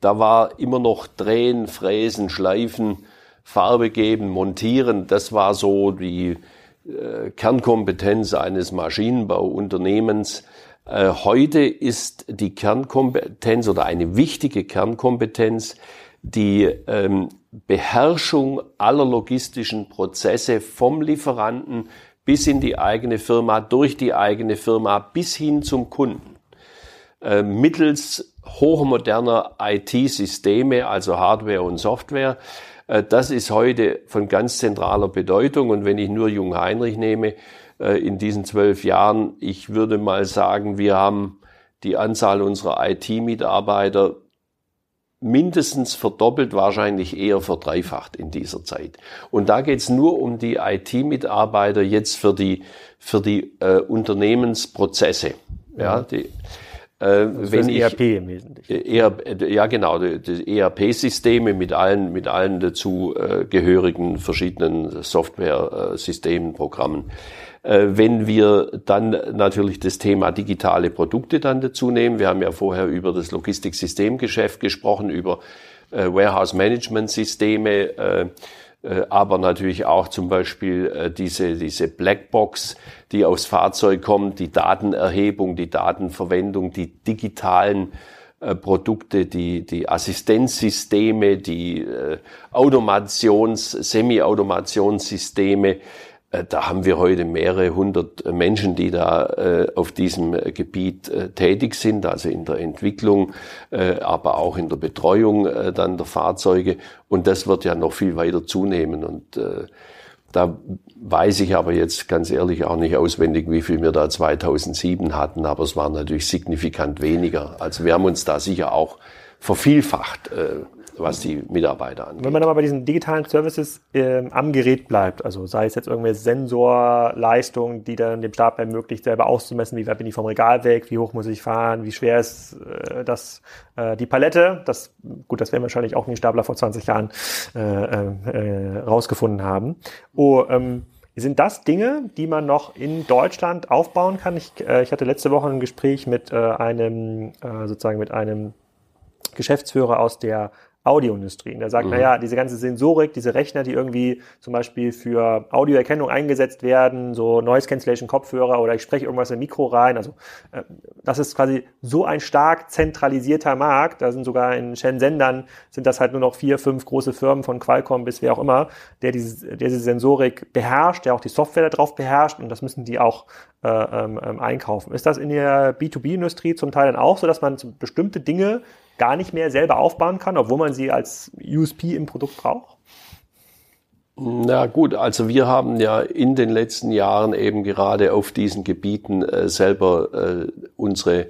da 0.02 0.20
war 0.20 0.60
immer 0.60 0.80
noch 0.80 1.08
Drehen, 1.08 1.68
Fräsen, 1.68 2.30
Schleifen, 2.30 3.06
Farbe 3.46 3.92
geben, 3.92 4.28
montieren, 4.28 5.06
das 5.06 5.32
war 5.32 5.54
so 5.54 5.92
die 5.92 6.38
äh, 6.86 7.30
Kernkompetenz 7.30 8.34
eines 8.34 8.72
Maschinenbauunternehmens. 8.72 10.44
Äh, 10.86 11.10
heute 11.10 11.60
ist 11.60 12.26
die 12.28 12.56
Kernkompetenz 12.56 13.68
oder 13.68 13.86
eine 13.86 14.18
wichtige 14.18 14.66
Kernkompetenz 14.66 15.76
die 16.24 16.64
ähm, 16.64 17.30
Beherrschung 17.52 18.64
aller 18.80 19.06
logistischen 19.06 19.90
Prozesse 19.90 20.60
vom 20.60 21.04
Lieferanten 21.04 21.90
bis 22.26 22.48
in 22.48 22.60
die 22.60 22.80
eigene 22.80 23.20
Firma, 23.20 23.62
durch 23.62 23.96
die 23.96 24.16
eigene 24.16 24.56
Firma 24.56 24.98
bis 24.98 25.36
hin 25.36 25.62
zum 25.62 25.92
Kunden. 25.92 26.38
Äh, 27.22 27.44
mittels 27.44 28.34
hochmoderner 28.44 29.56
IT-Systeme, 29.60 30.88
also 30.88 31.18
Hardware 31.18 31.62
und 31.62 31.78
Software, 31.78 32.38
das 32.88 33.32
ist 33.32 33.52
heute 33.52 34.02
von 34.08 34.28
ganz 34.28 34.60
zentraler 34.60 35.08
Bedeutung. 35.08 35.70
Und 35.70 35.86
wenn 35.86 35.98
ich 35.98 36.10
nur 36.10 36.30
Jung 36.30 36.56
Heinrich 36.56 36.98
nehme, 36.98 37.36
äh, 37.80 38.00
in 38.00 38.18
diesen 38.18 38.46
zwölf 38.46 38.84
Jahren, 38.84 39.36
ich 39.40 39.70
würde 39.70 39.98
mal 39.98 40.26
sagen, 40.26 40.78
wir 40.78 40.96
haben 40.96 41.40
die 41.84 41.98
Anzahl 41.98 42.42
unserer 42.42 42.90
IT-Mitarbeiter 42.90 44.16
mindestens 45.20 45.96
verdoppelt, 45.96 46.54
wahrscheinlich 46.54 47.18
eher 47.18 47.42
verdreifacht 47.42 48.16
in 48.16 48.32
dieser 48.32 48.64
Zeit. 48.64 48.98
Und 49.32 49.50
da 49.50 49.62
geht's 49.62 49.90
nur 49.90 50.22
um 50.22 50.38
die 50.38 50.56
IT-Mitarbeiter 50.56 51.82
jetzt 51.82 52.16
für 52.16 52.34
die, 52.34 52.64
für 53.00 53.22
die 53.22 53.56
äh, 53.60 53.80
Unternehmensprozesse. 53.80 55.34
Ja, 55.78 56.02
die, 56.02 56.30
äh, 57.00 57.06
also 57.06 57.52
wenn 57.52 57.70
ich, 57.70 57.82
ERP 57.82 58.00
im 58.00 58.28
Wesentlichen. 58.28 58.86
ERP, 58.86 59.42
ja, 59.50 59.68
genau, 59.68 60.00
die 60.00 60.58
ERP-Systeme 60.58 61.54
mit 61.54 61.74
allen, 61.74 62.14
mit 62.14 62.28
allen 62.28 62.60
dazu 62.60 63.14
äh, 63.16 63.46
gehörigen 63.46 64.18
verschiedenen 64.18 65.04
Software-Systemen, 65.04 66.54
Programmen. 66.54 67.12
Äh, 67.64 67.88
wenn 67.98 68.28
wir 68.28 68.82
dann 68.86 69.10
natürlich 69.34 69.80
das 69.80 69.98
Thema 69.98 70.32
digitale 70.32 70.90
Produkte 70.90 71.40
dann 71.40 71.62
dazu 71.62 71.92
nehmen, 71.92 72.20
wir 72.20 72.30
haben 72.30 72.42
ja 72.42 72.52
vorher 72.52 72.86
über 72.86 73.12
das 73.12 73.32
Logistiksystemgeschäft 73.32 74.60
gesprochen, 74.60 75.10
über 75.10 75.40
äh, 75.92 76.06
Warehouse-Management-Systeme, 76.06 77.70
äh, 77.72 78.22
äh, 78.22 78.30
aber 79.10 79.38
natürlich 79.38 79.86
auch 79.86 80.08
zum 80.08 80.30
Beispiel 80.30 80.88
äh, 80.88 81.12
diese, 81.12 81.56
diese 81.56 81.88
Blackbox, 81.88 82.76
die 83.12 83.26
aufs 83.26 83.46
Fahrzeug 83.46 84.02
kommt, 84.02 84.40
die 84.40 84.52
Datenerhebung, 84.52 85.56
die 85.56 85.70
Datenverwendung, 85.70 86.72
die 86.72 86.88
digitalen 86.88 87.94
äh, 88.40 88.56
Produkte, 88.56 89.26
die, 89.26 89.66
die 89.66 89.90
Assistenzsysteme, 89.90 91.38
die 91.38 91.86
Automations-, 92.52 93.84
Semi-Automationssysteme, 93.84 95.76
äh, 95.76 95.80
da 96.44 96.68
haben 96.68 96.84
wir 96.86 96.98
heute 96.98 97.24
mehrere 97.26 97.76
hundert 97.76 98.26
Menschen, 98.32 98.76
die 98.76 98.92
da 98.92 99.26
äh, 99.26 99.68
auf 99.76 99.92
diesem 99.92 100.32
Gebiet 100.32 101.08
äh, 101.10 101.30
tätig 101.30 101.76
sind, 101.76 102.06
also 102.06 102.30
in 102.30 102.46
der 102.46 102.60
Entwicklung, 102.60 103.34
äh, 103.72 104.00
aber 104.00 104.38
auch 104.38 104.58
in 104.58 104.68
der 104.70 104.76
Betreuung 104.76 105.46
äh, 105.46 105.72
dann 105.72 105.98
der 105.98 106.06
Fahrzeuge. 106.06 106.78
Und 107.08 107.28
das 107.28 107.48
wird 107.48 107.64
ja 107.64 107.76
noch 107.76 107.94
viel 107.94 108.16
weiter 108.16 108.46
zunehmen. 108.46 109.04
Und 109.04 109.38
äh, 109.38 109.68
Da 110.32 110.58
weiß 110.98 111.40
ich 111.40 111.56
aber 111.56 111.72
jetzt 111.72 112.10
ganz 112.10 112.30
ehrlich 112.30 112.66
auch 112.66 112.76
nicht 112.76 112.98
auswendig, 112.98 113.50
wie 113.50 113.62
viel 113.62 113.82
wir 113.82 113.94
da 113.94 114.10
2007 114.10 115.16
hatten, 115.16 115.46
aber 115.46 115.64
es 115.64 115.78
war 115.78 115.90
natürlich 115.90 116.28
signifikant 116.28 117.02
weniger. 117.02 117.56
Also 117.62 117.86
wir 117.86 117.94
haben 117.94 118.04
uns 118.04 118.26
da 118.26 118.42
sicher 118.42 118.74
auch 118.74 118.98
vervielfacht. 119.40 120.32
Äh, 120.96 121.02
was 121.02 121.20
die 121.20 121.44
Mitarbeiter 121.50 122.08
angeht. 122.08 122.26
Wenn 122.26 122.34
man 122.34 122.44
aber 122.44 122.56
bei 122.56 122.62
diesen 122.62 122.86
digitalen 122.86 123.26
Services 123.26 123.82
äh, 123.94 124.30
am 124.30 124.52
Gerät 124.52 124.88
bleibt, 124.88 125.24
also 125.24 125.46
sei 125.46 125.66
es 125.66 125.76
jetzt 125.76 125.88
irgendwelche 125.88 126.20
Sensorleistungen, 126.20 127.84
die 127.84 127.96
dann 127.96 128.22
dem 128.22 128.34
Stapler 128.34 128.66
ermöglicht, 128.66 129.04
selber 129.04 129.28
auszumessen, 129.28 129.78
wie 129.78 129.88
weit 129.88 129.98
bin 129.98 130.08
ich 130.08 130.14
vom 130.14 130.26
Regal 130.26 130.64
weg, 130.64 130.92
wie 130.92 130.98
hoch 130.98 131.14
muss 131.14 131.28
ich 131.28 131.42
fahren, 131.42 131.84
wie 131.84 131.92
schwer 131.92 132.20
ist 132.20 132.54
äh, 132.54 133.04
das, 133.04 133.42
äh, 133.76 133.96
die 133.96 134.06
Palette, 134.06 134.64
das, 134.66 134.94
gut, 135.28 135.42
das 135.42 135.52
werden 135.52 135.64
wahrscheinlich 135.64 135.96
auch 135.96 136.06
die 136.06 136.16
Stapler 136.16 136.44
vor 136.44 136.56
20 136.56 136.86
Jahren 136.86 137.10
äh, 137.56 137.60
äh, 137.60 138.80
rausgefunden 138.80 139.44
haben. 139.44 139.76
Oh, 140.16 140.44
ähm, 140.50 140.84
sind 141.18 141.40
das 141.40 141.62
Dinge, 141.62 142.10
die 142.18 142.28
man 142.28 142.46
noch 142.46 142.76
in 142.76 143.08
Deutschland 143.08 143.72
aufbauen 143.72 144.18
kann? 144.18 144.36
Ich, 144.36 144.52
äh, 144.68 144.84
ich 144.84 144.92
hatte 144.92 145.06
letzte 145.06 145.32
Woche 145.32 145.48
ein 145.48 145.62
Gespräch 145.62 146.08
mit 146.08 146.32
äh, 146.32 146.36
einem, 146.36 147.32
äh, 147.42 147.68
sozusagen 147.68 148.00
mit 148.00 148.12
einem 148.12 148.54
Geschäftsführer 149.34 150.00
aus 150.00 150.20
der 150.20 150.52
Audioindustrie. 150.86 151.54
Und 151.54 151.62
der 151.62 151.72
sagt, 151.72 151.86
mhm. 151.86 151.94
naja, 151.94 152.18
diese 152.20 152.36
ganze 152.36 152.58
Sensorik, 152.58 153.12
diese 153.12 153.34
Rechner, 153.34 153.64
die 153.64 153.72
irgendwie 153.72 154.22
zum 154.40 154.54
Beispiel 154.54 154.92
für 154.92 155.48
Audioerkennung 155.50 156.10
eingesetzt 156.10 156.62
werden, 156.62 157.16
so 157.16 157.42
Noise 157.42 157.68
Cancellation 157.68 158.08
Kopfhörer 158.08 158.62
oder 158.62 158.76
ich 158.76 158.84
spreche 158.84 159.06
irgendwas 159.06 159.32
im 159.32 159.40
Mikro 159.40 159.66
rein, 159.66 159.98
also 159.98 160.14
äh, 160.52 160.62
das 161.04 161.18
ist 161.18 161.36
quasi 161.36 161.64
so 161.82 162.06
ein 162.06 162.20
stark 162.20 162.70
zentralisierter 162.70 163.56
Markt, 163.56 164.04
da 164.04 164.12
sind 164.12 164.26
sogar 164.26 164.56
in 164.56 164.76
Shenzhen 164.76 165.18
dann, 165.18 165.46
sind 165.72 165.88
das 165.88 166.00
halt 166.00 166.12
nur 166.12 166.22
noch 166.22 166.36
vier, 166.36 166.60
fünf 166.60 166.86
große 166.86 167.14
Firmen 167.14 167.44
von 167.44 167.60
Qualcomm 167.60 168.06
bis 168.06 168.22
wer 168.22 168.34
auch 168.34 168.40
immer, 168.40 168.70
der 169.02 169.12
diese, 169.12 169.58
der 169.58 169.70
diese 169.70 169.80
Sensorik 169.80 170.54
beherrscht, 170.54 171.06
der 171.06 171.16
auch 171.16 171.20
die 171.20 171.30
Software 171.30 171.68
darauf 171.68 171.96
beherrscht 171.96 172.40
und 172.40 172.50
das 172.50 172.62
müssen 172.62 172.86
die 172.86 173.00
auch 173.00 173.26
äh, 173.64 173.70
ähm, 173.70 174.20
ähm 174.24 174.40
einkaufen. 174.40 174.94
Ist 174.94 175.08
das 175.08 175.18
in 175.18 175.30
der 175.30 175.76
B2B-Industrie 175.80 176.54
zum 176.54 176.72
Teil 176.72 176.86
dann 176.86 176.96
auch 176.96 177.18
so, 177.18 177.26
dass 177.26 177.42
man 177.42 177.58
bestimmte 177.80 178.20
Dinge 178.20 178.62
gar 178.98 179.16
nicht 179.16 179.34
mehr 179.34 179.52
selber 179.52 179.78
aufbauen 179.78 180.20
kann, 180.20 180.38
obwohl 180.38 180.58
man 180.58 180.74
sie 180.74 180.92
als 180.92 181.32
USP 181.44 181.96
im 181.96 182.06
Produkt 182.06 182.38
braucht? 182.38 182.78
Na 184.18 184.66
gut, 184.68 184.94
also 184.94 185.28
wir 185.28 185.46
haben 185.46 185.78
ja 185.78 186.00
in 186.00 186.36
den 186.36 186.50
letzten 186.50 186.92
Jahren 186.92 187.34
eben 187.34 187.64
gerade 187.64 188.14
auf 188.14 188.32
diesen 188.32 188.64
Gebieten 188.64 189.24
äh, 189.24 189.50
selber 189.50 190.14
äh, 190.14 190.48
unsere 190.78 191.28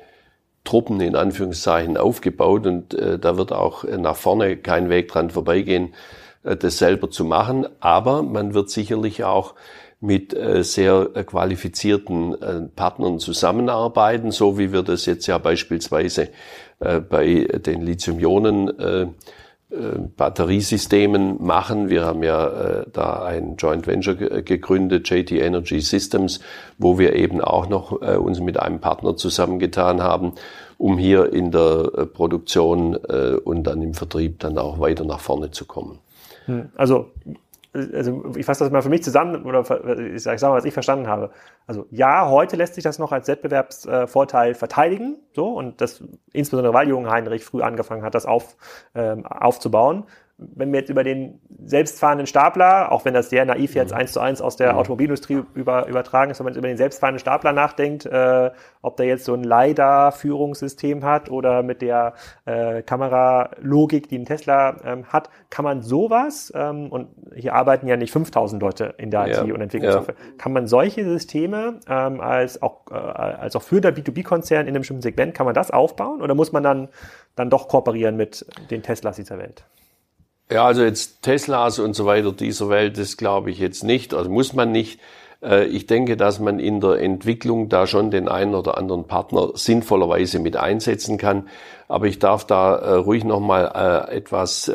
Truppen 0.63 1.01
in 1.01 1.15
Anführungszeichen 1.15 1.97
aufgebaut 1.97 2.67
und 2.67 2.93
äh, 2.93 3.17
da 3.17 3.37
wird 3.37 3.51
auch 3.51 3.85
nach 3.85 4.15
vorne 4.15 4.57
kein 4.57 4.89
Weg 4.89 5.07
dran 5.07 5.31
vorbeigehen, 5.31 5.95
äh, 6.43 6.55
das 6.55 6.77
selber 6.77 7.09
zu 7.09 7.25
machen. 7.25 7.65
Aber 7.79 8.21
man 8.21 8.53
wird 8.53 8.69
sicherlich 8.69 9.23
auch 9.23 9.55
mit 9.99 10.35
äh, 10.35 10.63
sehr 10.63 11.09
äh, 11.15 11.23
qualifizierten 11.23 12.39
äh, 12.41 12.61
Partnern 12.75 13.17
zusammenarbeiten, 13.19 14.31
so 14.31 14.59
wie 14.59 14.71
wir 14.71 14.83
das 14.83 15.05
jetzt 15.05 15.25
ja 15.25 15.39
beispielsweise 15.39 16.23
äh, 16.23 16.29
bei 16.79 17.47
den 17.65 17.81
Lithium-Ionen 17.81 18.79
äh, 18.79 19.07
äh, 19.75 19.97
Batteriesystemen 20.15 21.43
machen. 21.43 21.89
Wir 21.89 22.05
haben 22.05 22.21
ja 22.21 22.47
äh, 22.47 22.85
da 22.93 23.23
ein 23.23 23.55
Joint 23.55 23.87
Venture 23.87 24.15
gegründet, 24.15 25.09
JT 25.09 25.31
Energy 25.31 25.81
Systems, 25.81 26.39
wo 26.77 26.99
wir 26.99 27.15
eben 27.15 27.41
auch 27.41 27.67
noch 27.67 28.01
äh, 28.01 28.15
uns 28.15 28.39
mit 28.39 28.59
einem 28.59 28.79
Partner 28.79 29.17
zusammengetan 29.17 30.03
haben, 30.03 30.33
um 30.77 30.99
hier 30.99 31.33
in 31.33 31.51
der 31.51 31.91
äh, 31.97 32.05
Produktion 32.05 32.95
äh, 33.09 33.37
und 33.43 33.63
dann 33.63 33.81
im 33.81 33.95
Vertrieb 33.95 34.39
dann 34.39 34.59
auch 34.59 34.79
weiter 34.79 35.03
nach 35.03 35.19
vorne 35.19 35.49
zu 35.49 35.65
kommen. 35.65 35.97
Hm, 36.45 36.69
also 36.75 37.09
also 37.93 38.33
ich 38.35 38.45
fasse 38.45 38.63
das 38.63 38.71
mal 38.71 38.81
für 38.81 38.89
mich 38.89 39.03
zusammen 39.03 39.45
oder 39.45 39.59
ich 39.97 40.23
sage 40.23 40.41
mal, 40.45 40.53
was 40.53 40.65
ich 40.65 40.73
verstanden 40.73 41.07
habe. 41.07 41.31
Also 41.67 41.85
ja, 41.91 42.29
heute 42.29 42.55
lässt 42.55 42.75
sich 42.75 42.83
das 42.83 42.99
noch 42.99 43.11
als 43.11 43.27
Wettbewerbsvorteil 43.27 44.55
verteidigen, 44.55 45.17
so 45.33 45.49
und 45.49 45.81
das 45.81 46.03
insbesondere 46.31 46.73
weil 46.73 46.87
Jungen 46.87 47.09
Heinrich 47.09 47.43
früh 47.43 47.61
angefangen 47.61 48.03
hat, 48.03 48.15
das 48.15 48.25
auf, 48.25 48.55
ähm, 48.95 49.25
aufzubauen 49.25 50.05
wenn 50.37 50.71
wir 50.73 50.81
jetzt 50.81 50.89
über 50.89 51.05
den 51.05 51.39
selbstfahrenden 51.63 52.27
Stapler, 52.27 52.91
auch 52.91 53.05
wenn 53.05 53.13
das 53.13 53.29
sehr 53.29 53.45
naiv 53.45 53.73
jetzt 53.73 53.91
mhm. 53.91 53.99
eins 53.99 54.11
zu 54.11 54.19
eins 54.19 54.41
aus 54.41 54.57
der 54.57 54.73
mhm. 54.73 54.79
Automobilindustrie 54.79 55.43
über, 55.53 55.87
übertragen 55.87 56.29
ist, 56.29 56.39
wenn 56.39 56.45
man 56.45 56.53
jetzt 56.53 56.57
über 56.57 56.67
den 56.67 56.77
selbstfahrenden 56.77 57.19
Stapler 57.19 57.53
nachdenkt, 57.53 58.05
äh, 58.05 58.51
ob 58.81 58.97
der 58.97 59.05
jetzt 59.05 59.23
so 59.23 59.33
ein 59.33 59.43
LiDAR-Führungssystem 59.43 61.05
hat 61.05 61.31
oder 61.31 61.63
mit 61.63 61.81
der 61.81 62.15
äh, 62.45 62.81
Kameralogik, 62.81 64.09
die 64.09 64.19
ein 64.19 64.25
Tesla 64.25 64.75
ähm, 64.83 65.05
hat, 65.05 65.29
kann 65.49 65.63
man 65.63 65.81
sowas, 65.81 66.51
ähm, 66.53 66.91
und 66.91 67.07
hier 67.33 67.53
arbeiten 67.53 67.87
ja 67.87 67.95
nicht 67.95 68.11
5000 68.11 68.61
Leute 68.61 68.93
in 68.97 69.11
der 69.11 69.27
IT 69.27 69.47
ja. 69.47 69.53
und 69.53 69.61
entwickeln 69.61 69.91
ja. 69.91 70.03
Kann 70.37 70.51
man 70.51 70.67
solche 70.67 71.05
Systeme 71.05 71.79
ähm, 71.87 72.19
als, 72.19 72.61
auch, 72.61 72.81
äh, 72.91 72.95
als 72.95 73.55
auch 73.55 73.61
für 73.61 73.79
der 73.79 73.95
B2B-Konzern 73.95 74.67
in 74.67 74.69
einem 74.69 74.81
bestimmten 74.81 75.01
Segment, 75.01 75.33
kann 75.33 75.45
man 75.45 75.55
das 75.55 75.71
aufbauen 75.71 76.21
oder 76.21 76.35
muss 76.35 76.51
man 76.51 76.61
dann, 76.61 76.89
dann 77.37 77.49
doch 77.49 77.69
kooperieren 77.69 78.17
mit 78.17 78.45
den 78.69 78.83
Teslas 78.83 79.15
dieser 79.15 79.37
Welt? 79.37 79.63
Ja, 80.51 80.65
also 80.65 80.83
jetzt 80.83 81.23
Teslas 81.23 81.79
und 81.79 81.95
so 81.95 82.05
weiter 82.05 82.31
dieser 82.31 82.69
Welt, 82.69 82.97
das 82.99 83.17
glaube 83.17 83.49
ich 83.49 83.57
jetzt 83.57 83.83
nicht, 83.83 84.13
also 84.13 84.29
muss 84.29 84.53
man 84.53 84.71
nicht. 84.71 84.99
Äh, 85.41 85.65
ich 85.65 85.85
denke, 85.85 86.17
dass 86.17 86.39
man 86.39 86.59
in 86.59 86.81
der 86.81 86.99
Entwicklung 86.99 87.69
da 87.69 87.87
schon 87.87 88.11
den 88.11 88.27
einen 88.27 88.55
oder 88.55 88.77
anderen 88.77 89.05
Partner 89.05 89.51
sinnvollerweise 89.53 90.39
mit 90.39 90.57
einsetzen 90.57 91.17
kann. 91.17 91.47
Aber 91.87 92.07
ich 92.07 92.17
darf 92.17 92.45
da 92.45 92.75
äh, 92.75 92.93
ruhig 92.93 93.23
nochmal 93.23 94.07
äh, 94.09 94.17
etwas 94.17 94.71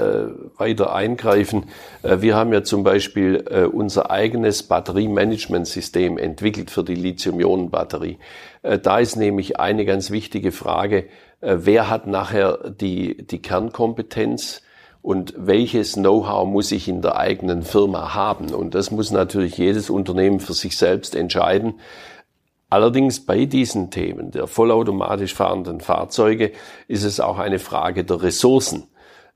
weiter 0.56 0.94
eingreifen. 0.94 1.64
Wir 2.02 2.36
haben 2.36 2.52
ja 2.52 2.62
zum 2.62 2.84
Beispiel 2.84 3.68
unser 3.72 4.10
eigenes 4.10 4.62
Batteriemanagementsystem 4.62 6.18
entwickelt 6.18 6.70
für 6.70 6.84
die 6.84 6.94
Lithium-Ionen-Batterie. 6.94 8.18
Da 8.62 8.98
ist 8.98 9.16
nämlich 9.16 9.58
eine 9.58 9.84
ganz 9.84 10.10
wichtige 10.10 10.52
Frage, 10.52 11.06
wer 11.40 11.90
hat 11.90 12.06
nachher 12.06 12.70
die, 12.70 13.26
die 13.26 13.42
Kernkompetenz? 13.42 14.62
Und 15.02 15.34
welches 15.36 15.94
Know-how 15.94 16.46
muss 16.46 16.72
ich 16.72 16.88
in 16.88 17.02
der 17.02 17.16
eigenen 17.16 17.62
Firma 17.62 18.14
haben. 18.14 18.52
Und 18.52 18.74
das 18.74 18.90
muss 18.90 19.10
natürlich 19.10 19.56
jedes 19.56 19.90
Unternehmen 19.90 20.40
für 20.40 20.52
sich 20.52 20.76
selbst 20.76 21.14
entscheiden. 21.14 21.74
Allerdings 22.68 23.24
bei 23.24 23.46
diesen 23.46 23.90
Themen 23.90 24.30
der 24.30 24.46
vollautomatisch 24.46 25.34
fahrenden 25.34 25.80
Fahrzeuge 25.80 26.52
ist 26.86 27.04
es 27.04 27.18
auch 27.18 27.38
eine 27.38 27.58
Frage 27.58 28.04
der 28.04 28.22
Ressourcen, 28.22 28.84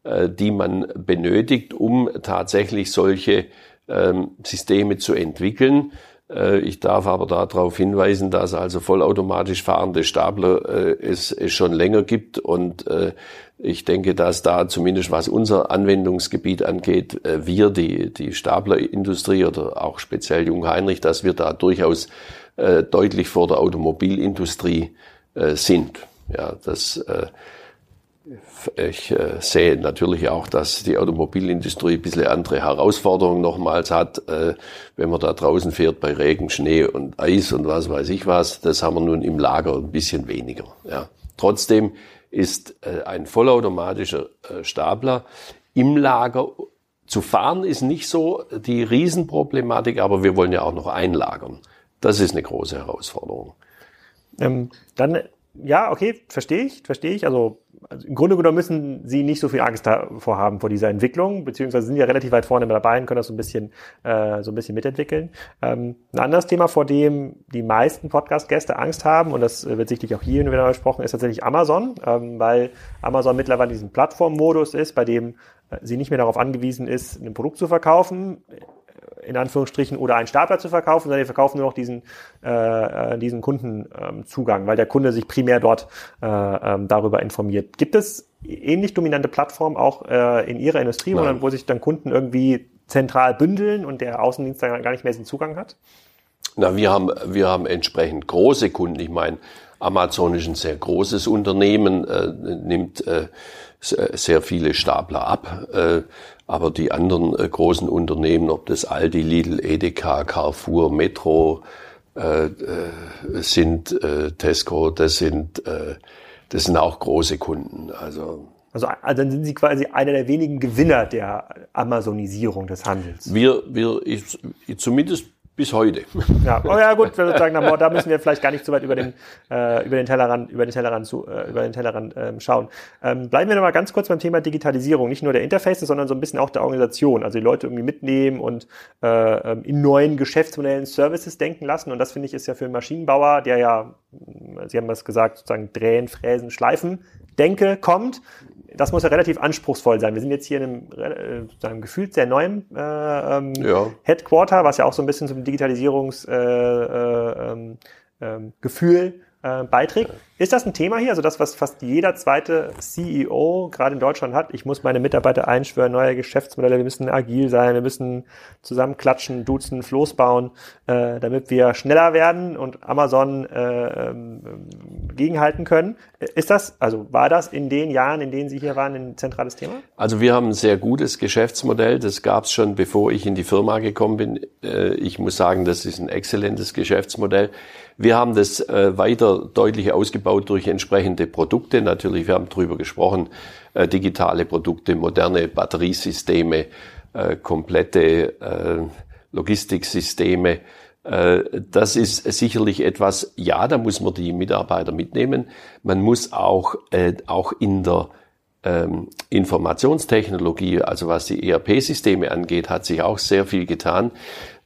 äh, 0.04 0.28
die 0.28 0.50
man 0.50 0.86
benötigt, 0.94 1.74
um 1.74 2.10
tatsächlich 2.22 2.92
solche 2.92 3.46
ähm, 3.88 4.32
Systeme 4.44 4.98
zu 4.98 5.14
entwickeln. 5.14 5.92
Äh, 6.30 6.60
ich 6.60 6.80
darf 6.80 7.06
aber 7.06 7.26
darauf 7.26 7.76
hinweisen, 7.76 8.30
dass 8.30 8.54
also 8.54 8.80
vollautomatisch 8.80 9.62
fahrende 9.62 10.04
Stapler 10.04 10.68
äh, 10.68 10.96
es, 11.00 11.34
schon 11.52 11.72
länger 11.72 12.02
gibt 12.02 12.38
und 12.38 12.86
äh, 12.86 13.12
ich 13.58 13.84
denke, 13.84 14.14
dass 14.14 14.42
da 14.42 14.68
zumindest 14.68 15.10
was 15.10 15.28
unser 15.28 15.70
Anwendungsgebiet 15.70 16.64
angeht, 16.64 17.24
äh, 17.24 17.46
wir, 17.46 17.70
die, 17.70 18.12
die 18.12 18.32
Staplerindustrie 18.32 19.44
oder 19.44 19.82
auch 19.82 19.98
speziell 19.98 20.46
Jung 20.46 20.66
Heinrich, 20.66 21.00
dass 21.00 21.24
wir 21.24 21.34
da 21.34 21.52
durchaus 21.52 22.08
äh, 22.56 22.82
deutlich 22.82 23.28
vor 23.28 23.46
der 23.46 23.58
Automobilindustrie 23.58 24.94
äh, 25.34 25.56
sind. 25.56 25.98
Ja, 26.28 26.56
das 26.64 26.96
äh, 26.96 27.26
ich 28.76 29.10
äh, 29.10 29.40
sehe 29.40 29.76
natürlich 29.76 30.28
auch, 30.30 30.48
dass 30.48 30.82
die 30.82 30.96
Automobilindustrie 30.96 31.94
ein 31.94 32.02
bisschen 32.02 32.26
andere 32.26 32.62
Herausforderungen 32.62 33.42
nochmals 33.42 33.90
hat, 33.90 34.26
äh, 34.28 34.54
wenn 34.96 35.10
man 35.10 35.20
da 35.20 35.34
draußen 35.34 35.72
fährt 35.72 36.00
bei 36.00 36.12
Regen, 36.14 36.48
Schnee 36.48 36.84
und 36.84 37.20
Eis 37.20 37.52
und 37.52 37.66
was 37.66 37.90
weiß 37.90 38.08
ich 38.08 38.26
was. 38.26 38.60
Das 38.60 38.82
haben 38.82 38.94
wir 38.96 39.00
nun 39.00 39.20
im 39.20 39.38
Lager 39.38 39.74
ein 39.74 39.90
bisschen 39.90 40.26
weniger. 40.28 40.64
Ja. 40.84 41.08
Trotzdem 41.36 41.92
ist 42.34 42.76
äh, 42.82 43.02
ein 43.04 43.26
vollautomatischer 43.26 44.28
äh, 44.48 44.64
Stapler 44.64 45.24
im 45.72 45.96
Lager 45.96 46.48
zu 47.06 47.20
fahren 47.20 47.64
ist 47.64 47.82
nicht 47.82 48.08
so 48.08 48.44
die 48.50 48.82
Riesenproblematik, 48.82 49.98
aber 49.98 50.22
wir 50.22 50.36
wollen 50.36 50.52
ja 50.52 50.62
auch 50.62 50.72
noch 50.72 50.86
einlagern. 50.86 51.60
Das 52.00 52.18
ist 52.18 52.32
eine 52.32 52.42
große 52.42 52.78
Herausforderung. 52.78 53.54
Ähm, 54.40 54.70
dann 54.94 55.18
ja, 55.54 55.90
okay, 55.92 56.22
verstehe 56.28 56.64
ich, 56.64 56.82
verstehe 56.82 57.12
ich. 57.12 57.26
Also, 57.26 57.58
also, 57.88 58.06
im 58.06 58.14
Grunde 58.14 58.36
genommen 58.36 58.56
müssen 58.56 59.06
Sie 59.06 59.22
nicht 59.22 59.40
so 59.40 59.48
viel 59.48 59.60
Angst 59.60 59.86
davor 59.86 60.36
haben 60.36 60.60
vor 60.60 60.68
dieser 60.68 60.88
Entwicklung, 60.88 61.44
beziehungsweise 61.44 61.86
sind 61.86 61.96
ja 61.96 62.04
relativ 62.04 62.32
weit 62.32 62.46
vorne 62.46 62.66
dabei 62.66 62.98
und 62.98 63.06
können 63.06 63.16
das 63.16 63.26
so 63.26 63.34
ein 63.34 63.36
bisschen, 63.36 63.72
äh, 64.02 64.42
so 64.42 64.50
ein 64.50 64.54
bisschen 64.54 64.74
mitentwickeln. 64.74 65.30
Ähm, 65.62 65.96
ein 66.12 66.18
anderes 66.20 66.46
Thema, 66.46 66.68
vor 66.68 66.84
dem 66.84 67.36
die 67.52 67.62
meisten 67.62 68.08
Podcast-Gäste 68.08 68.78
Angst 68.78 69.04
haben, 69.04 69.32
und 69.32 69.40
das 69.40 69.66
wird 69.66 69.88
sicherlich 69.88 70.14
auch 70.14 70.22
hier 70.22 70.44
wieder 70.44 70.68
besprochen, 70.68 71.04
ist 71.04 71.12
tatsächlich 71.12 71.44
Amazon, 71.44 71.94
ähm, 72.06 72.38
weil 72.38 72.70
Amazon 73.02 73.36
mittlerweile 73.36 73.70
diesen 73.70 73.90
Plattformmodus 73.90 74.74
ist, 74.74 74.94
bei 74.94 75.04
dem 75.04 75.36
äh, 75.70 75.78
sie 75.82 75.96
nicht 75.96 76.10
mehr 76.10 76.18
darauf 76.18 76.36
angewiesen 76.36 76.86
ist, 76.86 77.20
ein 77.20 77.34
Produkt 77.34 77.58
zu 77.58 77.68
verkaufen 77.68 78.42
in 79.22 79.36
Anführungsstrichen 79.36 79.96
oder 79.96 80.16
einen 80.16 80.26
Stapler 80.26 80.58
zu 80.58 80.68
verkaufen, 80.68 81.04
sondern 81.04 81.20
die 81.20 81.24
verkaufen 81.24 81.58
nur 81.58 81.66
noch 81.66 81.74
diesen, 81.74 82.02
äh, 82.42 83.14
äh, 83.14 83.18
diesen 83.18 83.40
Kundenzugang, 83.40 84.62
ähm, 84.62 84.66
weil 84.66 84.76
der 84.76 84.86
Kunde 84.86 85.12
sich 85.12 85.26
primär 85.28 85.60
dort 85.60 85.88
äh, 86.22 86.26
ähm, 86.26 86.88
darüber 86.88 87.22
informiert. 87.22 87.78
Gibt 87.78 87.94
es 87.94 88.28
ähnlich 88.46 88.94
dominante 88.94 89.28
Plattformen 89.28 89.76
auch 89.76 90.06
äh, 90.08 90.50
in 90.50 90.58
Ihrer 90.58 90.80
Industrie, 90.80 91.14
wo, 91.14 91.42
wo 91.42 91.50
sich 91.50 91.66
dann 91.66 91.80
Kunden 91.80 92.10
irgendwie 92.10 92.68
zentral 92.86 93.34
bündeln 93.34 93.84
und 93.84 94.00
der 94.00 94.22
Außendienst 94.22 94.62
dann 94.62 94.82
gar 94.82 94.90
nicht 94.90 95.04
mehr 95.04 95.12
diesen 95.12 95.24
Zugang 95.24 95.56
hat? 95.56 95.76
Na, 96.56 96.76
wir 96.76 96.92
haben, 96.92 97.10
wir 97.26 97.48
haben 97.48 97.66
entsprechend 97.66 98.28
große 98.28 98.70
Kunden. 98.70 99.00
Ich 99.00 99.08
meine, 99.08 99.38
Amazon 99.80 100.34
ist 100.34 100.46
ein 100.46 100.54
sehr 100.54 100.76
großes 100.76 101.26
Unternehmen, 101.26 102.04
äh, 102.06 102.28
nimmt 102.28 103.06
äh, 103.06 103.28
sehr 103.80 104.40
viele 104.40 104.72
Stapler 104.72 105.26
ab. 105.26 105.68
Äh, 105.72 106.02
aber 106.46 106.70
die 106.70 106.92
anderen 106.92 107.38
äh, 107.38 107.48
großen 107.48 107.88
Unternehmen, 107.88 108.50
ob 108.50 108.66
das 108.66 108.84
Aldi, 108.84 109.22
Lidl, 109.22 109.64
Edeka, 109.64 110.24
Carrefour, 110.24 110.92
Metro 110.92 111.62
äh, 112.16 112.46
äh, 112.46 112.90
sind, 113.40 113.92
äh, 114.02 114.32
Tesco, 114.32 114.90
das 114.90 115.16
sind, 115.16 115.66
äh, 115.66 115.96
das 116.50 116.64
sind 116.64 116.76
auch 116.76 117.00
große 117.00 117.38
Kunden. 117.38 117.90
Also 117.90 118.48
also, 118.74 118.88
also 118.88 119.22
dann 119.22 119.30
sind 119.30 119.44
Sie 119.44 119.54
quasi 119.54 119.86
einer 119.86 120.10
der 120.10 120.26
wenigen 120.26 120.58
Gewinner 120.58 121.06
der 121.06 121.68
Amazonisierung 121.72 122.66
des 122.66 122.84
Handels. 122.84 123.32
Wir, 123.32 123.62
wir 123.68 124.00
ich, 124.04 124.36
zumindest 124.78 125.26
bis 125.56 125.72
heute. 125.72 126.04
Ja, 126.44 126.62
oh 126.64 126.76
ja 126.76 126.94
gut, 126.94 127.14
sozusagen, 127.14 127.54
da 127.54 127.90
müssen 127.90 128.10
wir 128.10 128.18
vielleicht 128.18 128.42
gar 128.42 128.50
nicht 128.50 128.64
so 128.64 128.72
weit 128.72 128.82
über 128.82 128.96
den 128.96 129.14
äh, 129.50 129.86
über 129.86 129.96
den 129.96 130.06
Tellerrand 130.06 130.50
über 130.50 130.66
den 130.66 130.72
Tellerrand 130.72 131.06
zu, 131.06 131.26
äh, 131.26 131.48
über 131.48 131.62
den 131.62 131.72
Tellerrand 131.72 132.14
ähm, 132.16 132.40
schauen. 132.40 132.68
Ähm, 133.02 133.28
bleiben 133.28 133.48
wir 133.48 133.54
noch 133.54 133.62
mal 133.62 133.70
ganz 133.70 133.92
kurz 133.92 134.08
beim 134.08 134.18
Thema 134.18 134.40
Digitalisierung, 134.40 135.08
nicht 135.08 135.22
nur 135.22 135.32
der 135.32 135.42
Interfaces, 135.42 135.86
sondern 135.86 136.08
so 136.08 136.14
ein 136.14 136.20
bisschen 136.20 136.38
auch 136.38 136.50
der 136.50 136.62
Organisation, 136.62 137.22
also 137.22 137.38
die 137.38 137.44
Leute 137.44 137.68
irgendwie 137.68 137.84
mitnehmen 137.84 138.40
und 138.40 138.66
äh, 139.02 139.06
ähm, 139.52 139.62
in 139.62 139.80
neuen 139.80 140.16
Geschäftsmodellen 140.16 140.86
Services 140.86 141.38
denken 141.38 141.66
lassen. 141.66 141.92
Und 141.92 141.98
das 141.98 142.12
finde 142.12 142.26
ich 142.26 142.34
ist 142.34 142.46
ja 142.46 142.54
für 142.54 142.64
einen 142.64 142.72
Maschinenbauer, 142.72 143.42
der 143.42 143.58
ja, 143.58 143.94
Sie 144.66 144.76
haben 144.76 144.88
das 144.88 145.04
gesagt, 145.04 145.38
sozusagen 145.38 145.72
drehen, 145.72 146.08
fräsen, 146.08 146.50
schleifen, 146.50 147.04
denke 147.38 147.76
kommt, 147.76 148.20
das 148.76 148.92
muss 148.92 149.02
ja 149.02 149.08
relativ 149.08 149.38
anspruchsvoll 149.38 150.00
sein. 150.00 150.14
Wir 150.14 150.20
sind 150.20 150.30
jetzt 150.30 150.46
hier 150.46 150.60
in 150.60 150.92
einem, 150.96 151.48
äh, 151.62 151.66
einem 151.66 151.80
gefühlt 151.80 152.14
sehr 152.14 152.26
neuen 152.26 152.64
äh, 152.74 153.36
ähm, 153.36 153.54
ja. 153.54 153.90
Headquarter, 154.02 154.64
was 154.64 154.76
ja 154.76 154.84
auch 154.84 154.92
so 154.92 155.02
ein 155.02 155.06
bisschen 155.06 155.28
zum 155.28 155.44
Digitalisierungsgefühl 155.44 157.76
äh, 158.20 158.26
äh, 158.26 158.40
Gefühl 158.60 159.20
äh, 159.42 159.64
beiträgt. 159.64 160.10
Ist 160.36 160.52
das 160.52 160.66
ein 160.66 160.74
Thema 160.74 160.98
hier? 160.98 161.10
Also 161.10 161.22
das, 161.22 161.38
was 161.38 161.54
fast 161.54 161.80
jeder 161.82 162.16
zweite 162.16 162.72
CEO 162.80 163.68
gerade 163.70 163.94
in 163.94 164.00
Deutschland 164.00 164.34
hat. 164.34 164.52
Ich 164.52 164.64
muss 164.64 164.82
meine 164.82 164.98
Mitarbeiter 164.98 165.46
einschwören, 165.46 165.92
neue 165.92 166.16
Geschäftsmodelle, 166.16 166.76
wir 166.76 166.82
müssen 166.82 167.08
agil 167.08 167.48
sein, 167.48 167.74
wir 167.74 167.82
müssen 167.82 168.24
zusammen 168.60 168.96
klatschen, 168.96 169.44
duzen, 169.44 169.84
Floß 169.84 170.14
bauen, 170.14 170.50
äh, 170.88 171.20
damit 171.20 171.50
wir 171.50 171.72
schneller 171.74 172.14
werden 172.14 172.56
und 172.56 172.82
Amazon 172.82 173.46
äh, 173.46 174.12
gegenhalten 175.14 175.64
können. 175.64 175.96
Ist 176.18 176.50
das, 176.50 176.80
also 176.80 177.06
war 177.12 177.28
das 177.28 177.46
in 177.46 177.68
den 177.68 177.92
Jahren, 177.92 178.20
in 178.20 178.32
denen 178.32 178.48
Sie 178.48 178.58
hier 178.58 178.74
waren, 178.74 178.96
ein 178.96 179.16
zentrales 179.16 179.54
Thema? 179.54 179.74
Also 179.96 180.20
wir 180.20 180.34
haben 180.34 180.48
ein 180.48 180.52
sehr 180.52 180.78
gutes 180.78 181.20
Geschäftsmodell. 181.20 182.00
Das 182.00 182.22
gab 182.22 182.44
es 182.44 182.52
schon, 182.52 182.74
bevor 182.74 183.12
ich 183.12 183.24
in 183.24 183.36
die 183.36 183.44
Firma 183.44 183.78
gekommen 183.78 184.16
bin. 184.16 184.40
Äh, 184.64 184.94
ich 184.94 185.20
muss 185.20 185.36
sagen, 185.36 185.64
das 185.64 185.86
ist 185.86 186.00
ein 186.00 186.08
exzellentes 186.08 186.74
Geschäftsmodell. 186.74 187.50
Wir 187.96 188.16
haben 188.16 188.34
das 188.34 188.58
äh, 188.58 188.98
weiter 188.98 189.48
deutlich 189.54 189.92
ausgebaut 189.92 190.23
durch 190.24 190.66
entsprechende 190.66 191.26
Produkte. 191.26 191.82
Natürlich, 191.82 192.26
wir 192.26 192.34
haben 192.34 192.48
drüber 192.48 192.76
gesprochen, 192.76 193.28
äh, 193.74 193.88
digitale 193.88 194.44
Produkte, 194.44 194.94
moderne 194.94 195.48
Batteriesysteme, 195.48 196.66
äh, 197.12 197.36
komplette 197.36 198.40
äh, 198.40 198.82
Logistiksysteme. 199.32 200.60
Äh, 201.04 201.44
das 201.70 201.96
ist 201.96 202.24
sicherlich 202.32 202.80
etwas, 202.84 203.32
ja, 203.36 203.68
da 203.68 203.78
muss 203.78 204.00
man 204.00 204.14
die 204.14 204.32
Mitarbeiter 204.32 204.92
mitnehmen. 204.92 205.48
Man 205.82 206.00
muss 206.00 206.32
auch, 206.32 206.76
äh, 206.90 207.14
auch 207.26 207.52
in 207.52 207.82
der 207.82 208.08
ähm, 208.64 209.10
Informationstechnologie, 209.28 210.80
also 210.80 211.06
was 211.06 211.26
die 211.26 211.48
ERP-Systeme 211.48 212.30
angeht, 212.30 212.70
hat 212.70 212.86
sich 212.86 213.02
auch 213.02 213.18
sehr 213.18 213.44
viel 213.44 213.66
getan 213.66 214.10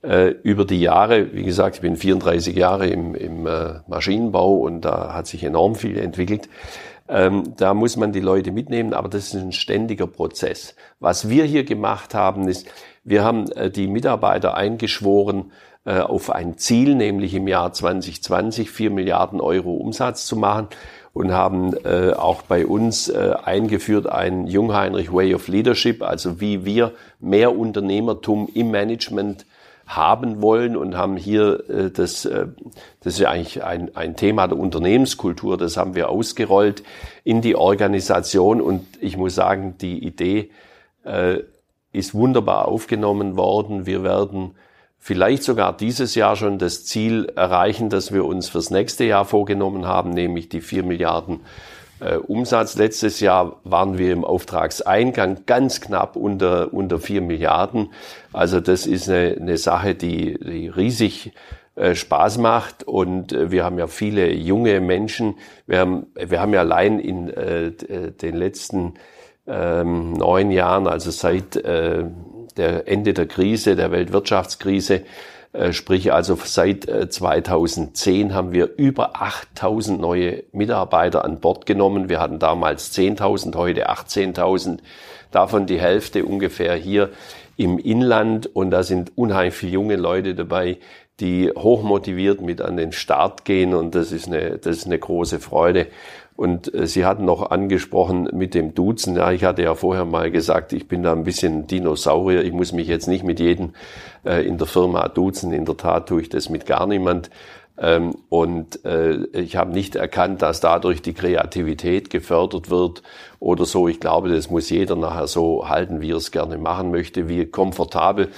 äh, 0.03 0.29
über 0.43 0.65
die 0.65 0.81
Jahre, 0.81 1.33
wie 1.33 1.43
gesagt, 1.43 1.77
ich 1.77 1.83
bin 1.83 1.97
34 1.97 2.55
Jahre 2.57 2.89
im, 2.89 3.15
im 3.15 3.47
äh, 3.47 3.81
Maschinenbau 3.87 4.57
und 4.57 4.83
da 4.83 5.13
hat 5.13 5.27
sich 5.27 5.43
enorm 5.45 5.75
viel 5.75 5.99
entwickelt. 5.99 6.49
Ähm, 7.09 7.55
da 7.57 7.75
muss 7.75 7.97
man 7.97 8.13
die 8.13 8.21
Leute 8.21 8.53
mitnehmen, 8.53 8.93
aber 8.93 9.09
das 9.09 9.29
ist 9.29 9.35
ein 9.35 9.53
ständiger 9.53 10.07
Prozess. 10.07 10.77
Was 11.01 11.29
wir 11.29 11.45
hier 11.45 11.65
gemacht 11.65 12.15
haben, 12.15 12.49
ist, 12.49 12.67
wir 13.03 13.25
haben 13.25 13.51
äh, 13.53 13.71
die 13.71 13.87
Mitarbeiter 13.87 14.55
eingeschworen 14.55 15.53
äh, 15.85 16.01
auf 16.01 16.31
ein 16.31 16.59
Ziel, 16.59 16.95
nämlich 16.95 17.35
im 17.35 17.49
Jahr 17.49 17.73
2020 17.73 18.71
4 18.71 18.91
Milliarden 18.91 19.41
Euro 19.41 19.73
Umsatz 19.73 20.27
zu 20.27 20.37
machen 20.37 20.69
und 21.15 21.33
haben 21.33 21.75
äh, 21.85 22.13
auch 22.13 22.43
bei 22.43 22.67
uns 22.67 23.09
äh, 23.09 23.35
eingeführt 23.43 24.07
ein 24.07 24.47
Jungheinrich 24.47 25.13
Way 25.13 25.35
of 25.35 25.49
Leadership, 25.49 26.03
also 26.03 26.41
wie 26.41 26.67
wir 26.67 26.93
mehr 27.19 27.57
Unternehmertum 27.57 28.49
im 28.53 28.71
Management 28.71 29.47
haben 29.89 30.43
wollen 30.43 30.77
und 30.77 30.97
haben 30.97 31.17
hier 31.17 31.69
äh, 31.71 31.91
das, 31.91 32.27
äh, 32.27 32.47
das 33.01 33.15
ist 33.15 33.21
ja 33.21 33.31
eigentlich 33.31 33.65
ein, 33.65 33.97
ein 33.97 34.17
Thema 34.17 34.47
der 34.47 34.59
Unternehmenskultur, 34.59 35.57
das 35.57 35.79
haben 35.79 35.95
wir 35.95 36.11
ausgerollt 36.11 36.83
in 37.25 37.41
die 37.41 37.57
Organisation 37.57 38.61
und 38.61 38.87
ich 39.01 39.17
muss 39.17 39.35
sagen, 39.35 39.77
die 39.81 40.05
Idee 40.05 40.51
äh, 41.05 41.39
ist 41.91 42.15
wunderbar 42.15 42.69
aufgenommen 42.69 43.39
worden. 43.39 43.87
Wir 43.87 44.03
werden 44.03 44.55
vielleicht 44.99 45.43
sogar 45.43 45.75
dieses 45.75 46.15
Jahr 46.15 46.37
schon 46.37 46.59
das 46.59 46.85
Ziel 46.85 47.33
erreichen, 47.35 47.89
das 47.89 48.13
wir 48.13 48.27
uns 48.27 48.51
fürs 48.51 48.71
nächste 48.71 49.05
Jahr 49.05 49.25
vorgenommen 49.25 49.87
haben, 49.87 50.11
nämlich 50.11 50.51
die 50.51 50.61
vier 50.61 50.83
Milliarden 50.83 51.41
äh, 52.01 52.17
Umsatz. 52.17 52.77
Letztes 52.77 53.21
Jahr 53.21 53.61
waren 53.65 53.99
wir 53.99 54.13
im 54.13 54.25
Auftragseingang 54.25 55.45
ganz 55.47 55.81
knapp 55.81 56.17
unter, 56.17 56.73
unter 56.73 56.99
vier 56.99 57.21
Milliarden. 57.21 57.91
Also 58.33 58.61
das 58.61 58.87
ist 58.87 59.09
eine, 59.09 59.37
eine 59.41 59.57
Sache, 59.57 59.95
die, 59.95 60.39
die 60.39 60.69
riesig 60.69 61.33
äh, 61.75 61.95
Spaß 61.95 62.39
macht 62.39 62.85
und 62.85 63.33
äh, 63.33 63.51
wir 63.51 63.65
haben 63.65 63.79
ja 63.79 63.87
viele 63.87 64.33
junge 64.33 64.81
Menschen. 64.81 65.37
Wir 65.67 65.81
haben, 65.81 66.07
wir 66.15 66.41
haben 66.41 66.53
ja 66.53 66.61
allein 66.61 66.99
in 66.99 67.31
äh, 67.31 67.73
den 67.73 68.37
letzten 68.37 68.95
ähm, 69.47 70.13
neun 70.13 70.51
Jahren, 70.51 70.87
also 70.87 71.11
seit 71.11 71.57
äh, 71.57 72.05
der 72.57 72.89
Ende 72.89 73.15
der 73.15 73.27
Krise, 73.27 73.77
der 73.77 73.93
Weltwirtschaftskrise, 73.93 74.95
äh, 74.97 75.03
sprich 75.71 76.13
also 76.13 76.39
seit 76.43 76.85
2010 76.85 78.31
äh, 78.31 78.33
haben 78.33 78.53
wir 78.53 78.71
über 78.77 79.21
8000 79.21 80.01
neue 80.01 80.45
Mitarbeiter 80.53 81.25
an 81.25 81.41
Bord 81.41 81.67
genommen. 81.67 82.09
Wir 82.09 82.21
hatten 82.21 82.39
damals 82.39 82.93
10.000, 82.97 83.57
heute 83.57 83.89
18.000. 83.89 84.79
Davon 85.31 85.67
die 85.67 85.81
Hälfte 85.81 86.25
ungefähr 86.25 86.75
hier 86.75 87.11
im 87.57 87.79
Inland. 87.79 88.47
Und 88.47 88.71
da 88.71 88.83
sind 88.83 89.13
unheimlich 89.17 89.55
viele 89.55 89.73
junge 89.73 89.97
Leute 89.97 90.35
dabei, 90.35 90.79
die 91.21 91.51
hochmotiviert 91.51 92.41
mit 92.41 92.61
an 92.61 92.77
den 92.77 92.93
Start 92.93 93.45
gehen. 93.45 93.75
Und 93.75 93.95
das 93.95 94.13
ist 94.13 94.27
eine, 94.27 94.59
das 94.59 94.79
ist 94.79 94.87
eine 94.87 94.99
große 94.99 95.41
Freude. 95.41 95.87
Und 96.39 96.73
äh, 96.73 96.87
Sie 96.87 97.05
hatten 97.05 97.25
noch 97.25 97.51
angesprochen 97.51 98.29
mit 98.33 98.55
dem 98.55 98.73
Duzen. 98.73 99.17
Ja, 99.17 99.33
ich 99.33 99.43
hatte 99.43 99.65
ja 99.65 99.75
vorher 99.75 100.05
mal 100.05 100.31
gesagt, 100.31 100.73
ich 100.73 100.87
bin 100.87 101.03
da 101.03 101.11
ein 101.11 101.25
bisschen 101.25 101.67
Dinosaurier. 101.67 102.45
Ich 102.45 102.53
muss 102.53 102.73
mich 102.73 102.87
jetzt 102.87 103.09
nicht 103.09 103.25
mit 103.25 103.41
jedem 103.41 103.73
äh, 104.25 104.47
in 104.47 104.57
der 104.57 104.69
Firma 104.69 105.09
duzen. 105.09 105.53
In 105.53 105.65
der 105.65 105.77
Tat 105.77 106.09
tue 106.09 106.21
ich 106.23 106.29
das 106.29 106.49
mit 106.49 106.65
gar 106.65 106.87
niemand. 106.87 107.29
Ähm, 107.77 108.15
und 108.29 108.85
äh, 108.85 109.17
ich 109.33 109.57
habe 109.57 109.73
nicht 109.73 109.97
erkannt, 109.97 110.41
dass 110.41 110.61
dadurch 110.61 111.03
die 111.03 111.13
Kreativität 111.13 112.09
gefördert 112.09 112.71
wird 112.71 113.03
oder 113.41 113.65
so. 113.65 113.89
Ich 113.89 113.99
glaube, 113.99 114.29
das 114.29 114.49
muss 114.49 114.71
jeder 114.71 114.95
nachher 114.95 115.27
so 115.27 115.69
halten, 115.69 116.01
wie 116.01 116.13
er 116.13 116.19
es 116.19 116.31
gerne 116.31 116.57
machen 116.57 116.93
möchte, 116.93 117.29
wie 117.29 117.47
komfortabel 117.47 118.29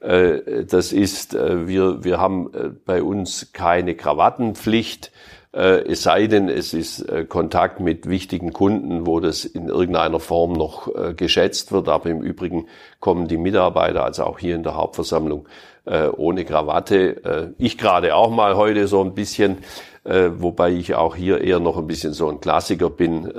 äh, 0.00 0.66
das 0.66 0.92
ist. 0.92 1.34
Äh, 1.34 1.66
wir, 1.66 2.04
wir 2.04 2.20
haben 2.20 2.50
bei 2.84 3.02
uns 3.02 3.54
keine 3.54 3.94
Krawattenpflicht. 3.94 5.10
Äh, 5.56 5.90
es 5.90 6.02
sei 6.02 6.26
denn, 6.26 6.50
es 6.50 6.74
ist 6.74 7.00
äh, 7.00 7.24
Kontakt 7.24 7.80
mit 7.80 8.06
wichtigen 8.08 8.52
Kunden, 8.52 9.06
wo 9.06 9.20
das 9.20 9.46
in 9.46 9.68
irgendeiner 9.68 10.20
Form 10.20 10.52
noch 10.52 10.94
äh, 10.94 11.14
geschätzt 11.14 11.72
wird. 11.72 11.88
Aber 11.88 12.10
im 12.10 12.20
Übrigen 12.20 12.66
kommen 13.00 13.26
die 13.26 13.38
Mitarbeiter, 13.38 14.04
also 14.04 14.24
auch 14.24 14.38
hier 14.38 14.54
in 14.54 14.62
der 14.62 14.76
Hauptversammlung, 14.76 15.48
ohne 16.16 16.44
Krawatte. 16.44 17.54
Ich 17.58 17.78
gerade 17.78 18.16
auch 18.16 18.30
mal 18.30 18.56
heute 18.56 18.88
so 18.88 19.04
ein 19.04 19.14
bisschen, 19.14 19.58
wobei 20.02 20.72
ich 20.72 20.96
auch 20.96 21.14
hier 21.14 21.40
eher 21.42 21.60
noch 21.60 21.76
ein 21.76 21.86
bisschen 21.86 22.12
so 22.12 22.28
ein 22.28 22.40
Klassiker 22.40 22.90
bin. 22.90 23.32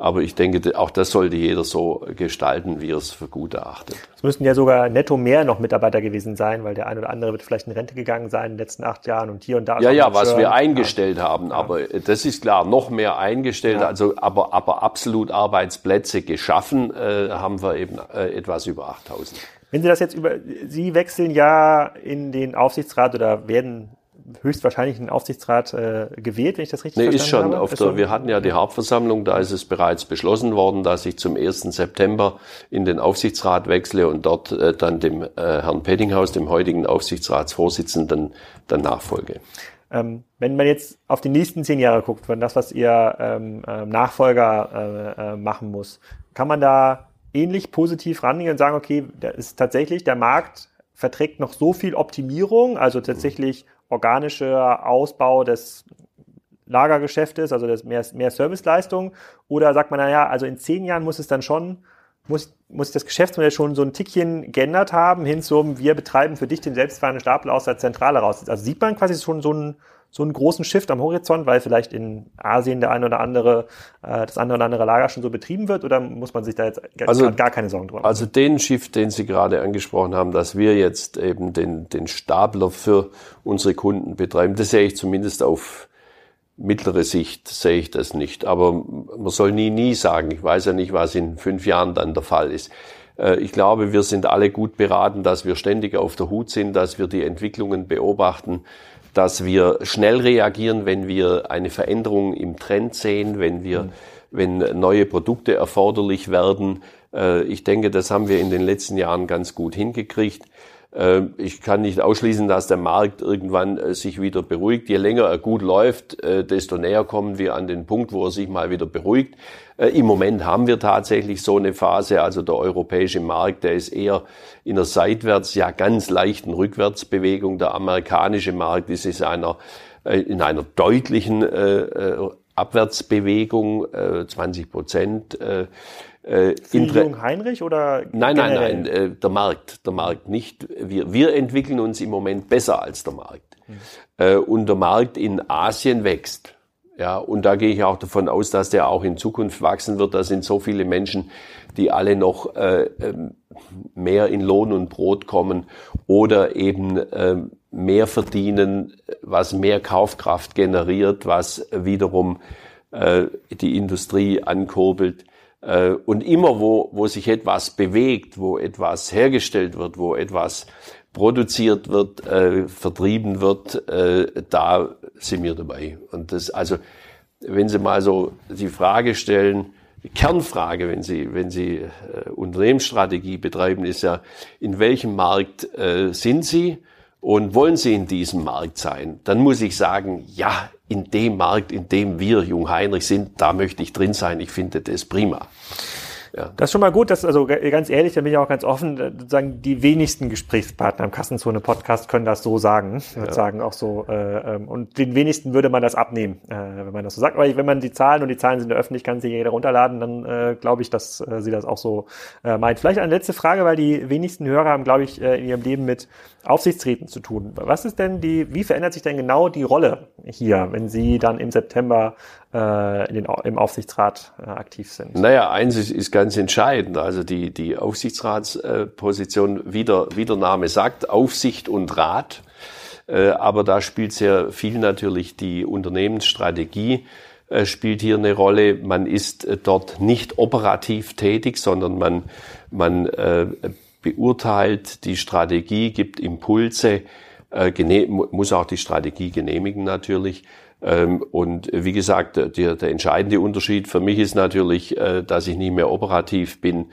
Aber 0.00 0.22
ich 0.22 0.34
denke, 0.34 0.78
auch 0.78 0.90
das 0.90 1.10
sollte 1.10 1.36
jeder 1.36 1.62
so 1.62 2.06
gestalten, 2.16 2.80
wie 2.80 2.90
er 2.90 2.96
es 2.96 3.10
für 3.10 3.28
gut 3.28 3.52
erachtet. 3.52 3.96
Es 4.16 4.22
müssten 4.22 4.44
ja 4.44 4.54
sogar 4.54 4.88
netto 4.88 5.18
mehr 5.18 5.44
noch 5.44 5.58
Mitarbeiter 5.58 6.00
gewesen 6.00 6.36
sein, 6.36 6.64
weil 6.64 6.72
der 6.72 6.86
ein 6.86 6.96
oder 6.96 7.10
andere 7.10 7.32
wird 7.32 7.42
vielleicht 7.42 7.66
in 7.66 7.74
Rente 7.74 7.94
gegangen 7.94 8.30
sein 8.30 8.46
in 8.46 8.52
den 8.52 8.58
letzten 8.60 8.82
acht 8.84 9.06
Jahren 9.06 9.28
und 9.28 9.44
hier 9.44 9.58
und 9.58 9.66
da. 9.66 9.78
Ja, 9.78 9.90
ja, 9.90 10.14
was 10.14 10.38
wir 10.38 10.52
eingestellt 10.52 11.18
ja. 11.18 11.24
haben. 11.24 11.52
Aber 11.52 11.80
ja. 11.80 11.98
das 11.98 12.24
ist 12.24 12.40
klar, 12.40 12.64
noch 12.64 12.88
mehr 12.88 13.18
eingestellt. 13.18 13.82
Ja. 13.82 13.88
Also, 13.88 14.14
aber, 14.16 14.54
aber 14.54 14.82
absolut 14.82 15.30
Arbeitsplätze 15.30 16.22
geschaffen 16.22 16.96
äh, 16.96 17.28
haben 17.28 17.60
wir 17.60 17.76
eben 17.76 17.98
äh, 18.14 18.30
etwas 18.30 18.66
über 18.66 18.88
8000. 18.88 19.38
Wenn 19.70 19.82
Sie 19.82 19.88
das 19.88 20.00
jetzt 20.00 20.14
über, 20.14 20.36
Sie 20.66 20.94
wechseln 20.94 21.30
ja 21.30 21.84
in 22.02 22.32
den 22.32 22.54
Aufsichtsrat 22.54 23.14
oder 23.14 23.48
werden 23.48 23.90
höchstwahrscheinlich 24.42 24.98
einen 24.98 25.10
Aufsichtsrat 25.10 25.74
äh, 25.74 26.08
gewählt, 26.16 26.58
wenn 26.58 26.64
ich 26.64 26.70
das 26.70 26.84
richtig 26.84 27.04
nee, 27.04 27.10
verstanden 27.10 27.24
ist 27.24 27.28
schon 27.28 27.54
habe. 27.54 27.60
Auf 27.60 27.74
der, 27.74 27.96
wir 27.96 28.10
hatten 28.10 28.28
ja 28.28 28.40
die 28.40 28.52
Hauptversammlung, 28.52 29.24
da 29.24 29.38
ist 29.38 29.50
es 29.50 29.64
bereits 29.64 30.04
beschlossen 30.04 30.54
worden, 30.54 30.82
dass 30.82 31.06
ich 31.06 31.18
zum 31.18 31.36
1. 31.36 31.60
September 31.62 32.38
in 32.70 32.84
den 32.84 32.98
Aufsichtsrat 32.98 33.68
wechsle 33.68 34.08
und 34.08 34.26
dort 34.26 34.52
äh, 34.52 34.74
dann 34.74 35.00
dem 35.00 35.22
äh, 35.22 35.28
Herrn 35.36 35.82
Pettinghaus, 35.82 36.32
dem 36.32 36.48
heutigen 36.48 36.86
Aufsichtsratsvorsitzenden, 36.86 38.34
dann 38.68 38.80
nachfolge. 38.80 39.40
Ähm, 39.90 40.24
wenn 40.38 40.56
man 40.56 40.66
jetzt 40.66 40.98
auf 41.08 41.20
die 41.20 41.28
nächsten 41.28 41.64
zehn 41.64 41.80
Jahre 41.80 42.02
guckt, 42.02 42.26
von 42.26 42.40
das, 42.40 42.54
was 42.54 42.70
Ihr 42.70 43.16
ähm, 43.18 43.62
äh, 43.66 43.84
Nachfolger 43.86 45.16
äh, 45.18 45.32
äh, 45.32 45.36
machen 45.36 45.70
muss, 45.70 46.00
kann 46.34 46.46
man 46.46 46.60
da 46.60 47.08
ähnlich 47.34 47.72
positiv 47.72 48.22
rangehen 48.22 48.52
und 48.52 48.58
sagen, 48.58 48.76
okay, 48.76 49.04
da 49.18 49.30
ist 49.30 49.56
tatsächlich 49.56 50.04
der 50.04 50.16
Markt 50.16 50.68
verträgt 50.94 51.40
noch 51.40 51.54
so 51.54 51.72
viel 51.72 51.94
Optimierung, 51.94 52.76
also 52.76 53.00
tatsächlich 53.00 53.64
organischer 53.90 54.86
Ausbau 54.86 55.44
des 55.44 55.84
Lagergeschäftes, 56.66 57.52
also 57.52 57.66
das 57.66 57.84
mehr, 57.84 58.04
mehr 58.14 58.30
Serviceleistung? 58.30 59.12
Oder 59.48 59.74
sagt 59.74 59.90
man, 59.90 59.98
naja, 60.00 60.26
also 60.26 60.46
in 60.46 60.56
zehn 60.56 60.84
Jahren 60.84 61.02
muss 61.02 61.18
es 61.18 61.26
dann 61.26 61.42
schon, 61.42 61.84
muss, 62.28 62.56
muss 62.68 62.92
das 62.92 63.04
Geschäftsmodell 63.04 63.50
schon 63.50 63.74
so 63.74 63.82
ein 63.82 63.92
Tickchen 63.92 64.52
geändert 64.52 64.92
haben, 64.92 65.24
hin 65.24 65.42
zum, 65.42 65.78
wir 65.78 65.94
betreiben 65.94 66.36
für 66.36 66.46
dich 66.46 66.60
den 66.60 66.74
selbstfahrenden 66.74 67.20
Stapel 67.20 67.50
aus 67.50 67.64
der 67.64 67.78
Zentrale 67.78 68.20
raus. 68.20 68.48
Also 68.48 68.64
sieht 68.64 68.80
man 68.80 68.96
quasi 68.96 69.20
schon 69.20 69.42
so 69.42 69.50
einen, 69.50 69.76
so 70.10 70.22
einen 70.22 70.32
großen 70.32 70.64
Shift 70.64 70.90
am 70.90 71.00
Horizont, 71.00 71.46
weil 71.46 71.60
vielleicht 71.60 71.92
in 71.92 72.26
Asien 72.36 72.80
der 72.80 72.90
ein 72.90 73.04
oder 73.04 73.20
andere, 73.20 73.66
äh, 74.02 74.26
das 74.26 74.38
eine 74.38 74.54
oder 74.54 74.64
andere 74.64 74.84
Lager 74.84 75.08
schon 75.08 75.22
so 75.22 75.30
betrieben 75.30 75.68
wird, 75.68 75.84
oder 75.84 76.00
muss 76.00 76.34
man 76.34 76.42
sich 76.42 76.54
da 76.54 76.64
jetzt 76.64 76.80
also, 77.06 77.30
gar 77.32 77.50
keine 77.50 77.70
Sorgen 77.70 77.88
drum 77.88 77.98
machen? 77.98 78.06
Also 78.06 78.26
den 78.26 78.58
Shift, 78.58 78.96
den 78.96 79.10
Sie 79.10 79.24
gerade 79.24 79.62
angesprochen 79.62 80.14
haben, 80.14 80.32
dass 80.32 80.56
wir 80.56 80.76
jetzt 80.76 81.16
eben 81.16 81.52
den, 81.52 81.88
den 81.88 82.08
Stapler 82.08 82.70
für 82.70 83.10
unsere 83.44 83.74
Kunden 83.74 84.16
betreiben, 84.16 84.56
das 84.56 84.70
sehe 84.70 84.86
ich 84.86 84.96
zumindest 84.96 85.42
auf 85.42 85.88
mittlere 86.56 87.04
Sicht 87.04 87.48
sehe 87.48 87.78
ich 87.78 87.90
das 87.90 88.12
nicht. 88.12 88.44
Aber 88.44 88.72
man 88.72 89.30
soll 89.30 89.52
nie, 89.52 89.70
nie 89.70 89.94
sagen. 89.94 90.30
Ich 90.30 90.42
weiß 90.42 90.66
ja 90.66 90.72
nicht, 90.74 90.92
was 90.92 91.14
in 91.14 91.38
fünf 91.38 91.64
Jahren 91.66 91.94
dann 91.94 92.12
der 92.12 92.22
Fall 92.22 92.50
ist. 92.50 92.70
Äh, 93.20 93.36
ich 93.40 93.52
glaube, 93.52 93.92
wir 93.92 94.02
sind 94.02 94.26
alle 94.26 94.50
gut 94.50 94.76
beraten, 94.76 95.22
dass 95.22 95.44
wir 95.44 95.56
ständig 95.56 95.96
auf 95.96 96.16
der 96.16 96.30
Hut 96.30 96.50
sind, 96.50 96.74
dass 96.74 96.98
wir 96.98 97.06
die 97.06 97.24
Entwicklungen 97.24 97.88
beobachten, 97.88 98.64
dass 99.14 99.44
wir 99.44 99.78
schnell 99.82 100.20
reagieren, 100.20 100.86
wenn 100.86 101.08
wir 101.08 101.50
eine 101.50 101.70
Veränderung 101.70 102.34
im 102.34 102.56
Trend 102.56 102.94
sehen, 102.94 103.38
wenn 103.38 103.64
wir, 103.64 103.84
mhm. 103.84 103.90
wenn 104.30 104.58
neue 104.78 105.06
Produkte 105.06 105.54
erforderlich 105.54 106.30
werden. 106.30 106.82
Äh, 107.14 107.42
ich 107.42 107.64
denke, 107.64 107.90
das 107.90 108.10
haben 108.10 108.28
wir 108.28 108.40
in 108.40 108.50
den 108.50 108.62
letzten 108.62 108.96
Jahren 108.96 109.26
ganz 109.26 109.54
gut 109.54 109.74
hingekriegt. 109.74 110.44
Ähm, 110.92 111.34
ich 111.36 111.60
kann 111.60 111.82
nicht 111.82 112.00
ausschließen, 112.00 112.48
dass 112.48 112.66
der 112.66 112.76
Markt 112.76 113.22
irgendwann 113.22 113.78
äh, 113.78 113.94
sich 113.94 114.20
wieder 114.20 114.42
beruhigt. 114.42 114.88
Je 114.88 114.96
länger 114.96 115.24
er 115.24 115.38
gut 115.38 115.62
läuft, 115.62 116.22
äh, 116.22 116.44
desto 116.44 116.78
näher 116.78 117.04
kommen 117.04 117.38
wir 117.38 117.54
an 117.54 117.68
den 117.68 117.86
Punkt, 117.86 118.12
wo 118.12 118.26
er 118.26 118.30
sich 118.32 118.48
mal 118.48 118.70
wieder 118.70 118.86
beruhigt. 118.86 119.36
Äh, 119.80 119.88
Im 119.88 120.06
Moment 120.06 120.44
haben 120.44 120.66
wir 120.66 120.78
tatsächlich 120.78 121.42
so 121.42 121.56
eine 121.56 121.72
Phase. 121.72 122.22
Also 122.22 122.42
der 122.42 122.54
europäische 122.54 123.20
Markt, 123.20 123.64
der 123.64 123.72
ist 123.72 123.88
eher 123.88 124.24
in 124.64 124.76
einer 124.76 124.84
seitwärts, 124.84 125.54
ja 125.54 125.70
ganz 125.70 126.10
leichten 126.10 126.52
Rückwärtsbewegung. 126.52 127.58
Der 127.58 127.74
amerikanische 127.74 128.52
Markt 128.52 128.90
ist 128.90 129.06
in 129.06 129.24
einer, 129.24 129.56
in 130.04 130.42
einer 130.42 130.64
deutlichen 130.76 131.42
Abwärtsbewegung, 132.54 133.86
20 134.28 134.70
Prozent. 134.70 135.38
Äh, 136.22 136.54
Jung 136.72 137.22
Heinrich 137.22 137.62
oder? 137.62 138.04
Nein, 138.12 138.36
nein, 138.36 138.54
nein, 138.54 138.86
äh, 138.86 139.10
der 139.10 139.30
Markt, 139.30 139.86
der 139.86 139.92
Markt 139.94 140.28
nicht. 140.28 140.68
Wir, 140.78 141.12
wir 141.12 141.34
entwickeln 141.34 141.80
uns 141.80 142.00
im 142.00 142.10
Moment 142.10 142.48
besser 142.48 142.82
als 142.82 143.04
der 143.04 143.14
Markt. 143.14 143.56
Mhm. 143.66 143.74
Äh, 144.18 144.36
und 144.36 144.66
der 144.66 144.76
Markt 144.76 145.16
in 145.16 145.40
Asien 145.48 146.04
wächst. 146.04 146.54
Ja, 147.00 147.16
und 147.16 147.46
da 147.46 147.56
gehe 147.56 147.70
ich 147.70 147.82
auch 147.82 147.96
davon 147.96 148.28
aus, 148.28 148.50
dass 148.50 148.68
der 148.68 148.86
auch 148.86 149.04
in 149.04 149.16
Zukunft 149.16 149.62
wachsen 149.62 149.98
wird. 149.98 150.12
Da 150.12 150.22
sind 150.22 150.44
so 150.44 150.60
viele 150.60 150.84
Menschen, 150.84 151.30
die 151.78 151.90
alle 151.90 152.14
noch 152.14 152.54
äh, 152.56 152.90
ähm, 153.00 153.36
mehr 153.94 154.28
in 154.28 154.42
Lohn 154.42 154.70
und 154.70 154.90
Brot 154.90 155.26
kommen 155.26 155.64
oder 156.06 156.56
eben 156.56 156.98
äh, 156.98 157.36
mehr 157.70 158.06
verdienen, 158.06 159.00
was 159.22 159.54
mehr 159.54 159.80
Kaufkraft 159.80 160.54
generiert, 160.54 161.24
was 161.24 161.66
wiederum 161.72 162.40
äh, 162.90 163.28
die 163.50 163.78
Industrie 163.78 164.42
ankurbelt. 164.42 165.24
Äh, 165.62 165.92
und 166.04 166.22
immer 166.22 166.60
wo, 166.60 166.90
wo 166.92 167.06
sich 167.06 167.28
etwas 167.28 167.70
bewegt, 167.70 168.36
wo 168.36 168.58
etwas 168.58 169.10
hergestellt 169.10 169.78
wird, 169.78 169.96
wo 169.96 170.16
etwas 170.16 170.66
produziert 171.12 171.88
wird, 171.88 172.26
äh, 172.26 172.68
vertrieben 172.68 173.40
wird, 173.40 173.88
äh, 173.88 174.42
da 174.48 174.94
sind 175.14 175.42
wir 175.42 175.54
dabei. 175.54 175.98
Und 176.12 176.32
das, 176.32 176.50
also, 176.50 176.78
wenn 177.40 177.68
Sie 177.68 177.78
mal 177.78 178.02
so 178.02 178.32
die 178.48 178.68
Frage 178.68 179.14
stellen, 179.14 179.72
die 180.02 180.08
Kernfrage, 180.08 180.88
wenn 180.88 181.02
Sie, 181.02 181.32
wenn 181.34 181.50
Sie 181.50 181.76
äh, 181.78 182.30
Unternehmensstrategie 182.30 183.38
betreiben, 183.38 183.84
ist 183.84 184.02
ja, 184.02 184.20
in 184.60 184.78
welchem 184.78 185.16
Markt 185.16 185.64
äh, 185.76 186.12
sind 186.12 186.44
Sie 186.44 186.78
und 187.20 187.54
wollen 187.54 187.76
Sie 187.76 187.94
in 187.94 188.06
diesem 188.06 188.44
Markt 188.44 188.78
sein? 188.78 189.20
Dann 189.24 189.40
muss 189.40 189.60
ich 189.60 189.76
sagen, 189.76 190.24
ja, 190.34 190.70
in 190.88 191.10
dem 191.10 191.36
Markt, 191.36 191.70
in 191.70 191.88
dem 191.88 192.18
wir 192.18 192.42
Jung 192.42 192.68
Heinrich 192.68 193.06
sind, 193.06 193.40
da 193.40 193.52
möchte 193.52 193.82
ich 193.82 193.92
drin 193.92 194.12
sein. 194.12 194.40
Ich 194.40 194.50
finde 194.50 194.80
das 194.80 195.04
prima. 195.04 195.48
Ja. 196.32 196.52
Das 196.56 196.68
ist 196.68 196.72
schon 196.72 196.80
mal 196.80 196.92
gut, 196.92 197.10
dass, 197.10 197.24
also 197.24 197.46
ganz 197.46 197.90
ehrlich, 197.90 198.14
da 198.14 198.20
bin 198.20 198.32
ich 198.32 198.38
auch 198.38 198.48
ganz 198.48 198.64
offen, 198.64 198.96
sozusagen 198.96 199.62
die 199.62 199.82
wenigsten 199.82 200.28
Gesprächspartner 200.28 201.04
im 201.04 201.10
Kassenzone-Podcast 201.10 202.08
können 202.08 202.24
das 202.24 202.42
so 202.42 202.58
sagen. 202.58 202.98
Ich 202.98 203.16
würde 203.16 203.28
ja. 203.28 203.34
sagen 203.34 203.60
auch 203.60 203.72
so, 203.72 204.06
äh, 204.08 204.54
ähm, 204.54 204.68
und 204.68 204.98
den 204.98 205.14
wenigsten 205.14 205.54
würde 205.54 205.68
man 205.68 205.82
das 205.82 205.94
abnehmen, 205.94 206.40
äh, 206.48 206.54
wenn 206.54 206.92
man 206.92 207.04
das 207.04 207.14
so 207.14 207.20
sagt. 207.20 207.36
Aber 207.36 207.56
wenn 207.56 207.66
man 207.66 207.80
die 207.80 207.92
Zahlen 207.92 208.22
und 208.22 208.28
die 208.28 208.36
Zahlen 208.36 208.60
sind 208.60 208.72
öffentlich, 208.72 209.04
kann 209.04 209.20
sich 209.20 209.32
jeder 209.32 209.50
runterladen, 209.50 210.00
dann 210.00 210.24
äh, 210.24 210.56
glaube 210.60 210.82
ich, 210.82 210.90
dass 210.90 211.20
äh, 211.20 211.40
sie 211.40 211.50
das 211.50 211.64
auch 211.64 211.78
so 211.78 212.06
äh, 212.44 212.58
meint. 212.58 212.78
Vielleicht 212.78 212.98
eine 212.98 213.12
letzte 213.12 213.32
Frage, 213.32 213.64
weil 213.64 213.76
die 213.76 214.08
wenigsten 214.08 214.46
Hörer 214.46 214.68
haben, 214.68 214.84
glaube 214.84 215.04
ich, 215.04 215.20
äh, 215.20 215.38
in 215.38 215.48
ihrem 215.48 215.62
Leben 215.62 215.84
mit 215.84 216.08
Aufsichtsräten 216.44 217.06
zu 217.06 217.20
tun. 217.20 217.52
Was 217.54 217.84
ist 217.84 217.98
denn 217.98 218.20
die, 218.20 218.54
wie 218.54 218.64
verändert 218.64 218.94
sich 218.94 219.02
denn 219.02 219.16
genau 219.16 219.48
die 219.48 219.62
Rolle 219.62 220.08
hier, 220.24 220.68
wenn 220.70 220.88
Sie 220.88 221.18
dann 221.18 221.38
im 221.38 221.50
September 221.50 222.14
äh, 222.52 223.12
den, 223.12 223.26
im 223.44 223.58
Aufsichtsrat 223.58 224.32
äh, 224.38 224.50
aktiv 224.50 224.90
sind? 224.90 225.14
Naja, 225.14 225.50
eins 225.50 225.76
ist, 225.76 225.90
ist 225.90 226.10
ganz 226.10 226.36
entscheidend. 226.36 226.98
Also 226.98 227.22
die, 227.22 227.50
die 227.52 227.76
Aufsichtsratsposition, 227.76 229.62
wie 229.64 229.84
der, 229.84 230.08
wie 230.14 230.24
der 230.24 230.36
Name 230.36 230.68
sagt, 230.68 231.08
Aufsicht 231.08 231.68
und 231.68 231.96
Rat. 231.96 232.42
Äh, 233.06 233.30
aber 233.30 233.64
da 233.64 233.80
spielt 233.80 234.12
sehr 234.12 234.52
viel 234.52 234.78
natürlich 234.78 235.36
die 235.36 235.64
Unternehmensstrategie 235.64 237.04
äh, 237.50 237.66
spielt 237.66 238.00
hier 238.00 238.16
eine 238.16 238.32
Rolle. 238.32 238.74
Man 238.76 239.06
ist 239.06 239.44
äh, 239.44 239.56
dort 239.56 240.00
nicht 240.00 240.38
operativ 240.38 241.14
tätig, 241.14 241.58
sondern 241.58 241.98
man, 241.98 242.22
man 242.70 243.06
äh, 243.06 243.46
beurteilt 244.02 245.04
die 245.04 245.16
Strategie, 245.16 245.90
gibt 245.90 246.20
Impulse, 246.20 247.02
muss 248.08 248.52
auch 248.52 248.64
die 248.64 248.76
Strategie 248.76 249.32
genehmigen 249.32 249.82
natürlich. 249.82 250.44
Ähm, 250.82 251.22
und 251.30 251.70
wie 251.72 251.92
gesagt, 251.92 252.36
der, 252.36 252.76
der 252.76 252.90
entscheidende 252.90 253.40
Unterschied 253.40 253.88
für 253.88 254.00
mich 254.00 254.18
ist 254.18 254.34
natürlich, 254.34 254.96
äh, 254.96 255.22
dass 255.22 255.46
ich 255.46 255.56
nicht 255.56 255.72
mehr 255.72 255.90
operativ 255.90 256.60
bin, 256.60 256.86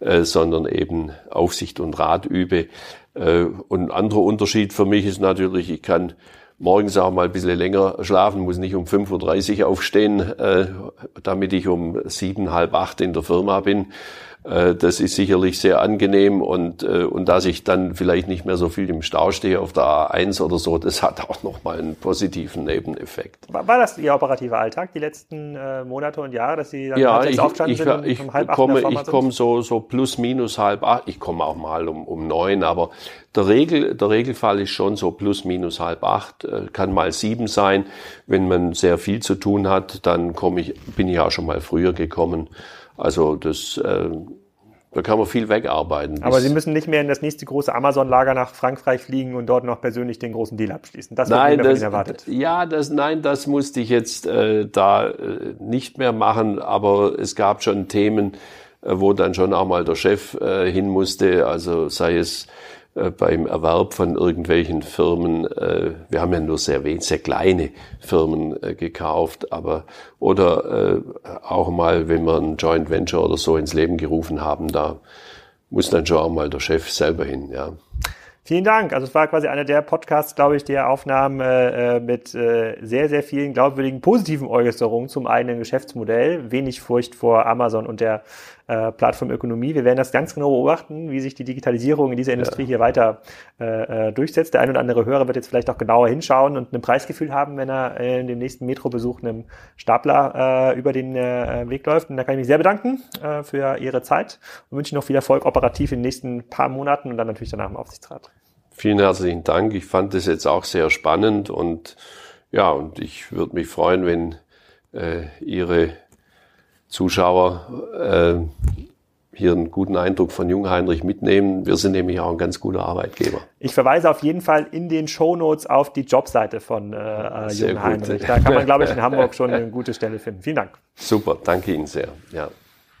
äh, 0.00 0.22
sondern 0.22 0.66
eben 0.66 1.10
Aufsicht 1.30 1.80
und 1.80 1.98
Rat 1.98 2.26
übe. 2.26 2.68
Äh, 3.14 3.44
und 3.68 3.82
ein 3.82 3.90
anderer 3.90 4.22
Unterschied 4.22 4.72
für 4.72 4.86
mich 4.86 5.04
ist 5.04 5.20
natürlich, 5.20 5.70
ich 5.70 5.82
kann 5.82 6.14
morgens 6.58 6.96
auch 6.96 7.10
mal 7.10 7.26
ein 7.26 7.32
bisschen 7.32 7.58
länger 7.58 7.96
schlafen, 8.02 8.42
muss 8.42 8.58
nicht 8.58 8.74
um 8.74 8.84
5.30 8.84 9.60
Uhr 9.60 9.66
aufstehen, 9.66 10.32
damit 11.20 11.52
ich 11.52 11.66
um 11.66 12.00
sieben, 12.04 12.52
halb 12.52 12.74
acht 12.74 13.00
in 13.00 13.12
der 13.12 13.24
Firma 13.24 13.58
bin. 13.58 13.86
Äh, 14.44 14.74
das 14.74 15.00
ist 15.00 15.14
sicherlich 15.14 15.58
sehr 15.58 15.80
angenehm 15.80 16.42
und, 16.42 16.82
äh, 16.82 17.04
und 17.04 17.26
dass 17.26 17.46
ich 17.46 17.64
dann 17.64 17.94
vielleicht 17.94 18.28
nicht 18.28 18.44
mehr 18.44 18.56
so 18.56 18.68
viel 18.68 18.90
im 18.90 19.00
Stau 19.00 19.30
stehe 19.30 19.58
auf 19.58 19.72
der 19.72 19.84
A1 19.84 20.42
oder 20.42 20.58
so, 20.58 20.76
das 20.76 21.02
hat 21.02 21.22
auch 21.28 21.42
nochmal 21.42 21.78
einen 21.78 21.96
positiven 21.96 22.64
Nebeneffekt. 22.64 23.52
War, 23.52 23.66
war 23.66 23.78
das 23.78 23.96
Ihr 23.96 24.14
operativer 24.14 24.58
Alltag 24.58 24.92
die 24.92 24.98
letzten 24.98 25.56
äh, 25.56 25.84
Monate 25.84 26.20
und 26.20 26.32
Jahre, 26.32 26.58
dass 26.58 26.70
Sie 26.70 26.90
dann 26.90 26.98
ja, 26.98 27.24
ich, 27.24 27.40
aufgestanden 27.40 27.72
ich, 27.72 27.82
sind 27.82 28.06
ich, 28.06 28.20
um 28.20 28.32
halb 28.34 28.52
komme, 28.52 28.82
Ich 28.90 29.04
komme 29.06 29.32
so, 29.32 29.62
so 29.62 29.80
plus 29.80 30.18
minus 30.18 30.58
halb 30.58 30.82
acht, 30.82 31.04
ich 31.06 31.18
komme 31.18 31.42
auch 31.42 31.56
mal 31.56 31.88
um, 31.88 32.06
um 32.06 32.26
neun, 32.26 32.64
aber 32.64 32.90
der, 33.34 33.48
Regel, 33.48 33.94
der 33.94 34.10
Regelfall 34.10 34.60
ist 34.60 34.70
schon 34.70 34.96
so 34.96 35.10
plus 35.10 35.46
minus 35.46 35.80
halb 35.80 36.04
acht, 36.04 36.46
kann 36.72 36.92
mal 36.92 37.10
sieben 37.12 37.48
sein. 37.48 37.86
Wenn 38.26 38.46
man 38.46 38.74
sehr 38.74 38.98
viel 38.98 39.20
zu 39.20 39.34
tun 39.34 39.68
hat, 39.68 40.06
dann 40.06 40.34
komme 40.34 40.60
ich, 40.60 40.74
bin 40.96 41.08
ich 41.08 41.18
auch 41.18 41.30
schon 41.30 41.46
mal 41.46 41.60
früher 41.60 41.92
gekommen. 41.92 42.48
Also 42.96 43.36
das, 43.36 43.76
äh, 43.78 44.10
da 44.94 45.02
kann 45.02 45.18
man 45.18 45.26
viel 45.26 45.48
wegarbeiten. 45.48 46.22
Aber 46.22 46.40
Sie 46.40 46.48
müssen 46.48 46.72
nicht 46.72 46.86
mehr 46.86 47.00
in 47.00 47.08
das 47.08 47.20
nächste 47.20 47.44
große 47.44 47.74
Amazon-Lager 47.74 48.34
nach 48.34 48.54
Frankreich 48.54 49.00
fliegen 49.00 49.34
und 49.34 49.46
dort 49.46 49.64
noch 49.64 49.80
persönlich 49.80 50.20
den 50.20 50.32
großen 50.32 50.56
Deal 50.56 50.70
abschließen. 50.70 51.16
Das 51.16 51.28
nein, 51.28 51.58
wird 51.58 51.66
das, 51.66 51.82
erwartet. 51.82 52.24
Ja, 52.28 52.64
das, 52.64 52.90
nein, 52.90 53.20
das 53.20 53.48
musste 53.48 53.80
ich 53.80 53.88
jetzt 53.88 54.26
äh, 54.26 54.68
da 54.68 55.08
äh, 55.08 55.54
nicht 55.58 55.98
mehr 55.98 56.12
machen. 56.12 56.60
Aber 56.60 57.18
es 57.18 57.34
gab 57.34 57.64
schon 57.64 57.88
Themen, 57.88 58.34
äh, 58.82 58.92
wo 58.92 59.12
dann 59.12 59.34
schon 59.34 59.52
auch 59.52 59.66
mal 59.66 59.84
der 59.84 59.96
Chef 59.96 60.34
äh, 60.34 60.70
hin 60.70 60.88
musste. 60.88 61.46
Also 61.48 61.88
sei 61.88 62.16
es 62.16 62.46
äh, 62.94 63.10
beim 63.10 63.46
Erwerb 63.46 63.94
von 63.94 64.14
irgendwelchen 64.16 64.82
Firmen, 64.82 65.46
äh, 65.46 65.92
wir 66.10 66.20
haben 66.20 66.32
ja 66.32 66.40
nur 66.40 66.58
sehr 66.58 66.84
wenig, 66.84 67.04
sehr 67.04 67.18
kleine 67.18 67.70
Firmen 68.00 68.62
äh, 68.62 68.74
gekauft, 68.74 69.52
aber 69.52 69.84
oder 70.20 71.02
auch 71.42 71.70
mal, 71.70 72.08
wenn 72.08 72.24
wir 72.24 72.38
ein 72.38 72.56
Joint 72.56 72.88
Venture 72.88 73.24
oder 73.24 73.36
so 73.36 73.56
ins 73.56 73.74
Leben 73.74 73.98
gerufen 73.98 74.40
haben, 74.40 74.68
da 74.68 75.00
muss 75.70 75.90
dann 75.90 76.06
schon 76.06 76.18
auch 76.18 76.30
mal 76.30 76.48
der 76.48 76.60
Chef 76.60 76.90
selber 76.90 77.24
hin, 77.24 77.50
ja. 77.50 77.72
Vielen 78.46 78.64
Dank. 78.64 78.92
Also 78.92 79.06
es 79.06 79.14
war 79.14 79.26
quasi 79.26 79.48
einer 79.48 79.64
der 79.64 79.80
Podcasts, 79.80 80.34
glaube 80.34 80.56
ich, 80.56 80.64
der 80.64 80.90
Aufnahmen 80.90 81.40
äh, 81.40 81.98
mit 81.98 82.34
äh, 82.34 82.76
sehr, 82.82 83.08
sehr 83.08 83.22
vielen 83.22 83.54
glaubwürdigen 83.54 84.02
positiven 84.02 84.46
Äußerungen 84.48 85.08
zum 85.08 85.26
eigenen 85.26 85.58
Geschäftsmodell. 85.58 86.50
Wenig 86.50 86.82
Furcht 86.82 87.14
vor 87.14 87.46
Amazon 87.46 87.86
und 87.86 88.00
der 88.00 88.22
äh, 88.66 88.92
Plattformökonomie. 88.92 89.74
Wir 89.74 89.84
werden 89.84 89.98
das 89.98 90.12
ganz 90.12 90.34
genau 90.34 90.50
beobachten, 90.50 91.10
wie 91.10 91.20
sich 91.20 91.34
die 91.34 91.44
Digitalisierung 91.44 92.10
in 92.12 92.16
dieser 92.16 92.32
Industrie 92.32 92.62
ja. 92.62 92.68
hier 92.68 92.80
weiter 92.80 93.20
äh, 93.60 94.08
äh, 94.08 94.12
durchsetzt. 94.12 94.54
Der 94.54 94.60
ein 94.60 94.70
oder 94.70 94.80
andere 94.80 95.04
Hörer 95.04 95.26
wird 95.26 95.36
jetzt 95.36 95.48
vielleicht 95.48 95.68
auch 95.68 95.78
genauer 95.78 96.08
hinschauen 96.08 96.56
und 96.56 96.72
ein 96.72 96.80
Preisgefühl 96.80 97.32
haben, 97.32 97.56
wenn 97.56 97.68
er 97.68 98.00
äh, 98.00 98.20
in 98.20 98.26
dem 98.26 98.38
nächsten 98.38 98.66
Metrobesuch 98.66 99.22
einem 99.22 99.44
Stapler 99.76 100.72
äh, 100.74 100.78
über 100.78 100.92
den 100.92 101.14
äh, 101.14 101.68
Weg 101.68 101.84
läuft. 101.86 102.10
Und 102.10 102.16
da 102.16 102.24
kann 102.24 102.34
ich 102.34 102.38
mich 102.38 102.46
sehr 102.46 102.58
bedanken 102.58 103.02
äh, 103.22 103.42
für 103.42 103.78
Ihre 103.78 104.02
Zeit 104.02 104.40
und 104.70 104.78
wünsche 104.78 104.92
Ihnen 104.92 104.98
noch 104.98 105.04
viel 105.04 105.16
Erfolg 105.16 105.44
operativ 105.44 105.92
in 105.92 105.98
den 105.98 106.02
nächsten 106.02 106.48
paar 106.48 106.68
Monaten 106.68 107.10
und 107.10 107.16
dann 107.18 107.26
natürlich 107.26 107.50
danach 107.50 107.70
im 107.70 107.76
Aufsichtsrat. 107.76 108.30
Vielen 108.72 108.98
herzlichen 108.98 109.44
Dank. 109.44 109.74
Ich 109.74 109.84
fand 109.84 110.14
das 110.14 110.26
jetzt 110.26 110.46
auch 110.46 110.64
sehr 110.64 110.90
spannend 110.90 111.48
und 111.48 111.96
ja, 112.50 112.70
und 112.70 112.98
ich 112.98 113.30
würde 113.30 113.54
mich 113.54 113.66
freuen, 113.66 114.06
wenn 114.06 114.36
äh, 114.92 115.26
Ihre 115.40 115.90
Zuschauer 116.94 117.66
äh, 117.98 119.36
hier 119.36 119.50
einen 119.50 119.72
guten 119.72 119.96
Eindruck 119.96 120.30
von 120.30 120.48
Jungheinrich 120.48 121.02
mitnehmen. 121.02 121.66
Wir 121.66 121.76
sind 121.76 121.90
nämlich 121.90 122.20
auch 122.20 122.30
ein 122.30 122.38
ganz 122.38 122.60
guter 122.60 122.86
Arbeitgeber. 122.86 123.40
Ich 123.58 123.74
verweise 123.74 124.08
auf 124.08 124.22
jeden 124.22 124.40
Fall 124.40 124.68
in 124.70 124.88
den 124.88 125.08
Shownotes 125.08 125.66
auf 125.66 125.92
die 125.92 126.02
Jobseite 126.02 126.60
von 126.60 126.92
äh, 126.92 127.48
Jungheinrich. 127.48 128.22
Da 128.22 128.38
kann 128.38 128.54
man, 128.54 128.64
glaube 128.64 128.84
ich, 128.84 128.90
in 128.90 129.02
Hamburg 129.02 129.34
schon 129.34 129.52
eine 129.52 129.68
gute 129.70 129.92
Stelle 129.92 130.20
finden. 130.20 130.42
Vielen 130.42 130.54
Dank. 130.54 130.70
Super, 130.94 131.36
danke 131.42 131.74
Ihnen 131.74 131.88
sehr. 131.88 132.10
Ja. 132.30 132.48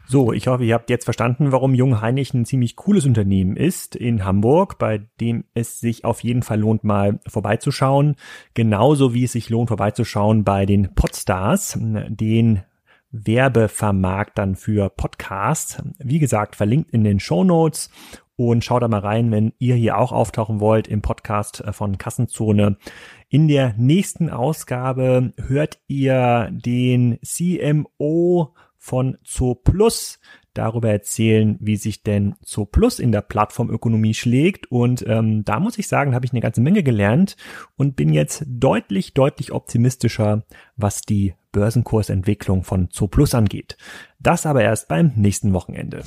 So, 0.08 0.32
ich 0.32 0.48
hoffe, 0.48 0.64
ihr 0.64 0.74
habt 0.74 0.90
jetzt 0.90 1.04
verstanden, 1.04 1.52
warum 1.52 1.72
Jung 1.72 2.00
Heinrich 2.00 2.34
ein 2.34 2.44
ziemlich 2.44 2.74
cooles 2.74 3.06
Unternehmen 3.06 3.56
ist 3.56 3.94
in 3.94 4.24
Hamburg, 4.24 4.76
bei 4.78 5.06
dem 5.20 5.44
es 5.54 5.78
sich 5.78 6.04
auf 6.04 6.24
jeden 6.24 6.42
Fall 6.42 6.58
lohnt, 6.58 6.82
mal 6.82 7.20
vorbeizuschauen. 7.28 8.16
Genauso 8.54 9.14
wie 9.14 9.22
es 9.22 9.32
sich 9.32 9.50
lohnt, 9.50 9.68
vorbeizuschauen 9.68 10.42
bei 10.42 10.66
den 10.66 10.96
Podstars, 10.96 11.78
den 11.80 12.64
Werbevermarktern 13.14 14.56
für 14.56 14.90
Podcasts. 14.90 15.80
Wie 15.98 16.18
gesagt, 16.18 16.56
verlinkt 16.56 16.90
in 16.90 17.04
den 17.04 17.20
Show 17.20 17.44
Notes 17.44 17.90
und 18.36 18.64
schaut 18.64 18.82
da 18.82 18.88
mal 18.88 18.98
rein, 18.98 19.30
wenn 19.30 19.52
ihr 19.58 19.76
hier 19.76 19.96
auch 19.98 20.10
auftauchen 20.10 20.58
wollt 20.58 20.88
im 20.88 21.00
Podcast 21.00 21.62
von 21.70 21.96
Kassenzone. 21.96 22.76
In 23.28 23.46
der 23.46 23.74
nächsten 23.78 24.30
Ausgabe 24.30 25.32
hört 25.46 25.78
ihr 25.86 26.50
den 26.50 27.18
CMO 27.22 28.54
von 28.76 29.16
Zooplus 29.22 30.18
darüber 30.54 30.90
erzählen, 30.90 31.56
wie 31.60 31.76
sich 31.76 32.02
denn 32.02 32.36
Zooplus 32.42 32.98
in 32.98 33.12
der 33.12 33.20
Plattformökonomie 33.20 34.14
schlägt. 34.14 34.70
Und 34.70 35.04
ähm, 35.06 35.44
da 35.44 35.60
muss 35.60 35.78
ich 35.78 35.88
sagen, 35.88 36.14
habe 36.14 36.24
ich 36.24 36.32
eine 36.32 36.40
ganze 36.40 36.60
Menge 36.60 36.82
gelernt 36.82 37.36
und 37.76 37.96
bin 37.96 38.12
jetzt 38.12 38.44
deutlich, 38.46 39.14
deutlich 39.14 39.52
optimistischer, 39.52 40.44
was 40.76 41.02
die 41.02 41.34
Börsenkursentwicklung 41.52 42.64
von 42.64 42.90
Zooplus 42.90 43.34
angeht. 43.34 43.76
Das 44.18 44.46
aber 44.46 44.62
erst 44.62 44.88
beim 44.88 45.12
nächsten 45.16 45.52
Wochenende. 45.52 46.02